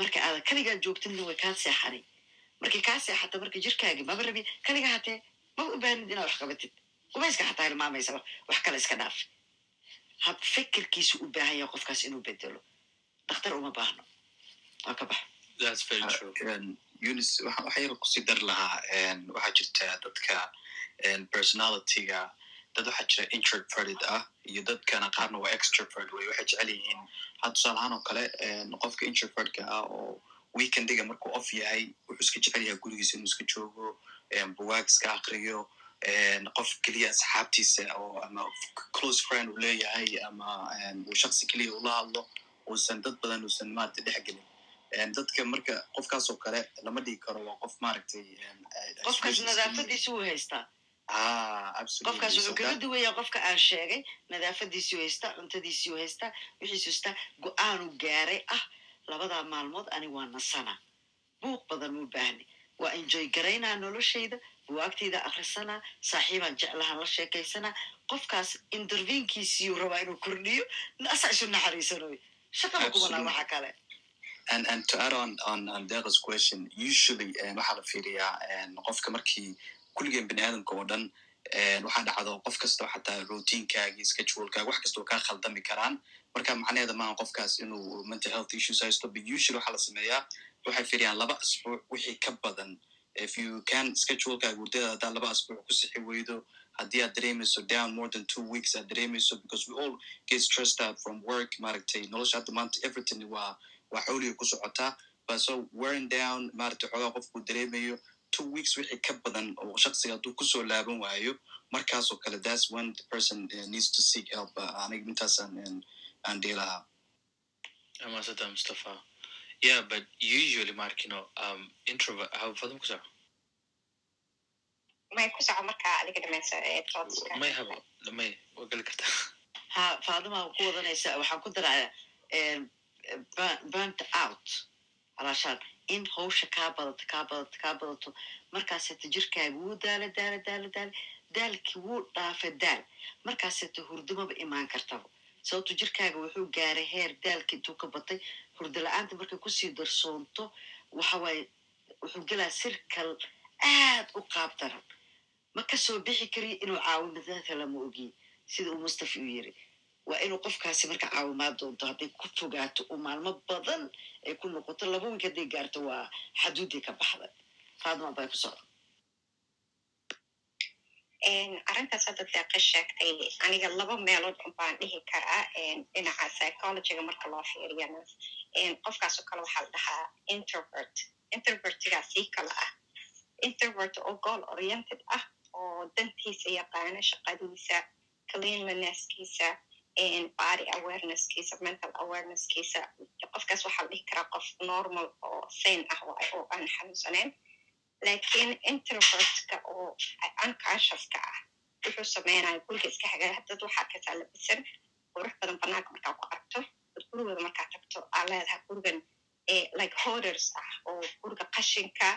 [0.00, 2.02] marka aadan kaligaa joogtidna way kaa seexanay
[2.62, 5.18] markay kaa seexata marka jirkaagi maba rabi kaliga hatee
[5.56, 6.72] maba u baahnid inaad wax qabatid
[7.14, 8.12] gumayska xataa hilmaamaysa
[8.48, 9.16] wax kale iska dhaaf
[10.24, 12.60] hab fikirkiisu u baahan yahay qofkaas inuu bedelo
[13.28, 14.02] dakhtar uma baahno
[14.86, 15.20] waa ka bax
[15.60, 16.32] that's very true
[17.12, 18.80] unis yar ku sii dari lahaa
[19.34, 20.36] waxaa jirta dadka
[21.32, 22.30] personalityga.
[22.76, 27.00] Dad waxaa jira introverted ah iyo dadkana qaarna waa extrovert wey waxay jecel yihiin.
[27.42, 28.24] Had tusaale ahaan oo kale
[28.82, 30.22] qofka introvertka ah oo
[30.58, 33.98] weekendiga markuu off yahay wuxuu iska jecel yahay gurigiisa inuu iska joogo
[34.58, 35.68] bugaag iska akriyo
[36.56, 38.42] qof keliya asxaabtiisa oo ama
[38.96, 40.48] close friend uu leeyahay ama
[41.06, 42.22] uu shaksi keliya ula hadlo
[42.70, 44.42] uusan dad badan uusan maarata dhex gelin
[45.16, 48.24] dadka marka qofkaas oo kale lama dhigi karo waa qof maaragtay
[49.06, 50.64] qofkaas nadaafadiisi wuu haystaa
[52.06, 54.00] qofkaas wuxuu kaga duwaya qofka aan sheegay
[54.30, 56.30] nadaafadiisii haystaa cuntadiisii haystaa
[56.60, 57.14] wixiisu haystaa
[57.44, 58.40] go'aanu gaaray.
[58.54, 58.62] Ah
[59.08, 60.74] labadaa maalmood ani waa nasana.
[61.42, 62.44] Buuq badan mu baahni.
[62.80, 64.36] Waa enjoy garaynaa noloshayda
[64.68, 65.80] buwaagtayda akrisanaa
[66.10, 67.74] saaxiibaan jeclahaan la sheekaysanaa
[68.10, 70.64] qofkaas intervenkiisiiyuu rabaa inuu kordhiyo
[71.14, 72.16] asaa isu naxariisanoy
[72.60, 73.70] shaqaba kubanaa waxa kale
[74.52, 78.32] and and to add on on on Deqa's question usually waxaa la fiiriyaa
[78.88, 79.56] qofka markii
[79.96, 81.04] kulligeen bini aadamka oo dhan
[81.86, 85.94] waxaa dhacdo qof kastoo xataa routinekaagi schedulekaaga wax kastoo kaa khaldami karaan.
[86.34, 90.22] Marka macnaheeda maaha qofkaas inuu mental health issues haysto but usually waxaa la sameeyaa
[90.66, 92.72] waxay fiiriyaan laba asbuuc wixii ka badan.
[93.26, 96.36] If you can schedulekaaga hurdada haddaa laba asbuuc ku sixi weydo
[96.78, 99.94] haddii aad dareemayso down more than two weeks aad dareemayso because we all
[100.30, 103.52] get stressed out from work maaragtay nolosha hadda maanta everything waa
[103.94, 104.90] waa xooliga ku socotaa
[105.28, 105.52] but so
[105.82, 107.94] wearing down maaragtay xoogaa qofku dareemayo
[108.34, 111.32] two weeks wixii ka badan oo shaksiga hadduu ku soo laaban waayo
[111.74, 115.54] markaasoo kale that's when the person uh, needs to seek help uh, aniga intaasaan
[116.28, 116.82] aan dhihi lahaa.
[118.06, 118.92] Amasada mustafa.
[119.68, 121.60] Yeah but usually markino um
[121.92, 122.96] introvert how fadum kusa
[125.16, 126.82] may ku soco markaa adiga dhamaysa ee
[127.42, 127.74] may haba
[128.18, 129.12] may waa geli kartaa
[129.74, 131.86] ha faadima ku wadanaysa waxaan ku daraya
[133.72, 134.46] burnt out.
[135.20, 135.58] Alaashaan
[135.88, 138.10] in hawsha kaa badato kaa badato kaa badato
[138.52, 140.92] markaaseeta jirkaaga wuu daala daala daala daala
[141.34, 142.82] daalkii wuu dhaafa daal
[143.26, 145.06] markaaseeta hurdumaba imaan kartaba
[145.46, 148.18] sababto jirkaaga wuxuu gaaray heer daalkii intuu ka batay
[148.58, 150.42] hurdo la'aanta markay ku sii darsoonto
[150.96, 151.42] waxawaaye
[152.02, 153.10] wuxuu gelaa sirkal
[153.72, 154.82] aad u qaab daran.
[155.54, 158.10] Ma ka soo bixi kariyo inuu caawimadaadka lama ogiye
[158.52, 159.52] sida uu mustafa u yiri
[160.08, 163.82] waa inuu qofkaasi marka caawimaad doonto hadday ku fogaato oo maalmo badan
[164.26, 166.04] ay ku noqoto laba wiik hadday gaarto waa
[166.42, 167.32] xaduuddii ka baxday
[167.82, 168.62] faadima bay ku socda
[171.70, 173.12] arrintaas hadda deeqa sheegtay
[173.46, 175.42] aniga laba meelood baan dhihi karaa
[175.94, 178.00] dhinaca psychologyga marka loo fiiriyana
[178.84, 180.04] qofkaasoo kale waxaa la dhahaa
[180.34, 180.96] introvert.
[181.36, 182.70] introvertigaa sii kale ah
[183.46, 185.24] introvert oo goal oriented ah
[185.58, 187.76] oo dantiisa yaqaana shaqadiisa
[188.30, 189.48] cleanlinesskiisa
[190.38, 192.80] body awarenesskiisa mental awarenesskiisa
[193.34, 197.30] qofkaas waxaa la dhihi karaa qof normal oo sane ah waay oo aan xanuunsaneyn
[198.06, 199.86] laakiin introvertka oo
[200.46, 201.38] unconsciouska ah
[201.86, 204.60] wuxuu sameynayo guriga iska xagaa dad waxaa kasaa labisan
[205.14, 206.60] qurux badan banaanka markaa ku aragto
[206.94, 208.98] dad gurigooda markaa tagto aa leedahay gurigan
[209.80, 212.08] like hoders ah oo guriga qashinka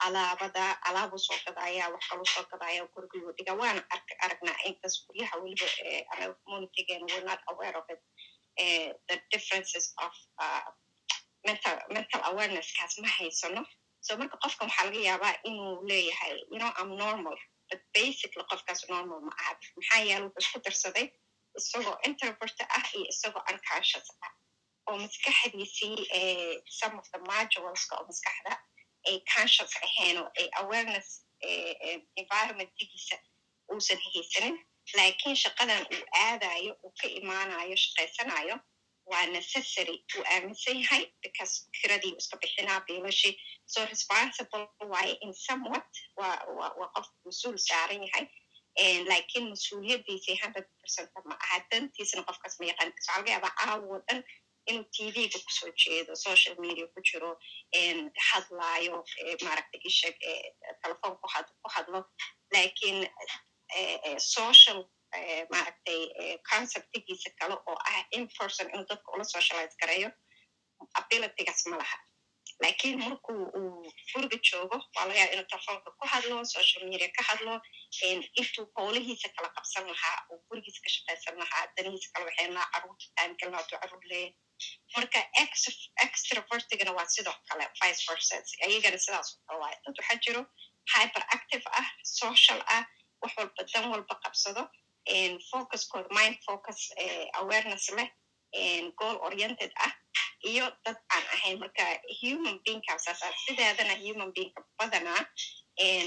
[0.00, 3.54] alaabada alaabu soo gadaya wax kalu soo gadaya gurigayuu dhiga.
[3.60, 3.82] Waana
[4.24, 5.66] aragnaa inkas guryaha weliba
[6.44, 8.00] communitygeena we're not aware of it.
[9.08, 10.62] The differences of uh,
[11.46, 13.64] mental mental awareness-kaas ma haysano.
[14.00, 17.36] So marka qofka waxaa laga yaabaa inuu leeyahay you know i'm normal.
[17.70, 19.52] But basically qofkaas normal ma aha.
[19.76, 21.06] Maxaa yeele wuxuu isku darsaday
[21.58, 24.32] isagoo introvert ah iyo isagoo unconscious ah.
[24.88, 25.94] Oo maskaxdiisii
[26.80, 28.52] some of the modulska oo maskaxda
[29.08, 31.08] ay conscious ahayn oo ay awareness
[32.22, 33.16] environmentgiisa
[33.72, 34.56] uusan haysanin
[34.96, 38.56] laakiin shaqadan uu aadayo uu ka imaanayo shaqaysanayo
[39.10, 43.34] waa necessary uu aaminsan yahay because kiradii iska bixinaa biilashii
[43.72, 48.26] so responsible waaye in somewhat waa qof mas'uul saaran yahay.
[49.10, 52.90] Laakiin mas'uuliyadiisii hundred percent ma aha dantiisna qofkaas ma yaqaan.
[52.96, 54.20] Waxaa laga yaabaa caawo dhan
[54.70, 57.30] inuu tvga ku soo jeedo social media ku jiro
[58.30, 58.96] hadlaayo
[59.46, 60.16] maaragta isheg
[60.82, 61.14] telefoon
[61.62, 62.00] ku hadlo
[62.54, 62.98] laakiin
[64.18, 64.78] social
[65.52, 66.00] maaragtay
[66.50, 68.28] conceptigiisa kale oo ah in
[68.74, 70.10] inuu dadka ula socialize gareeyo
[71.00, 71.98] abilitygaas ma laha
[72.62, 77.22] laakiin markuu uu guriga joogo waa laga yaaba inuu telefoonka ku hadlo social media ka
[77.28, 77.54] hadlo
[78.40, 83.06] intuu howlihiisa kala qabsan lahaa uu gurigiisa ka shaqaysan lahaa danihiisa kala waxeen lahaa carruurta
[83.16, 84.34] timegalna hadduu carruur leeyahay
[84.96, 85.20] marka
[86.04, 88.34] extravertigana waa sidoo kale vice versa
[88.66, 89.28] ayagana sidaas
[89.62, 90.42] waayo dad waxaa jiro
[90.94, 91.86] hyper active ah
[92.20, 92.82] social ah
[93.22, 94.62] wax walba dan walba qabsado
[95.50, 96.80] focuskooda mind focus
[97.40, 98.08] awareness leh
[99.00, 99.92] goal oriented ah.
[100.50, 101.84] Iyo dad aan ahayn marka
[102.20, 105.22] human beingkaasaasaa sideedana human beingka badanaa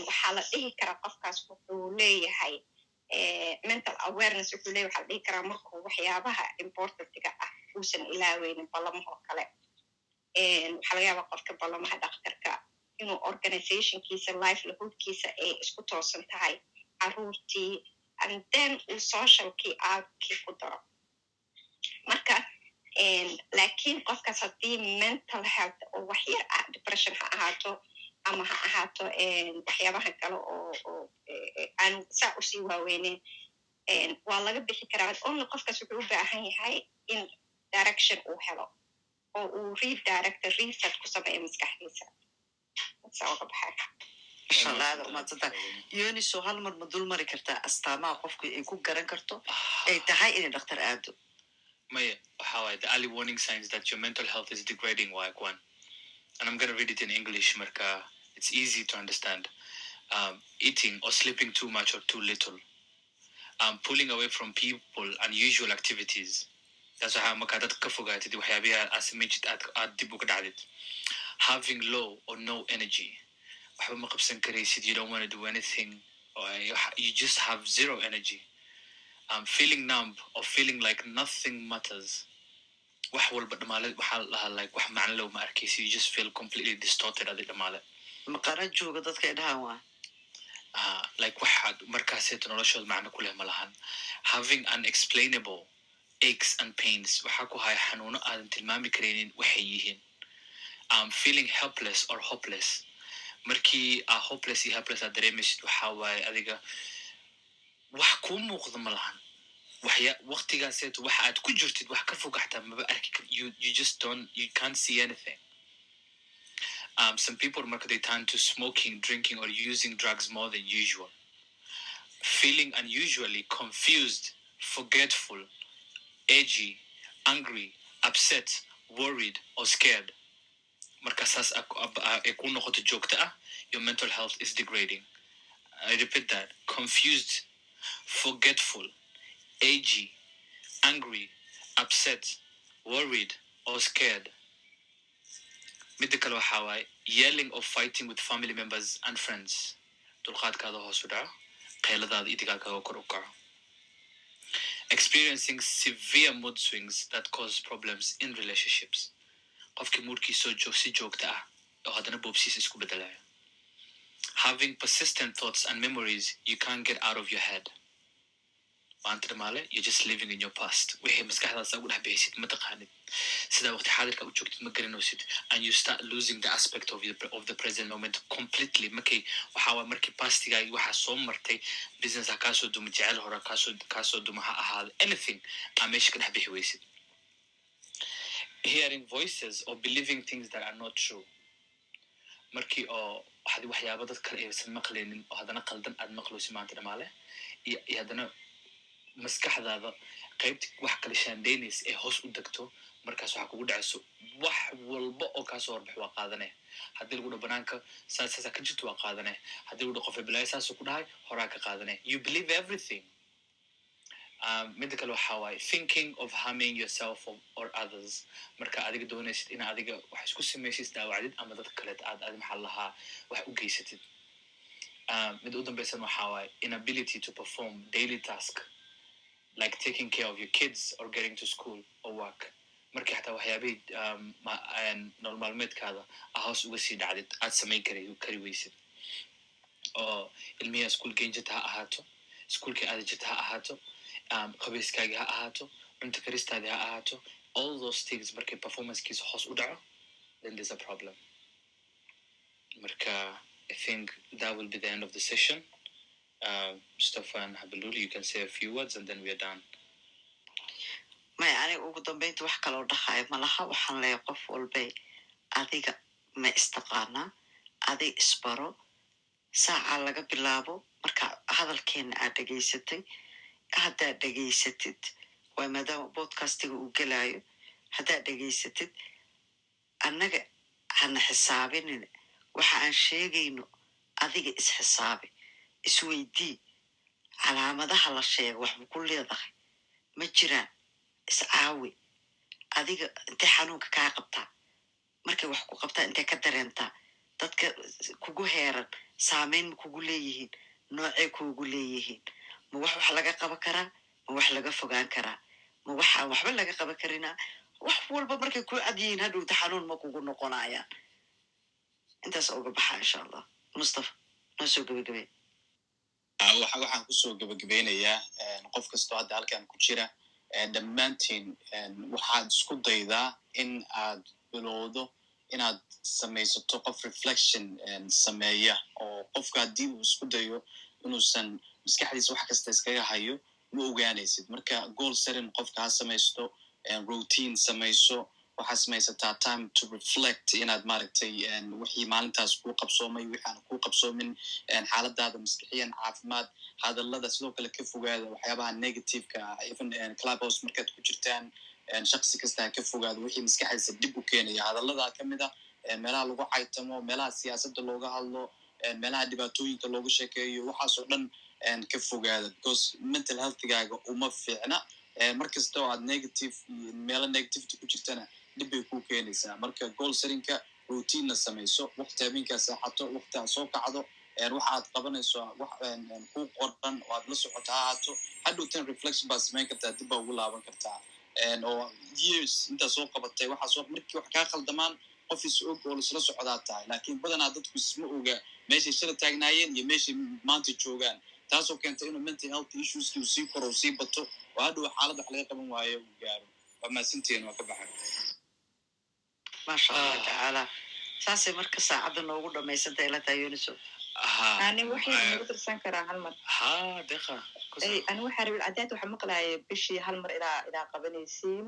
[0.07, 2.55] waxaa la dhihi karaa qofkaas wuxuu leeyahay
[3.69, 9.19] mental awareness wuxuu leeyahay waxaa la dhihi karaa markuu waxyaabaha importantiga ah uusan ilaaweynin ballamahoo
[9.27, 9.45] kale.
[10.75, 12.51] Waxaa laga yaabaa qofka ballamaha dhakhtarka
[13.01, 16.55] inuu organizationkiisa livelihoodkiisa ay isku toosan tahay
[17.01, 17.73] carruurtii
[18.23, 20.79] and then uu socialkii outkii ku daro.
[22.09, 22.35] Marka
[23.57, 27.71] laakiin qofkaas haddii mental health oo wax yar ah depression ha ahaato
[28.29, 29.03] ama ha ahaato
[29.67, 31.03] waxyaabaha kale oo oo
[31.83, 33.19] aan saa u sii waaweyneyn
[34.29, 35.13] waa laga bixi karaa.
[35.27, 36.75] Only qofkaas wuxuu u baahan yahay
[37.07, 37.21] in
[37.75, 38.65] direction uu helo.
[39.37, 42.05] Oo uu redirect research ku sameeyo maskaxdiisa
[43.33, 43.73] uga baxay
[46.45, 49.35] hal mar ma dul mari kartaa astaamaha qofku ay ku garan karto?
[49.87, 51.11] Ay tahay inay dhakhtar aado.
[51.91, 55.59] Maya waxa the early warning signs that your mental health is degrading waa one.
[56.39, 58.03] And i'm gonna read it in english marka.
[58.35, 59.49] It's easy to understand.
[60.15, 62.57] Um, eating or sleeping too much or too little.
[63.59, 66.45] Um, pulling away from people and usual activities
[66.99, 69.43] taas waxaa markaa dad ka fogaatid waxyaabihi aad samayjid
[69.81, 70.57] aad dib uga dhacdid
[71.47, 73.09] having low or no energy.
[73.79, 75.91] Waxba ma qabsan karaysid you don't want to do anything
[76.35, 76.45] or
[76.97, 78.41] you just have zero energy.
[79.31, 82.25] Um, feeling numb or feeling like nothing matters.
[83.13, 86.75] Wax walba dhamaale waxaa lahaa like wax macno low ma arkaysid you just feel completely
[86.85, 87.79] distorted adi dhamaale
[88.35, 89.77] maqara jooga dadka ay dhahaan waa
[90.79, 93.71] uh, like waxaad markaaseeto noloshooda macno ku leh ma lahan
[94.33, 95.59] having unexplainable
[96.21, 97.21] aches and pains.
[97.25, 99.99] Waxaa ku haya xanuuno aadan tilmaami karaynin waxay yihiin.
[100.91, 102.83] Um, feeling helpless or hopeless.
[103.47, 106.59] Markii aa hopeless iyo helpless aad dareemaysid waxaa waaye adiga
[107.91, 109.15] wax kuu muuqda ma lahan.
[109.83, 113.99] Waxya waktigaaseeto waxa aad ku jirtid wax ka fog xataa maba arki you, you just
[114.01, 115.37] don't you can't see anything.
[116.97, 121.07] Um, some people marka they turn to smoking drinking or using drugs more than usual.
[122.23, 125.39] Feeling unusually confused forgetful
[126.29, 126.77] edgy
[127.27, 127.73] angry
[128.03, 128.49] upset
[128.97, 130.11] worried or scared.
[131.05, 133.33] Marka saas ay ku noqoto joogta ah
[133.71, 135.01] your mental health is degrading.
[135.87, 137.31] I repeat that confused
[138.05, 138.85] forgetful
[139.61, 140.11] edgy
[140.85, 141.29] angry
[141.77, 142.25] upset
[142.85, 143.33] worried
[143.67, 144.29] or scared.
[146.01, 149.75] Midda kale waxaa waaye yelling or fighting with family members and friends.
[150.27, 151.29] Dulqaadkaada hoos u dhaco
[151.87, 153.38] qeyladaada idigaalkaaga kor u kaco
[154.91, 159.11] experiencing severe mood swings that cause problems in relationships.
[159.79, 161.41] Qofkii moodkiisoo joog si joogta ah
[161.87, 163.19] oo haddana boobsiisa isku bedelayo
[164.35, 167.69] having persistent thoughts and memories you can't get out of your head
[169.05, 170.87] maanta dhamaale you're just living in your past.
[171.03, 172.89] wixii maskaxdaasa ugu dhex bixisid ma taqaanid
[173.55, 175.21] sidaa waqti xaadirka u joogtid ma garanaysid
[175.51, 178.87] and you start losing the aspect of the, of the present moment completely.
[178.97, 179.19] markay
[179.55, 181.57] waay markii pastigaagi waxaa soo martay
[182.03, 185.39] business ha kaasoo duma jecel hore kaasoo kaasoo duma ha ahaado anything
[185.81, 186.81] aa meesha ka dhex bixi weysid
[188.73, 191.23] hearing voices or believing things that are not true.
[192.57, 193.25] markii oo
[193.71, 197.05] waxyaaba dad kale aysan maqlaynin oo haddana qaldan aad maqlayso maanta dhamaale
[197.69, 198.23] iyo haddana
[199.25, 199.89] maskaxdaada
[200.41, 202.63] qaybta wax kale shaandeynaysa ee hoos u degto
[203.07, 203.97] markaas waxaa kugu dhacayso
[204.43, 204.57] wax
[204.91, 206.53] walba oo kaasoo horbax waa qaadanaya
[206.97, 207.75] haddii lagu dha banaanka
[208.15, 209.37] saas saasaa ka jirto waa qaadanaya
[209.69, 213.03] haddii lagu dha qofa bilaayo saasuu ku dhahay horaa ka qaadanaya you believe everything.
[214.47, 217.27] Um, midda kale waxaa waaye thinking of harming yourself
[217.59, 218.25] or, others.
[218.59, 222.59] Marka adiga doonaysid in adiga wax isku samaysid daawacdid ama dad kaleet aad adi maxaa
[222.67, 222.91] lahaa
[223.31, 223.99] wax u geysatid.
[225.13, 228.55] Um, midda u dambeysan waxaa waaye inability to perform daily task
[229.61, 232.41] like taking care of your kids or getting to school or work.
[232.95, 234.33] Markii xataa waxyaabihii um,
[235.23, 236.03] nolol maalmeedkaada
[236.33, 238.73] a hoos uga sii dhacdid aad samayn kari kari weysid.
[240.01, 240.31] Oo
[240.61, 242.05] ilmihiia school geyn jirta ha ahaato
[242.55, 243.73] schoolkii aada jirta ha ahaato
[244.33, 245.69] um, qabayskaagii ha ahaato
[245.99, 247.21] cunto karistaadii ha ahaato
[247.59, 249.77] all those things markay performancekiisa hoos u dhaco
[250.41, 251.15] then there's a problem.
[252.83, 253.13] Marka
[253.71, 255.63] i think that will be the end of the session
[256.47, 259.61] uh, Mustafa and Habiluli, you can say a few words and then we are done.
[261.39, 264.87] maya aniga ugu dambeynta wax kaloo dhahayo malaha waxaan leeyahay qof walbay
[265.59, 265.93] adiga
[266.41, 267.27] ma istaqaanaa
[267.91, 268.67] adig isbaro
[269.63, 271.25] saacaa laga bilaabo marka
[271.57, 272.99] hadalkeena aad dhegaysatay
[273.83, 274.99] haddaad dhegaysatid
[275.57, 277.39] waa maadaama bodcastiga uu gelayo
[277.95, 278.91] haddaad dhegaysatid
[280.07, 280.39] annaga
[280.99, 282.03] hana xisaabinin
[282.57, 283.63] waxa aan sheegayno
[284.25, 285.27] adiga isxisaabi
[285.87, 286.55] isweydii
[287.43, 289.51] calaamadaha la sheego waxba ku leedahay.
[290.17, 290.67] Ma jiraan
[291.31, 291.89] iscaawi
[292.79, 294.47] adiga intay xanuunka kaa qabtaa?
[295.25, 296.91] Markay wax ku qabtaa intay ka dareentaa
[297.39, 297.67] dadka
[298.23, 298.87] kugu heeran
[299.27, 300.51] saameyn ma kugu leeyihiin
[300.95, 302.21] noocay kugu leeyihiin?
[302.71, 303.87] Ma wax wax laga qaban karaa?
[304.27, 305.37] Ma wax laga fogaan karaa?
[305.85, 307.35] Ma wax aan waxba laga qaban karinaa?
[307.85, 310.87] Wax walba markay ku cad yihiin hadhowta xanuun ma kugu noqonayaan
[312.25, 313.43] intaas uga baxa insha allah.
[313.77, 314.11] Mustafa
[314.59, 315.38] noo soo gebagabee waxa-
[316.39, 318.21] waxaan ku soo gebagabeynayaa
[318.73, 320.09] qof kastoo hadda halkan ku jira
[320.73, 325.03] dhammaantiin eh, waxaad isku daydaa in aad bilowdo
[325.53, 327.65] inaad samaysato qof reflection
[328.07, 330.63] sameeya oo qofka haddii uu isku dayo
[331.05, 333.39] inuusan maskaxdiisa wax kasta iskaga hayo
[333.71, 334.45] ma ogaanaysid.
[334.49, 336.43] Marka goal setting qofka ha samaysto
[337.07, 338.17] routine samayso
[338.59, 341.33] waxaad samaysataa time to reflect inaad maaragtay
[341.81, 344.29] wixii maalintaas kuu qabsoomay wixii aan kuu qabsoomin
[344.91, 346.47] xaaladaada maskixiyan caafimaad
[346.83, 349.89] hadallada sidoo kale ka fogaada waxyaabaha negativeka ah even
[350.21, 351.45] clubhouse markaad ku jirtaan
[352.11, 354.61] shaksi kasta ha ka fogaado wixii maskaxdiisa dib u keenaya.
[354.69, 355.51] Hadallada ka mid ah
[356.03, 358.41] meelaha lagu caytamo meelaha siyaasadda looga hadlo
[359.03, 361.23] meelaha dhibaatooyinka looga sheekeeyo waxaasoo dhan
[361.91, 362.83] ka fogaada because
[363.13, 364.79] mental healthigaaga uma fiicna.
[365.23, 366.55] Een, mar kasta oo aad negative
[367.09, 368.23] meelo negativity ku jirtana
[368.59, 369.55] dhib bay ku keenaysaa.
[369.63, 370.55] Marka goal settingka
[370.89, 373.99] routine samayso waqti habeenkaa seexato waqti aad soo kacdo
[374.41, 375.39] een, waxa aad qabanayso
[376.33, 377.95] ku qoran oo aad la socoto ha
[378.45, 380.97] hadhowtan reflection baad samayn kartaa dib baa ugu laaban kartaa.
[381.69, 381.83] Oo
[382.25, 384.93] years intaa soo qabatay waxaa soo markii wax kaa khaldamaan
[385.29, 386.85] qof is og oo laisla socdaa tahay.
[386.91, 388.35] Laakiin badanaa dadku isma oga
[388.69, 390.15] meeshay shala taagnaayeen iyo meeshay
[390.47, 391.17] maanta joogaan.
[391.51, 394.21] Taasoo keenta inuu mental health issueskii uu koro sii bato
[394.57, 396.47] oo hadhow xaalad wax laga qaban waayo uu gaaro.
[396.81, 397.89] Waa mahadsantihiin waa ka baxay
[399.69, 400.23] maasha allah Ah.
[400.27, 400.63] tacaala
[401.25, 403.73] saasay marka saacadda noogu dhamaysantay ila tahay yuniso
[404.19, 406.33] Ha, ani waxay nagu dirsan karaa hal mar.
[408.11, 411.67] Ani waxaa rabi cadaad waxaa maqlaaya bishii hal mar ilaa ilaa qabanaysiin.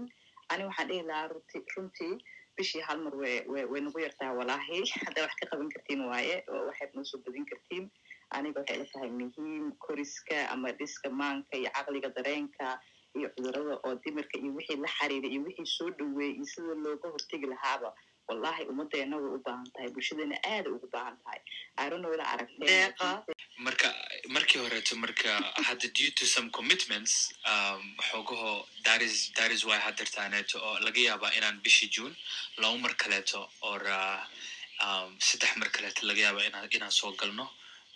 [0.52, 2.14] Ani waxaan dhihi lahaa runti runtii
[2.58, 6.36] bishii hal mar way way way nagu yartaa walaahi haddaa wax ka qaban kartiin waaye
[6.68, 7.86] waxaad noo soo badin kartiin.
[8.36, 12.68] Aniga waxay ila tahay muhiim koriska ama dhiska maanka iyo caqliga dareenka
[13.20, 17.08] iyo cudurrada oo dimirka iyo wixii la xiriira iyo wixii soo dhoweeyey iyo sida looga
[17.14, 17.90] hortegi lahaaba
[18.28, 21.40] wallahi ummadeena way u baahan tahay bulshadeena aada ugu baahan tahay.
[21.84, 23.10] Aronowla aragteen deeqa?
[23.66, 23.88] marka
[24.36, 25.32] markii horeeto marka
[25.68, 27.14] hadda due to some commitments
[27.52, 28.52] um, xoogaho
[28.88, 32.16] that is that is why hadirtaaneeto oo laga yaabaa inaan bishii june
[32.62, 34.22] laba mar kaleeto or uh,
[34.86, 37.48] um, saddex mar kaleeto laga yaabaa inaan inaan soo galno.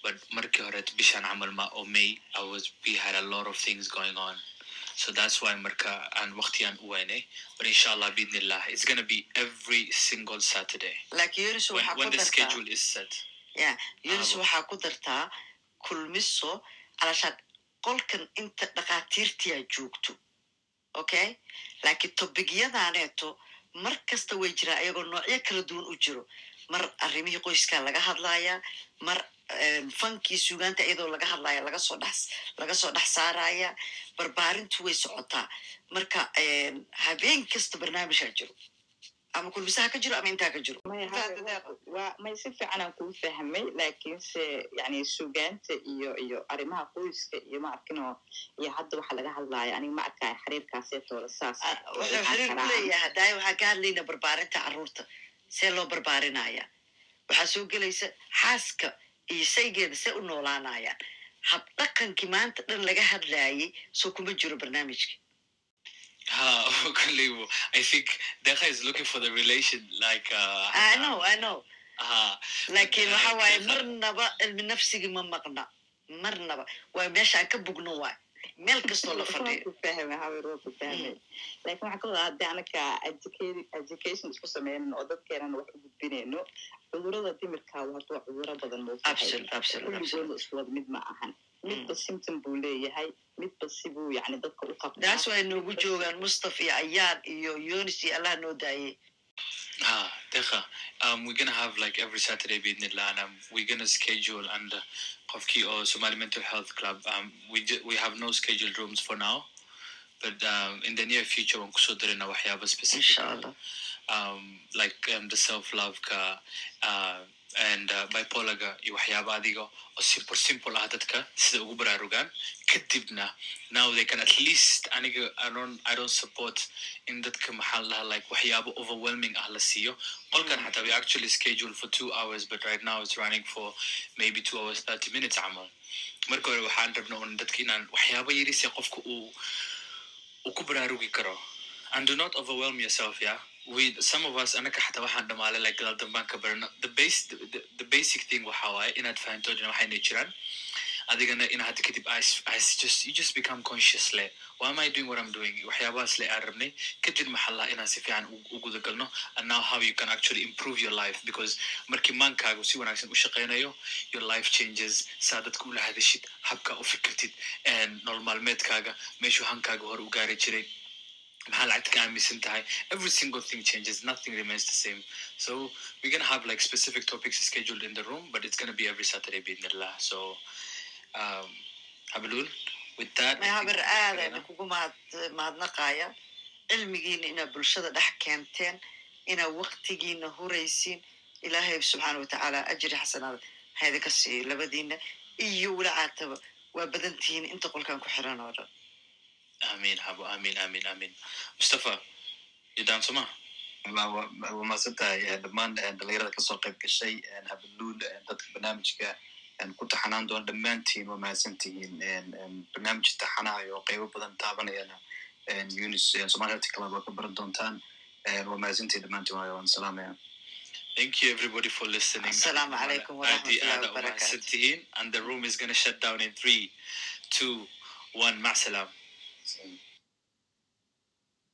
[0.04, 3.56] But markii horeeto bishaan camal ma oo may i was we had a lot of
[3.68, 4.36] things going on
[5.02, 7.22] so that's why marka aan waqtigaan u weynay
[7.58, 10.96] but inshallah biidnillah it's gonna be every single saturday.
[12.94, 13.12] Set.
[13.64, 13.72] Ya
[14.04, 15.24] yunis waxaa ku dartaa
[15.88, 16.52] kulmiso
[17.02, 17.36] alashaan
[17.86, 20.12] qolkan inta dhakhaatiirtiyaa joogto
[21.02, 21.28] okay?
[21.84, 23.28] Laakiin tobigyadaaneeto
[23.84, 26.24] mar kasta way jiraan ayagoo noocyo kala duwan u jiro
[26.74, 28.58] mar arrimihii qoyskaa laga hadlayaa
[29.08, 29.18] mar
[30.00, 32.18] fankii sugaanta iyadoo laga hadlaya laga soo dhex
[32.58, 33.76] laga soo dhex saaraya
[34.18, 35.48] barbaarintu way socotaa.
[35.94, 36.20] Marka
[37.06, 38.54] habeen kasta barnaamijaa jiro.
[39.36, 40.80] Ama kulmisaha ka jiro ama intaa ka jiro.
[42.24, 44.44] May si fiican aan kuu fahmay laakiinse
[44.80, 48.16] yani sugaanta iyo iyo arrimaha qoyska iyo ma arkino
[48.62, 51.60] iyo hadda waxa laga hadlaya aniga ma arkaya xiriirkaaseetoola saas
[51.98, 55.04] wuxuu xiriir ku leeyahay hadaaye waxaan ka hadlayna barbaarinta carruurta
[55.58, 56.64] see loo barbaarinaya.
[57.30, 58.08] Waxaa soo gelaysa
[58.42, 58.88] xaaska
[59.34, 60.98] iyo saygeeda see u noolaanayaan
[61.52, 65.14] habdhaqankii maanta dhan laga hadlayay soo kuma jiro barnaamijka
[66.28, 66.66] Ha,
[67.00, 67.46] Kalibu.
[67.76, 68.08] I think
[68.44, 70.26] Deja is looking for the relation, like.
[70.34, 71.58] Uh, I know, I know.
[72.76, 75.64] Laakiin waxa waaye marnaba cilmi nafsigii ma maqna
[76.24, 76.66] marnaba
[76.96, 78.16] waa meesha aan ka bugno waay
[78.58, 81.16] meel kastoo la fadhiyo ku fahmay hawer waa ku fahmay
[81.66, 82.82] laakiin waxaa ka wadaa haddii anaka
[83.82, 86.40] education isku sameynan oo dadkeenana wax u gudbinayno
[86.92, 91.34] cudurrada dimirka horta waa cuduro badan wada mid ma ahan
[91.64, 93.10] midba symptom buu leeyahay
[93.42, 98.04] midba sibuu yani dadka u qabtaa daas way noogu joogaan mustaf iyo ayaan iyo yonis
[98.04, 98.96] iyo allah noo daayey
[99.84, 100.64] Ah, Deja,
[101.04, 104.80] um, we're gonna have like every Saturday bidnillah, and um, we're gonna schedule and uh,
[105.36, 106.98] Kofki or Somali Mental Health Club.
[107.18, 109.46] Um, we we have no scheduled rooms for now,
[110.24, 113.46] but um, in the near future, when kusodere na wahyaba specific,
[114.08, 116.40] um, like um, the self love ka,
[116.84, 117.18] uh,
[117.92, 122.30] uh, bipolar ga iyo waxyaaba adiga oo simple simple ah dadka sida ugu baraarugaan.
[122.68, 123.30] Kadibna
[123.72, 125.30] now they can at least aniga
[125.88, 126.68] I don't support
[127.08, 129.96] in dadka maxaa la dhahaa like waxyaabo overwhelming ah la siiyo.
[130.34, 133.74] Qolkan xataa we actually schedule for two hours but right now it's running for
[134.18, 135.68] maybe two hours thirty minutes camal
[136.30, 139.32] marka hore waxaan rabna un dadka inaan waxyaabo yarise qofka uu
[140.46, 141.38] uu ku baraarugi karo.
[141.96, 145.78] And do not overwhelm yourself yeah we some of us anaka xataa waxaan dhamaale like
[145.82, 150.30] gadaal dambaan ka barana the basic thing waxa waaye inaad fahanto dhan waxayna jiraan
[151.14, 152.06] adigana ina hadda kadib
[153.06, 154.26] you just become conscious le
[154.60, 156.70] why am I doing what I'm doing waxyaabahaas le aan rabnay
[157.06, 158.26] kadib maxaa lahaa inaan si fiican
[158.56, 161.20] u guda galno and now how you can actually improve your life.
[161.30, 161.54] Because
[161.94, 163.70] markii maankaagu si wanaagsan u shaqaynayo
[164.14, 164.94] your life changes.
[165.28, 167.32] saa dadka ula hadashid habkaa u fikirtid
[168.06, 170.66] nolol maalmeedkaaga meeshuu hankaaga hore u gaari jiray
[171.50, 172.64] maxaa lacagta ka aaminsan tahay
[172.94, 173.98] every single thing changes.
[174.12, 175.02] Nothing remains the same.
[175.46, 175.52] So
[176.02, 179.08] we're gonna have like specific topics scheduled in the room but it's gonna be every
[179.14, 180.18] saturday biidnillah so
[181.22, 181.50] um
[182.14, 182.48] habalul
[183.00, 184.94] with that habar aadayna kugu mahad
[185.40, 186.08] mahadnaqaya
[186.72, 188.76] cilmigiina inaad bulshada dhex keenteen
[189.34, 191.00] inaad waktigiina huraysiin.
[191.48, 193.38] Ilaahay subxaana watacaala ajri xasanaad
[193.80, 194.96] haydinka siiyo labadiina
[195.48, 196.38] iyo walacaataba.
[196.76, 198.70] Waa badantihiin inta qolkan ku xiran oo dhan
[199.74, 201.12] amin habo amin amin amin
[201.60, 201.94] mustafa
[202.78, 203.24] yidaan soma
[203.96, 207.16] waa mahadsan tahay dhammaan dhalinyarada ka soo qayb gashay
[207.50, 209.10] habaluul dadka barnaamijka
[209.78, 212.00] ku taxanaan doona dhammaantiin waa mahadsan tihiin
[212.74, 214.96] barnaamij taxanaha oo qaybo badan taabanayana
[215.86, 217.76] unis somali health club waa ka baran doontaan
[218.50, 220.16] waa mahadsantihiin dhammaantiin waayo waan salaamaya
[220.98, 222.32] Thank you everybody for listening.
[222.32, 224.40] Assalamu alaikum wa rahmatullahi wa barakatuh.
[224.40, 224.86] barakatuh.
[225.00, 226.72] And the room is going to shut down in three,
[227.38, 227.68] two,
[228.14, 228.38] one.
[229.46, 229.85] Ma'salam.